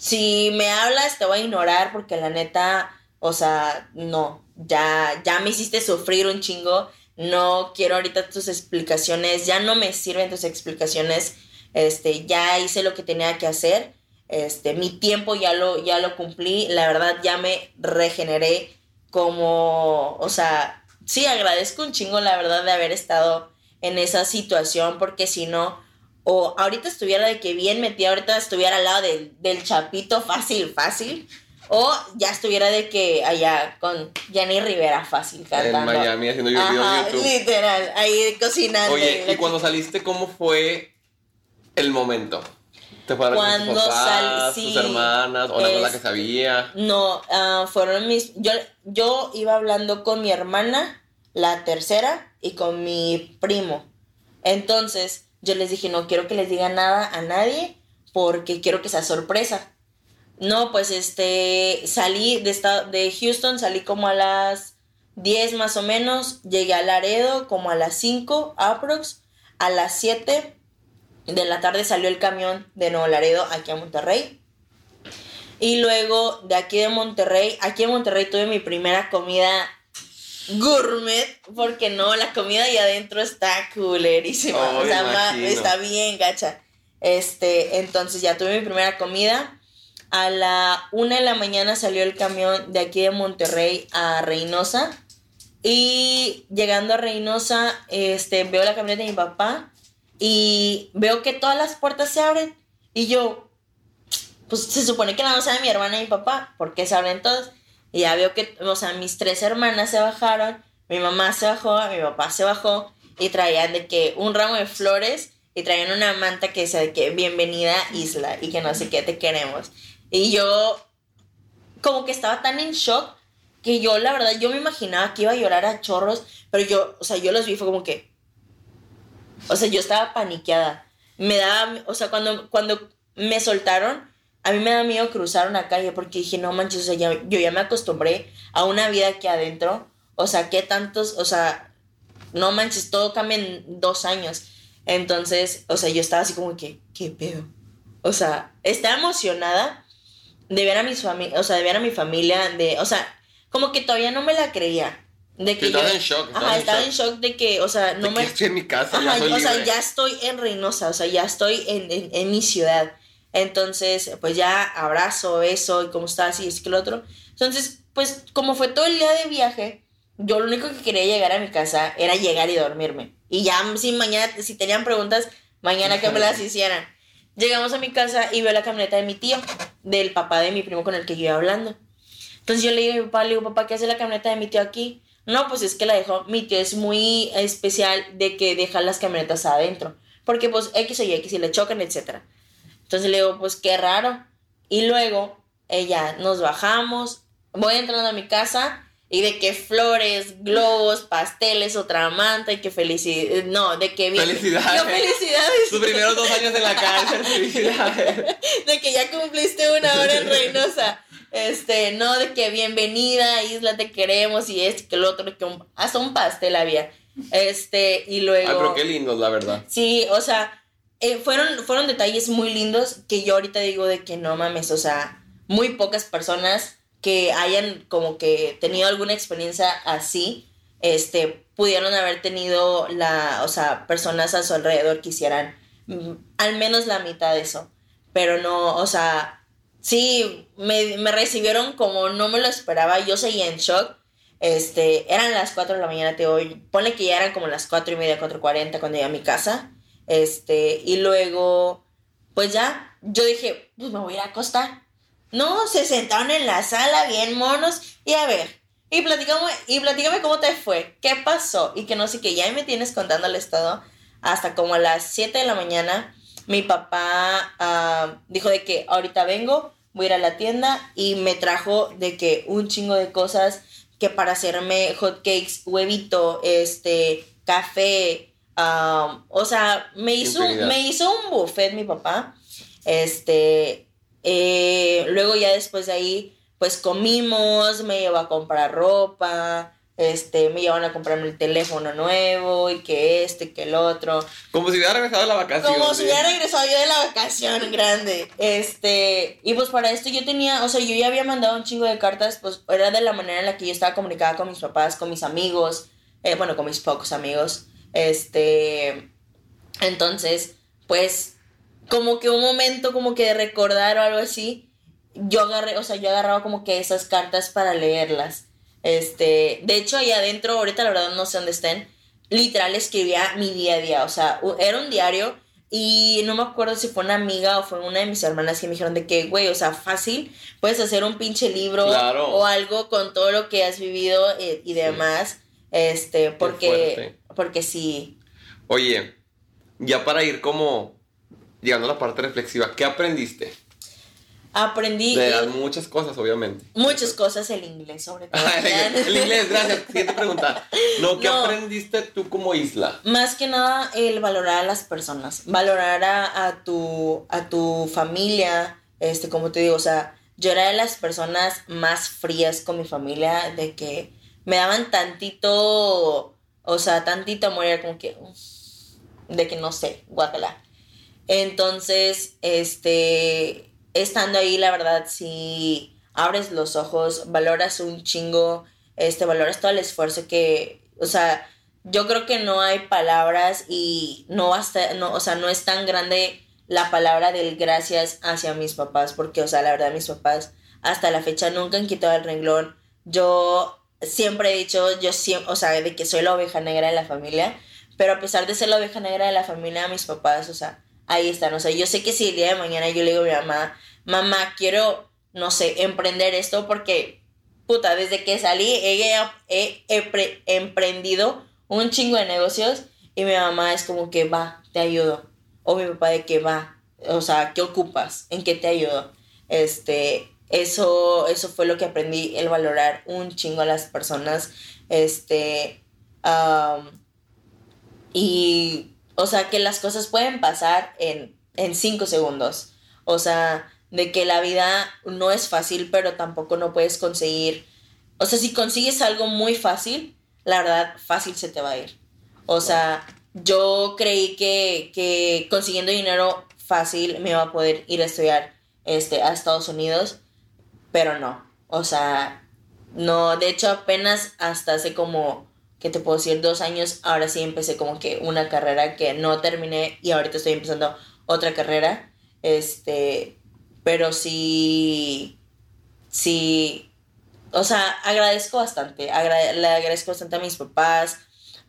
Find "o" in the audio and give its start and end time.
3.18-3.34, 20.16-20.28, 26.24-26.54, 31.68-31.92, 45.50-45.60, 65.76-65.82, 84.78-84.84, 108.60-108.76, 127.00-127.04, 129.48-129.56, 131.86-131.94, 136.82-136.84, 140.16-140.26, 141.18-141.24, 145.68-145.76, 148.02-148.12, 151.38-151.42, 152.80-152.84, 157.62-157.68, 159.32-159.38, 160.88-160.92, 191.00-191.02, 220.10-220.20, 224.70-224.76, 233.44-233.48, 238.76-238.86, 279.28-279.44, 300.64-300.70, 313.98-314.02, 315.76-315.82, 324.04-324.08, 327.58-327.62, 329.48-329.54, 332.28-332.46, 359.76-359.80, 366.70-366.78, 381.00-381.06, 385.12-385.20, 389.42-389.48, 395.52-395.56, 400.48-400.54, 401.54-401.60, 415.62-415.76, 417.06-417.20, 429.14-429.26, 433.04-433.18, 438.18-438.26, 442.46-442.60, 451.68-451.84, 467.52-467.64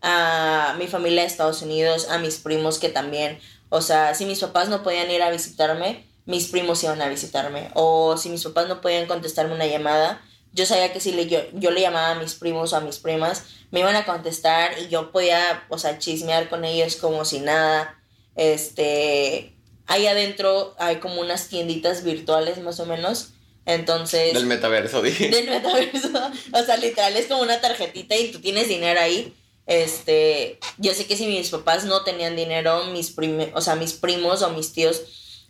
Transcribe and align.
a 0.01 0.75
mi 0.79 0.87
familia 0.87 1.21
de 1.21 1.27
Estados 1.27 1.61
Unidos, 1.61 2.09
a 2.09 2.17
mis 2.19 2.37
primos 2.39 2.79
que 2.79 2.89
también, 2.89 3.39
o 3.69 3.81
sea, 3.81 4.15
si 4.15 4.25
mis 4.25 4.39
papás 4.39 4.69
no 4.69 4.83
podían 4.83 5.09
ir 5.11 5.21
a 5.23 5.31
visitarme, 5.31 6.10
mis 6.31 6.47
primos 6.47 6.83
iban 6.83 7.01
a 7.01 7.09
visitarme, 7.09 7.69
o 7.75 8.17
si 8.17 8.29
mis 8.29 8.43
papás 8.43 8.67
no 8.67 8.81
podían 8.81 9.05
contestarme 9.07 9.53
una 9.53 9.67
llamada, 9.67 10.21
yo 10.53 10.65
sabía 10.65 10.91
que 10.91 10.99
si 10.99 11.11
le, 11.11 11.27
yo, 11.27 11.39
yo 11.53 11.71
le 11.71 11.81
llamaba 11.81 12.11
a 12.11 12.15
mis 12.15 12.33
primos 12.35 12.73
o 12.73 12.75
a 12.77 12.81
mis 12.81 12.97
primas, 12.97 13.43
me 13.71 13.79
iban 13.81 13.95
a 13.95 14.05
contestar 14.05 14.71
y 14.81 14.89
yo 14.89 15.11
podía, 15.11 15.63
o 15.69 15.77
sea, 15.77 15.97
chismear 15.99 16.49
con 16.49 16.65
ellos 16.65 16.95
como 16.97 17.23
si 17.25 17.39
nada, 17.39 17.97
este, 18.35 19.53
ahí 19.87 20.07
adentro 20.07 20.75
hay 20.79 20.97
como 20.97 21.21
unas 21.21 21.47
tienditas 21.47 22.03
virtuales 22.03 22.57
más 22.59 22.79
o 22.79 22.85
menos, 22.85 23.29
entonces 23.65 24.33
Del 24.33 24.45
metaverso, 24.47 25.01
dije. 25.01 25.29
del 25.35 25.49
metaverso. 25.49 26.09
O 26.53 26.63
sea, 26.63 26.77
literal 26.77 27.15
es 27.15 27.27
como 27.27 27.41
una 27.43 27.61
tarjetita 27.61 28.15
y 28.15 28.31
tú 28.31 28.39
tienes 28.41 28.67
dinero 28.67 28.99
ahí. 28.99 29.35
Este, 29.67 30.59
yo 30.79 30.93
sé 30.93 31.05
que 31.05 31.15
si 31.15 31.27
mis 31.27 31.49
papás 31.49 31.85
no 31.85 32.03
tenían 32.03 32.35
dinero, 32.35 32.85
mis 32.85 33.11
prime- 33.11 33.51
o 33.53 33.61
sea, 33.61 33.75
mis 33.75 33.93
primos 33.93 34.41
o 34.41 34.49
mis 34.49 34.73
tíos, 34.73 35.01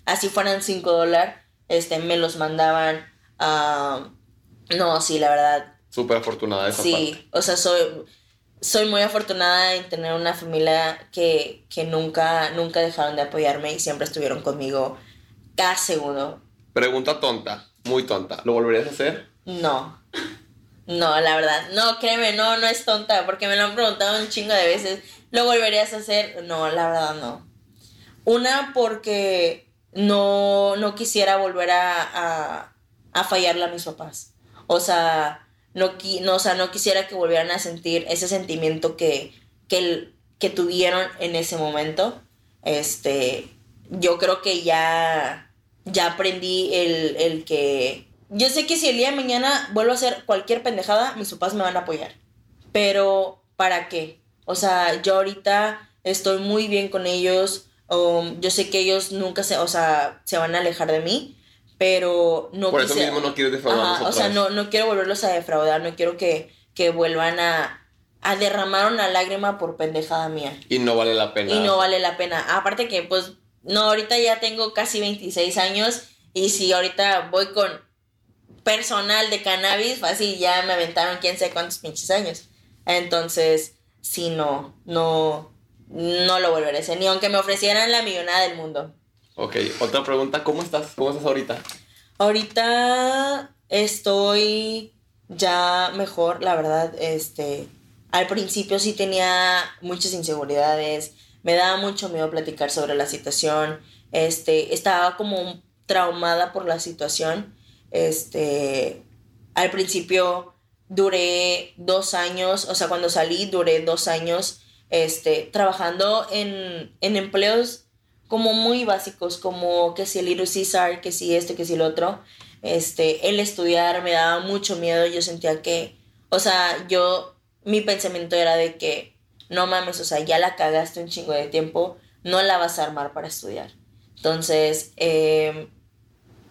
así 0.06 0.30
fueran 0.30 0.62
5 0.62 0.91
dólares, 0.91 1.36
este, 1.68 1.99
me 1.99 2.18
los 2.18 2.38
mandaban 2.38 3.06
a... 3.39 4.10
no, 4.78 5.02
sí, 5.02 5.20
la 5.20 5.30
verdad, 5.30 5.74
Súper 5.89 6.18
afortunada 6.18 6.70
esa 6.70 6.78
parte. 6.84 6.97
sí. 6.97 7.30
O 7.32 7.41
sea, 7.41 7.58
soy, 7.58 8.06
soy 8.62 8.88
muy 8.88 9.02
afortunada 9.02 9.76
en 9.76 9.89
tener 9.89 10.14
una 10.14 10.34
familia 10.34 11.10
que, 11.12 11.66
que 11.70 11.84
nunca, 11.84 12.52
nunca 12.52 12.80
dejaron 12.80 13.16
de 13.18 13.24
apoyarme 13.24 13.74
y 13.74 13.80
siempre 13.80 14.06
estuvieron 14.06 14.41
conmigo 14.41 14.97
cada 15.56 15.76
segundo. 15.76 16.41
Pregunta 16.74 17.20
tonta, 17.20 17.68
muy 17.84 18.04
tonta. 18.04 18.41
¿Lo 18.45 18.54
volverías 18.54 18.88
a 18.88 18.91
hacer? 18.91 19.30
No. 19.45 20.02
No, 20.88 21.20
la 21.20 21.36
verdad. 21.36 21.70
No, 21.74 21.99
créeme, 21.99 22.34
no, 22.34 22.58
no 22.58 22.68
es 22.68 22.86
tonta, 22.86 23.26
porque 23.26 23.47
me 23.47 23.56
lo 23.56 23.64
han 23.64 23.76
preguntado 23.76 24.22
un 24.22 24.30
chingo 24.30 24.54
de 24.54 24.68
veces. 24.68 25.04
¿Lo 25.32 25.45
volverías 25.45 25.93
a 25.93 25.97
hacer? 25.97 26.43
No, 26.45 26.70
la 26.70 26.88
verdad 26.88 27.16
no. 27.16 27.47
Una, 28.24 28.72
porque 28.74 29.70
no, 29.94 30.76
no 30.76 30.96
quisiera 30.96 31.38
volver 31.38 31.72
a, 31.72 32.02
a, 32.02 32.74
a 33.14 33.24
fallarle 33.24 33.64
a 33.64 33.68
mis 33.70 33.84
papás. 33.84 34.34
O 34.68 34.80
sea, 34.80 35.48
no, 35.74 35.94
no, 36.22 36.36
o 36.36 36.39
sea, 36.39 36.56
no 36.56 36.72
quisiera 36.72 37.08
que 37.08 37.16
volvieran 37.16 37.52
a 37.52 37.60
sentir 37.60 38.06
ese 38.10 38.28
sentimiento 38.28 38.98
que, 38.98 39.34
que, 39.68 40.14
que 40.39 40.50
tuvieron 40.50 41.08
en 41.20 41.36
ese 41.36 41.58
momento. 41.58 42.22
Este, 42.64 43.50
yo 43.89 44.18
creo 44.18 44.42
que 44.42 44.64
ya, 44.64 45.52
ya 45.86 46.14
aprendí 46.14 46.74
el, 46.74 47.16
el 47.18 47.46
que... 47.46 48.08
Yo 48.30 48.50
sé 48.50 48.66
que 48.66 48.78
si 48.78 48.88
el 48.88 48.96
día 48.96 49.10
de 49.10 49.18
mañana 49.18 49.70
vuelvo 49.74 49.92
a 49.92 49.96
hacer 49.96 50.24
cualquier 50.26 50.64
pendejada, 50.64 51.16
mis 51.16 51.32
papás 51.32 51.54
me 51.54 51.64
van 51.64 51.76
a 51.76 51.82
apoyar. 51.82 52.14
Pero, 52.72 53.44
¿para 53.58 53.89
qué? 53.89 54.22
O 54.46 54.56
sea, 54.56 55.02
yo 55.02 55.16
ahorita 55.16 55.89
estoy 56.06 56.39
muy 56.39 56.68
bien 56.70 56.88
con 56.88 57.06
ellos. 57.08 57.68
Um, 57.92 58.39
yo 58.39 58.50
sé 58.50 58.70
que 58.70 58.80
ellos 58.80 59.12
nunca 59.12 59.44
se, 59.44 59.58
o 59.58 59.68
sea, 59.68 60.22
se 60.24 60.38
van 60.38 60.56
a 60.56 60.60
alejar 60.60 60.92
de 60.92 61.02
mí, 61.02 61.38
pero 61.78 62.50
no 62.54 62.72
Por 62.72 62.82
eso 62.82 62.96
mismo 62.96 63.20
no 63.20 63.36
quieres 63.36 63.54
defraudarlos 63.54 64.00
Ajá, 64.00 64.10
o 64.10 64.12
sea, 64.12 64.30
no, 64.30 64.50
no 64.50 64.70
quiero 64.70 64.88
volverlos 64.88 65.24
a 65.24 65.34
defraudar, 65.34 65.82
no 65.82 65.96
quiero 65.96 66.16
que, 66.16 66.54
que 66.74 66.92
vuelvan 66.92 67.39
a, 67.39 67.86
a 68.22 68.36
derramar 68.36 68.92
una 68.92 69.10
lágrima 69.10 69.58
por 69.58 69.78
pendejada 69.78 70.30
mía. 70.30 70.58
Y 70.70 70.80
no 70.80 70.96
vale 70.96 71.14
la 71.14 71.34
pena. 71.34 71.52
Y 71.52 71.60
no 71.60 71.78
vale 71.78 72.00
la 72.00 72.18
pena. 72.18 72.46
Aparte 72.56 72.88
que, 72.88 73.04
pues, 73.04 73.34
no, 73.64 73.82
ahorita 73.82 74.18
ya 74.18 74.39
tengo 74.39 74.74
casi 74.74 75.00
26 75.00 75.58
años 75.58 76.04
y 76.34 76.50
si 76.50 76.72
ahorita 76.72 77.30
voy 77.32 77.48
con 77.48 77.70
personal 78.64 79.30
de 79.30 79.42
cannabis, 79.42 80.00
fácil, 80.00 80.38
ya 80.38 80.64
me 80.64 80.74
aventaron 80.74 81.18
quién 81.20 81.38
sabe 81.38 81.52
cuántos 81.52 81.80
pinches 81.80 82.10
años. 82.12 82.50
Entonces, 82.86 83.76
sí, 84.02 84.30
no, 84.30 84.76
no, 84.86 85.51
no 85.92 86.39
lo 86.39 86.52
volveré 86.52 86.78
a 86.78 86.82
hacer, 86.82 87.00
ni 87.00 87.08
aunque 87.08 87.30
me 87.30 87.38
ofrecieran 87.38 87.92
la 87.92 88.02
millonada 88.02 88.42
del 88.42 88.56
mundo. 88.56 88.94
Ok, 89.36 89.58
otra 89.80 90.04
pregunta, 90.04 90.44
¿cómo 90.44 90.62
estás? 90.62 90.94
¿Cómo 90.96 91.12
estás 91.12 91.26
ahorita? 91.26 91.62
Ahorita 92.18 93.56
estoy 93.70 94.94
ya 95.28 95.92
mejor, 95.96 96.44
la 96.44 96.56
verdad, 96.56 96.94
este, 97.00 97.68
al 98.12 98.28
principio 98.28 98.80
sí 98.80 98.94
tenía 98.94 99.64
muchas 99.82 100.14
inseguridades, 100.14 101.14
me 101.44 101.56
daba 101.56 101.78
mucho 101.78 102.10
miedo 102.10 102.30
platicar 102.30 102.70
sobre 102.70 102.96
la 102.96 103.06
situación, 103.06 103.80
este, 104.12 104.74
estaba 104.74 105.18
como 105.18 105.62
traumada 105.86 106.54
por 106.54 106.66
la 106.66 106.80
situación, 106.80 107.56
este, 107.92 109.04
al 109.56 109.72
principio 109.72 110.54
duré 110.89 111.74
dos 111.78 112.14
años, 112.14 112.66
o 112.66 112.76
sea, 112.76 112.88
cuando 112.88 113.10
salí 113.10 113.46
duré 113.46 113.80
dos 113.82 114.08
años, 114.08 114.62
este, 114.92 115.50
trabajando 115.52 116.28
en, 116.32 116.96
en 117.02 117.16
empleos 117.16 117.86
como 118.28 118.54
muy 118.54 118.86
básicos, 118.86 119.38
como 119.38 119.94
que 119.94 120.06
si 120.06 120.20
el 120.20 120.26
Little 120.26 120.46
Caesar, 120.46 121.02
que 121.02 121.12
si 121.12 121.36
esto, 121.36 121.56
que 121.56 121.66
si 121.66 121.76
lo 121.76 121.86
otro, 121.86 122.22
este, 122.62 123.28
el 123.30 123.39
estudiar 123.39 124.04
me 124.04 124.12
daba 124.12 124.39
mucho 124.39 124.76
miedo, 124.76 125.06
yo 125.06 125.22
sentía 125.22 125.62
que, 125.62 125.98
o 126.30 126.39
sea, 126.39 126.88
yo, 126.88 127.36
mi 127.66 127.82
pensamiento 127.82 128.36
era 128.36 128.56
de 128.56 128.78
que, 128.78 129.18
no 129.50 129.68
mames, 129.68 130.00
o 130.00 130.06
sea, 130.06 130.20
ya 130.20 130.39
la 130.39 130.56
cagaste 130.56 131.02
un 131.02 131.10
chingo 131.10 131.34
de 131.34 131.48
tiempo, 131.48 131.98
no 132.24 132.42
la 132.42 132.58
vas 132.58 132.80
a 132.80 132.86
armar 132.86 133.12
para 133.12 133.28
estudiar. 133.28 133.72
Entonces, 134.16 134.94
em, 134.96 135.70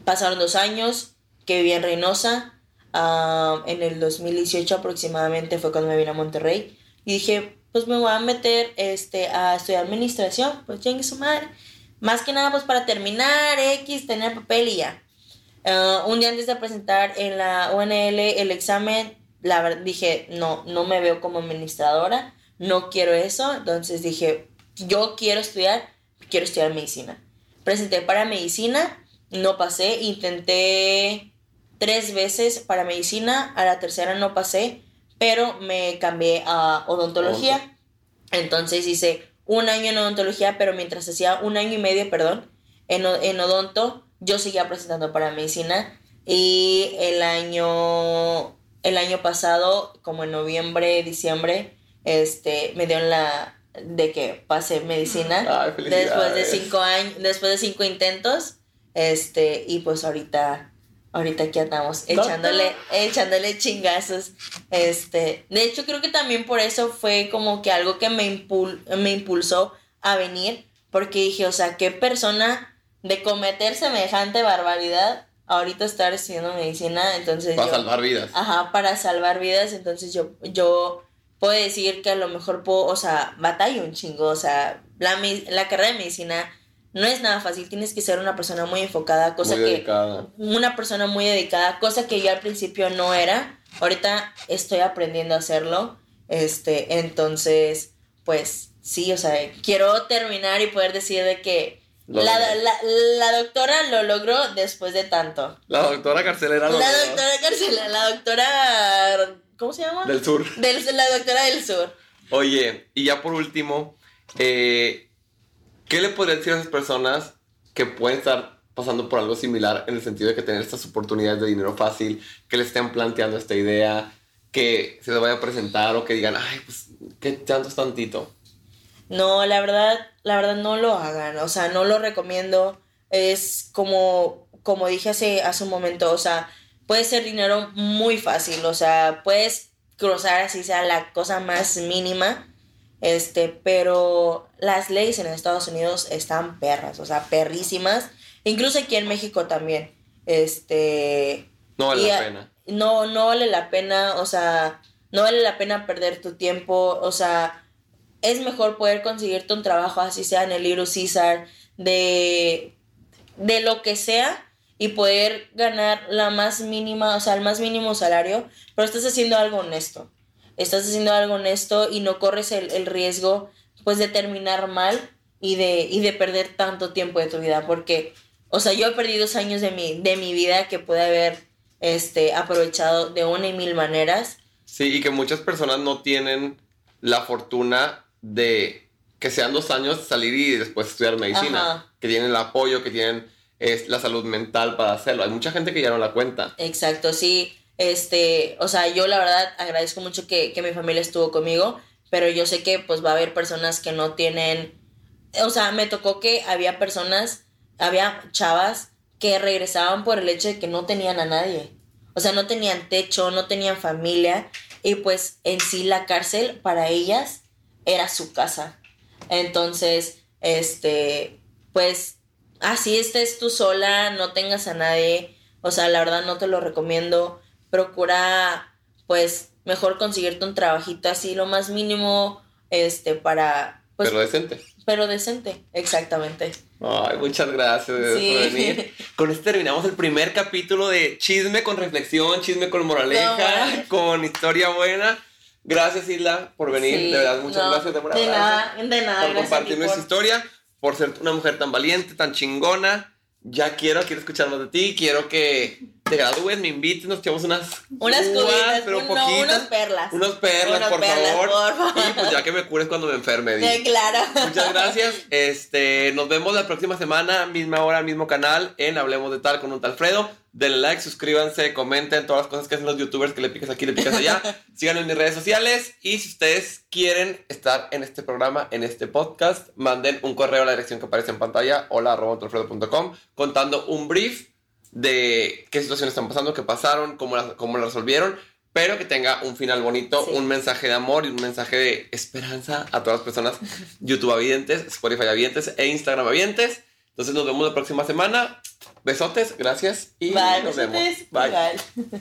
pasaron 0.05 0.39
dos 0.39 0.57
años 0.57 1.15
que 1.47 1.59
viví 1.59 1.73
en 1.73 1.83
Reynosa, 1.83 2.61
en 2.93 3.83
el 3.83 4.01
2018 4.01 4.75
aproximadamente 4.75 5.59
fue 5.59 5.73
cuando 5.73 5.89
me 5.89 5.97
vine 5.97 6.11
a 6.11 6.15
Monterrey, 6.15 6.79
y 7.05 7.15
dije, 7.15 7.60
pues 7.73 7.87
me 7.87 7.99
voy 7.99 8.11
a 8.11 8.19
meter 8.19 8.73
este, 8.77 9.29
a 9.29 9.57
estudiar 9.57 9.85
administración, 9.85 10.63
pues 10.67 10.81
chingue 10.81 11.03
su 11.03 11.17
madre. 11.17 11.49
Más 12.01 12.23
que 12.23 12.33
nada, 12.33 12.51
pues 12.51 12.65
para 12.65 12.87
terminar, 12.87 13.59
X, 13.59 14.07
tener 14.07 14.35
papel 14.35 14.69
y 14.69 14.77
ya. 14.77 15.03
Ah, 15.65 16.05
un 16.07 16.21
día 16.21 16.31
antes 16.31 16.47
de 16.47 16.57
presentar 16.57 17.13
en 17.17 17.37
la 17.39 17.73
UNL 17.75 18.19
el 18.19 18.51
examen, 18.51 19.17
la 19.43 19.63
verdad 19.63 19.83
dije, 19.83 20.27
no, 20.31 20.65
no 20.65 20.85
me 20.85 21.01
veo 21.01 21.21
como 21.21 21.39
administradora, 21.39 22.35
no 22.59 22.91
quiero 22.91 23.13
eso. 23.13 23.55
Entonces 23.55 24.03
dije, 24.03 24.49
yo 24.77 25.17
quiero 25.17 25.41
estudiar, 25.41 25.89
quiero 26.29 26.45
estudiar 26.45 26.75
medicina. 26.75 27.23
Presenté 27.65 28.01
para 28.01 28.25
medicina, 28.25 29.05
no 29.31 29.59
pasé, 29.59 30.01
intenté 30.03 31.35
tres 31.79 32.15
veces 32.15 32.61
para 32.61 32.85
medicina, 32.85 33.53
a 33.57 33.65
la 33.65 33.79
tercera 33.79 34.15
no 34.15 34.35
pasé, 34.35 34.83
pero 35.21 35.61
me 35.61 35.99
cambié 35.99 36.43
a 36.47 36.85
odontología. 36.89 37.77
Entonces 38.33 38.87
hice 38.87 39.29
un 39.45 39.69
año 39.69 39.91
en 39.91 39.99
odontología, 39.99 40.57
pero 40.57 40.73
mientras 40.73 41.07
hacía 41.07 41.41
un 41.43 41.59
año 41.59 41.75
y 41.75 41.79
medio, 41.79 42.09
perdón, 42.09 42.51
en, 42.89 43.05
en 43.05 43.39
odonto, 43.39 44.07
yo 44.21 44.39
seguía 44.39 44.67
presentando 44.67 45.13
para 45.13 45.31
medicina. 45.31 46.01
Y 46.25 46.97
el 46.99 47.21
año, 47.21 48.57
el 48.83 48.97
año 48.97 49.21
pasado, 49.21 49.93
como 50.01 50.25
en 50.25 50.31
noviembre, 50.31 51.03
diciembre, 51.03 51.77
este, 52.07 52.73
me 52.77 52.87
dieron 52.87 53.11
la 53.11 53.61
de 53.85 54.13
que 54.13 54.43
pasé 54.47 54.81
medicina. 54.81 55.75
Después 55.77 56.35
de 56.35 56.45
cinco 56.47 56.79
años, 56.79 57.15
después 57.19 57.53
de 57.53 57.59
cinco 57.59 57.85
intentos, 57.85 58.55
este, 58.95 59.67
y 59.69 59.81
pues 59.81 60.03
ahorita, 60.03 60.70
ahorita 61.13 61.45
aquí 61.45 61.59
andamos 61.59 62.05
echándole, 62.07 62.75
echándole 62.93 63.59
chingazos, 63.59 64.33
este, 64.71 65.45
de 65.49 65.65
hecho 65.65 65.85
creo 65.85 66.01
que 66.01 66.09
también 66.09 66.45
por 66.45 66.61
eso 66.61 66.89
fue 66.89 67.29
como 67.31 67.63
que 67.63 67.73
algo 67.73 67.99
que 67.99 68.11
me, 68.11 68.47
me 68.97 69.13
impulsó 69.13 69.73
a 70.01 70.17
venir, 70.17 70.67
porque 70.91 71.21
dije, 71.21 71.47
o 71.47 71.53
sea, 71.53 71.77
qué 71.77 71.91
persona 71.91 72.79
de 73.03 73.23
cometer 73.23 73.75
semejante 73.75 74.43
barbaridad, 74.43 75.27
ahorita 75.47 75.85
estar 75.85 76.13
estudiando 76.13 76.55
medicina, 76.55 77.17
entonces... 77.17 77.57
Para 77.57 77.71
salvar 77.71 78.01
vidas. 78.01 78.31
Ajá, 78.35 78.71
para 78.73 78.97
salvar 78.97 79.41
vidas, 79.41 79.73
entonces 79.73 80.13
yo, 80.13 80.31
yo 80.43 81.03
puedo 81.41 81.55
decir 81.55 82.03
que 82.03 82.11
a 82.11 82.15
lo 82.15 82.29
mejor 82.29 82.63
puedo, 82.63 82.85
o 82.85 82.97
sea, 82.97 83.35
batalla 83.39 83.83
un 83.83 83.93
chingo, 83.93 84.27
o 84.27 84.37
sea, 84.37 84.83
la, 84.99 85.19
la 85.49 85.69
carrera 85.69 85.93
de 85.93 85.99
medicina 85.99 86.49
no 86.93 87.07
es 87.07 87.21
nada 87.21 87.41
fácil, 87.41 87.69
tienes 87.69 87.95
que 87.95 88.01
ser 88.01 88.19
una 88.19 88.37
persona 88.37 88.67
muy 88.67 88.81
enfocada, 88.81 89.37
cosa 89.37 89.55
muy 89.55 89.65
que... 89.65 89.71
Dedicada. 89.71 90.29
Una 90.39 90.77
persona 90.77 91.07
muy 91.07 91.25
dedicada, 91.25 91.79
cosa 91.79 92.09
que 92.09 92.21
yo 92.21 92.31
al 92.31 92.41
principio 92.41 92.91
no 92.91 93.15
era, 93.15 93.61
ahorita 93.81 94.35
estoy 94.49 94.81
aprendiendo 94.81 95.35
a 95.35 95.39
hacerlo, 95.39 95.99
este, 96.29 96.99
entonces, 96.99 97.95
pues 98.25 98.71
sí, 98.83 99.13
o 99.13 99.19
sea, 99.19 99.35
quiero 99.63 100.07
terminar 100.07 100.61
y 100.61 100.69
poder 100.69 100.93
decir 100.93 101.25
de 101.25 101.41
que 101.43 101.81
la, 102.07 102.39
la, 103.19 103.39
doctora 103.39 103.85
lo 103.91 104.03
logró 104.03 104.37
después 104.55 104.93
de 104.95 105.05
tanto. 105.05 105.59
La 105.69 105.83
doctora 105.83 106.25
carcelera 106.25 106.69
lo 106.69 106.79
La 106.79 106.93
doctora 107.07 107.31
carcelera, 107.41 107.89
la 107.89 108.11
doctora. 108.11 109.37
¿Cómo 109.57 109.73
se 109.73 109.83
llama? 109.83 110.07
Del 110.07 110.25
sur. 110.25 110.45
la 110.59 111.11
doctora 111.11 111.45
del 111.45 111.65
sur. 111.65 111.95
Oye, 112.31 112.91
y 112.95 113.05
ya 113.05 113.23
por 113.23 113.35
último, 113.35 113.97
eh, 114.39 115.10
¿qué 115.91 116.01
le 116.01 116.09
podría 116.09 116.37
decir 116.37 116.53
a 116.55 116.57
esas 116.57 116.71
personas 116.71 117.35
que 117.75 117.85
pueden 117.85 118.19
estar 118.19 118.61
pasando 118.75 119.09
por 119.09 119.19
algo 119.19 119.35
similar 119.35 119.85
en 119.89 119.97
el 119.97 120.03
sentido 120.03 120.31
de 120.31 120.37
que 120.37 120.43
tener 120.43 120.63
estas 120.63 120.87
oportunidades 120.87 121.41
de 121.41 121.49
dinero 121.49 121.77
fácil, 121.77 122.25
que 122.49 122.57
le 122.57 122.63
estén 122.63 122.93
planteando 122.93 123.37
esta 123.37 123.55
idea, 123.55 124.13
que 124.53 125.01
se 125.03 125.11
les 125.11 125.21
vaya 125.21 125.35
a 125.35 125.41
presentar 125.41 125.97
o 125.97 126.05
que 126.05 126.15
digan, 126.15 126.37
ay, 126.37 126.61
pues, 126.65 126.87
¿qué 127.21 127.33
tanto 127.33 127.69
es 127.69 127.75
tantito? 127.75 128.33
No, 129.09 129.45
la 129.45 129.61
verdad, 129.61 129.99
la 130.23 130.37
verdad 130.37 130.57
no 130.57 130.77
lo 130.77 130.95
hagan, 130.95 131.37
o 131.39 131.49
sea, 131.49 131.69
no 131.69 131.85
lo 131.85 131.99
recomiendo. 131.99 132.81
Es 133.11 133.69
como, 133.73 134.49
como 134.63 134.87
dije 134.87 135.11
hace, 135.11 135.43
hace 135.43 135.65
un 135.65 135.71
momento, 135.71 136.13
o 136.13 136.19
sea, 136.19 136.49
puede 136.87 137.03
ser 137.03 137.25
dinero 137.25 137.71
muy 137.75 138.17
fácil, 138.17 138.65
o 138.65 138.75
sea, 138.75 139.23
puedes 139.25 139.73
cruzar 139.97 140.43
así 140.43 140.63
sea 140.63 140.85
la 140.85 141.13
cosa 141.13 141.41
más 141.41 141.77
mínima, 141.77 142.50
este, 143.01 143.49
pero 143.49 144.49
las 144.59 144.91
leyes 144.91 145.19
en 145.19 145.27
Estados 145.27 145.69
Unidos 145.69 146.09
están 146.11 146.61
perras, 146.61 147.01
o 147.01 147.07
sea, 147.07 147.25
perrísimas, 147.25 148.11
incluso 148.45 148.79
aquí 148.79 148.97
en 148.97 149.09
México 149.09 149.47
también, 149.47 149.95
este... 150.27 151.51
No 151.79 151.89
vale 151.89 152.09
la 152.09 152.19
pena. 152.19 152.53
No, 152.67 153.07
no 153.07 153.27
vale 153.27 153.47
la 153.47 153.71
pena, 153.71 154.17
o 154.17 154.27
sea, 154.27 154.83
no 155.13 155.23
vale 155.23 155.43
la 155.43 155.59
pena 155.59 155.87
perder 155.87 156.21
tu 156.21 156.37
tiempo, 156.37 156.99
o 157.01 157.11
sea, 157.11 157.65
es 158.23 158.41
mejor 158.41 158.77
poder 158.77 159.03
conseguirte 159.03 159.55
un 159.55 159.63
trabajo, 159.63 160.01
así 160.01 160.25
sea 160.25 160.45
en 160.45 160.53
el 160.53 160.63
Little 160.63 160.85
Caesar, 160.85 161.47
de, 161.79 162.77
de 163.37 163.61
lo 163.63 163.83
que 163.83 163.97
sea, 163.97 164.47
y 164.81 164.89
poder 164.89 165.49
ganar 165.55 166.07
la 166.09 166.31
más 166.31 166.61
mínima, 166.61 167.15
o 167.15 167.21
sea, 167.21 167.35
el 167.35 167.43
más 167.43 167.61
mínimo 167.61 167.95
salario, 167.95 168.49
pero 168.75 168.87
estás 168.87 169.05
haciendo 169.05 169.37
algo 169.37 169.59
honesto. 169.59 170.11
Estás 170.61 170.87
haciendo 170.87 171.13
algo 171.13 171.35
honesto 171.35 171.91
y 171.91 172.01
no 172.01 172.19
corres 172.19 172.53
el, 172.53 172.87
riesgo, 172.87 173.51
pues, 173.83 173.99
de 173.99 174.09
terminar 174.09 174.69
mal 174.69 175.01
y 175.41 175.57
de, 175.57 175.89
y 175.91 176.01
de 176.01 176.13
perder 176.13 176.55
tanto 176.55 176.93
tiempo 176.93 177.19
de 177.19 177.27
tu 177.27 177.39
vida, 177.39 177.67
porque, 177.67 178.13
o 178.51 178.61
sea, 178.61 178.75
yo 178.75 178.89
he 178.89 178.93
perdido 178.93 179.23
dos 179.23 179.37
años 179.37 179.63
de 179.63 179.71
mi, 179.71 180.01
de 180.01 180.17
mi 180.17 180.35
vida 180.35 180.69
que 180.69 180.79
pude 180.79 181.01
haber 181.01 181.39
este, 181.81 182.35
aprovechado 182.35 183.09
de 183.11 183.25
una 183.25 183.49
y 183.49 183.55
mil 183.55 183.75
maneras. 183.75 184.37
Sí, 184.67 184.97
y 184.97 185.01
que 185.01 185.11
muchas 185.11 185.41
personas 185.41 185.79
no 185.79 186.03
tienen 186.03 186.61
la 187.01 187.23
fortuna 187.23 188.05
de 188.21 188.87
que 189.19 189.31
sean 189.31 189.53
dos 189.53 189.71
años 189.71 190.07
salir 190.07 190.35
y 190.35 190.57
después 190.57 190.89
estudiar 190.89 191.19
medicina, 191.19 191.91
que 192.01 192.09
tienen 192.09 192.31
el 192.31 192.37
apoyo, 192.37 192.83
que 192.83 192.91
tienen 192.91 193.27
es, 193.59 193.89
la 193.89 194.01
salud 194.01 194.25
mental 194.25 194.77
para 194.77 194.93
hacerlo. 194.93 195.23
Hay 195.23 195.31
mucha 195.31 195.53
gente 195.53 195.73
que 195.73 195.83
ya 195.83 195.91
no 195.91 195.99
la 195.99 196.13
cuenta. 196.13 196.55
Exacto, 196.59 197.13
sí. 197.13 197.57
Este, 197.81 198.59
o 198.61 198.69
sea, 198.69 198.89
yo 198.89 199.07
la 199.07 199.19
verdad 199.19 199.55
agradezco 199.57 200.03
mucho 200.03 200.27
que, 200.27 200.53
que 200.53 200.61
mi 200.61 200.73
familia 200.73 201.01
estuvo 201.01 201.31
conmigo, 201.31 201.81
pero 202.11 202.29
yo 202.29 202.45
sé 202.45 202.63
que 202.63 202.79
pues 202.79 203.03
va 203.03 203.09
a 203.09 203.13
haber 203.15 203.33
personas 203.33 203.81
que 203.81 203.93
no 203.93 204.13
tienen, 204.13 204.79
o 205.43 205.49
sea, 205.49 205.73
me 205.73 205.87
tocó 205.87 206.21
que 206.21 206.43
había 206.43 206.79
personas, 206.79 207.47
había 207.79 208.23
chavas 208.33 208.91
que 209.19 209.39
regresaban 209.39 210.05
por 210.05 210.19
el 210.19 210.29
hecho 210.29 210.49
de 210.49 210.59
que 210.59 210.67
no 210.67 210.85
tenían 210.85 211.21
a 211.21 211.25
nadie. 211.25 211.73
O 212.15 212.21
sea, 212.21 212.33
no 212.33 212.47
tenían 212.47 212.91
techo, 212.91 213.31
no 213.31 213.47
tenían 213.47 213.79
familia 213.79 214.51
y 214.83 214.97
pues 214.97 215.39
en 215.45 215.59
sí 215.59 215.85
la 215.85 216.05
cárcel 216.05 216.61
para 216.63 216.89
ellas 216.89 217.45
era 217.87 218.11
su 218.11 218.35
casa. 218.35 218.79
Entonces, 219.31 220.19
este, 220.43 221.41
pues, 221.73 222.19
así 222.61 222.99
estés 222.99 223.39
tú 223.39 223.49
sola, 223.49 224.11
no 224.11 224.35
tengas 224.35 224.69
a 224.69 224.75
nadie, 224.75 225.35
o 225.63 225.71
sea, 225.71 225.89
la 225.89 226.01
verdad 226.01 226.27
no 226.27 226.37
te 226.37 226.47
lo 226.47 226.61
recomiendo. 226.61 227.41
Procura, 227.71 228.75
pues, 229.07 229.51
mejor 229.65 229.99
conseguirte 229.99 230.45
un 230.45 230.55
trabajito 230.55 231.09
así, 231.09 231.35
lo 231.35 231.47
más 231.47 231.71
mínimo, 231.71 232.43
este, 232.71 233.15
para, 233.15 233.83
Pues- 233.97 234.09
pero 234.11 234.21
decente. 234.21 234.61
Pero 234.87 235.07
decente, 235.07 235.63
exactamente. 235.73 236.53
Ay, 236.81 237.19
muchas 237.19 237.51
gracias 237.53 237.97
Sí. 238.19 238.33
por 238.33 238.53
venir. 238.53 238.95
Con 239.17 239.31
esto 239.31 239.45
terminamos 239.45 239.85
el 239.85 239.93
primer 239.93 240.33
capítulo 240.33 240.89
de 240.89 241.19
Chisme 241.19 241.63
con 241.63 241.77
reflexión, 241.77 242.41
chisme 242.41 242.71
con 242.71 242.85
moraleja, 242.87 243.67
No, 243.77 243.89
con 243.89 244.25
historia 244.25 244.71
buena. 244.71 245.19
Gracias, 245.63 246.09
Isla, 246.09 246.53
por 246.57 246.73
venir. 246.73 246.97
Sí, 246.99 247.11
de 247.13 247.19
verdad, 247.19 247.43
muchas 247.43 247.63
no, 247.63 247.71
gracias. 247.71 247.93
De 247.93 248.01
abrazo 248.01 248.27
nada, 248.27 248.75
de 248.83 249.03
nada. 249.03 249.27
por 249.27 249.37
compartir 249.37 249.75
ti 249.75 249.79
nuestra 249.79 249.97
por- 249.97 250.03
historia, 250.03 250.51
por 250.81 250.97
ser 250.97 251.13
una 251.21 251.33
mujer 251.33 251.59
tan 251.59 251.71
valiente, 251.71 252.15
tan 252.15 252.33
chingona. 252.33 253.15
Ya 253.43 253.77
quiero, 253.77 254.03
quiero 254.03 254.21
escuchar 254.21 254.49
más 254.49 254.59
de 254.61 254.67
ti, 254.69 254.95
quiero 254.99 255.29
que 255.29 255.81
te 256.11 256.17
gradúes, 256.17 256.59
me 256.59 256.69
invites, 256.69 257.07
nos 257.09 257.21
echamos 257.21 257.45
unas 257.45 257.71
Unas 257.99 258.27
uvas, 258.27 258.45
cubitas, 258.45 258.83
pero 258.85 258.99
un- 258.99 259.07
no, 259.09 259.69
perlas. 259.71 260.13
Unas 260.13 260.31
perlas, 260.33 260.91
por, 260.91 261.01
perlas, 261.01 261.31
favor. 261.33 261.49
por 261.49 261.77
favor. 261.77 262.05
Y 262.11 262.13
pues 262.13 262.31
ya 262.31 262.43
que 262.43 262.53
me 262.53 262.65
cures 262.67 262.89
cuando 262.89 263.07
me 263.07 263.15
enferme. 263.15 263.59
Sí, 263.59 263.83
claro. 263.85 264.19
Muchas 264.47 264.73
gracias. 264.73 265.15
Este, 265.31 266.13
nos 266.15 266.29
vemos 266.29 266.55
la 266.55 266.67
próxima 266.67 266.99
semana, 266.99 267.47
misma 267.47 267.83
hora, 267.85 268.03
mismo 268.03 268.27
canal, 268.27 268.75
en 268.77 268.99
Hablemos 268.99 269.31
de 269.33 269.39
Tal 269.39 269.61
con 269.61 269.73
un 269.73 269.81
tal 269.81 269.95
Fredo. 269.95 270.31
Denle 270.53 270.79
like, 270.79 271.01
suscríbanse, 271.01 271.73
comenten 271.75 272.27
todas 272.27 272.43
las 272.43 272.51
cosas 272.51 272.67
que 272.67 272.75
hacen 272.75 272.85
los 272.87 272.97
youtubers 272.99 273.33
que 273.33 273.41
le 273.41 273.51
picas 273.51 273.71
aquí, 273.71 273.87
le 273.87 273.93
picas 273.93 274.15
allá. 274.17 274.43
Síganme 274.77 275.03
en 275.03 275.07
mis 275.07 275.17
redes 275.17 275.35
sociales. 275.37 275.95
Y 276.03 276.19
si 276.19 276.29
ustedes 276.31 276.85
quieren 276.91 277.45
estar 277.49 277.87
en 277.93 278.03
este 278.03 278.25
programa, 278.25 278.67
en 278.73 278.83
este 278.83 279.07
podcast, 279.07 279.69
manden 279.77 280.19
un 280.23 280.35
correo 280.35 280.63
a 280.63 280.65
la 280.67 280.73
dirección 280.73 280.99
que 280.99 281.07
aparece 281.07 281.31
en 281.31 281.39
pantalla, 281.39 281.87
hola 281.91 282.15
arroba 282.15 282.33
ontalfredo.com, 282.33 283.15
contando 283.37 283.87
un 283.87 284.09
brief 284.09 284.49
de 284.93 285.67
qué 285.71 285.81
situaciones 285.81 286.13
están 286.13 286.29
pasando, 286.29 286.55
qué 286.55 286.63
pasaron, 286.63 287.17
cómo 287.17 287.37
las, 287.37 287.53
cómo 287.55 287.79
las 287.79 287.87
resolvieron, 287.87 288.39
pero 288.73 288.99
que 288.99 289.05
tenga 289.05 289.43
un 289.43 289.57
final 289.57 289.83
bonito, 289.83 290.25
Sí. 290.25 290.33
un 290.35 290.47
mensaje 290.47 290.87
de 290.89 290.95
amor 290.95 291.27
y 291.27 291.29
un 291.31 291.37
mensaje 291.37 291.77
de 291.77 292.09
esperanza 292.13 292.87
a 292.93 293.03
todas 293.03 293.21
las 293.21 293.25
personas 293.25 293.55
YouTube 294.01 294.33
avientes, 294.33 294.87
Spotify 294.87 295.27
avientes 295.27 295.75
e 295.77 295.87
Instagram 295.87 296.27
avientes. 296.27 296.83
Entonces 297.11 297.35
nos 297.35 297.45
vemos 297.45 297.67
la 297.67 297.75
próxima 297.75 298.05
semana. 298.05 298.63
Besotes, 299.05 299.57
gracias 299.59 300.13
y 300.21 300.31
Bye, 300.33 300.63
nos 300.65 300.77
vemos. 300.77 301.03
Bye. 301.31 301.51
bye. 301.51 302.21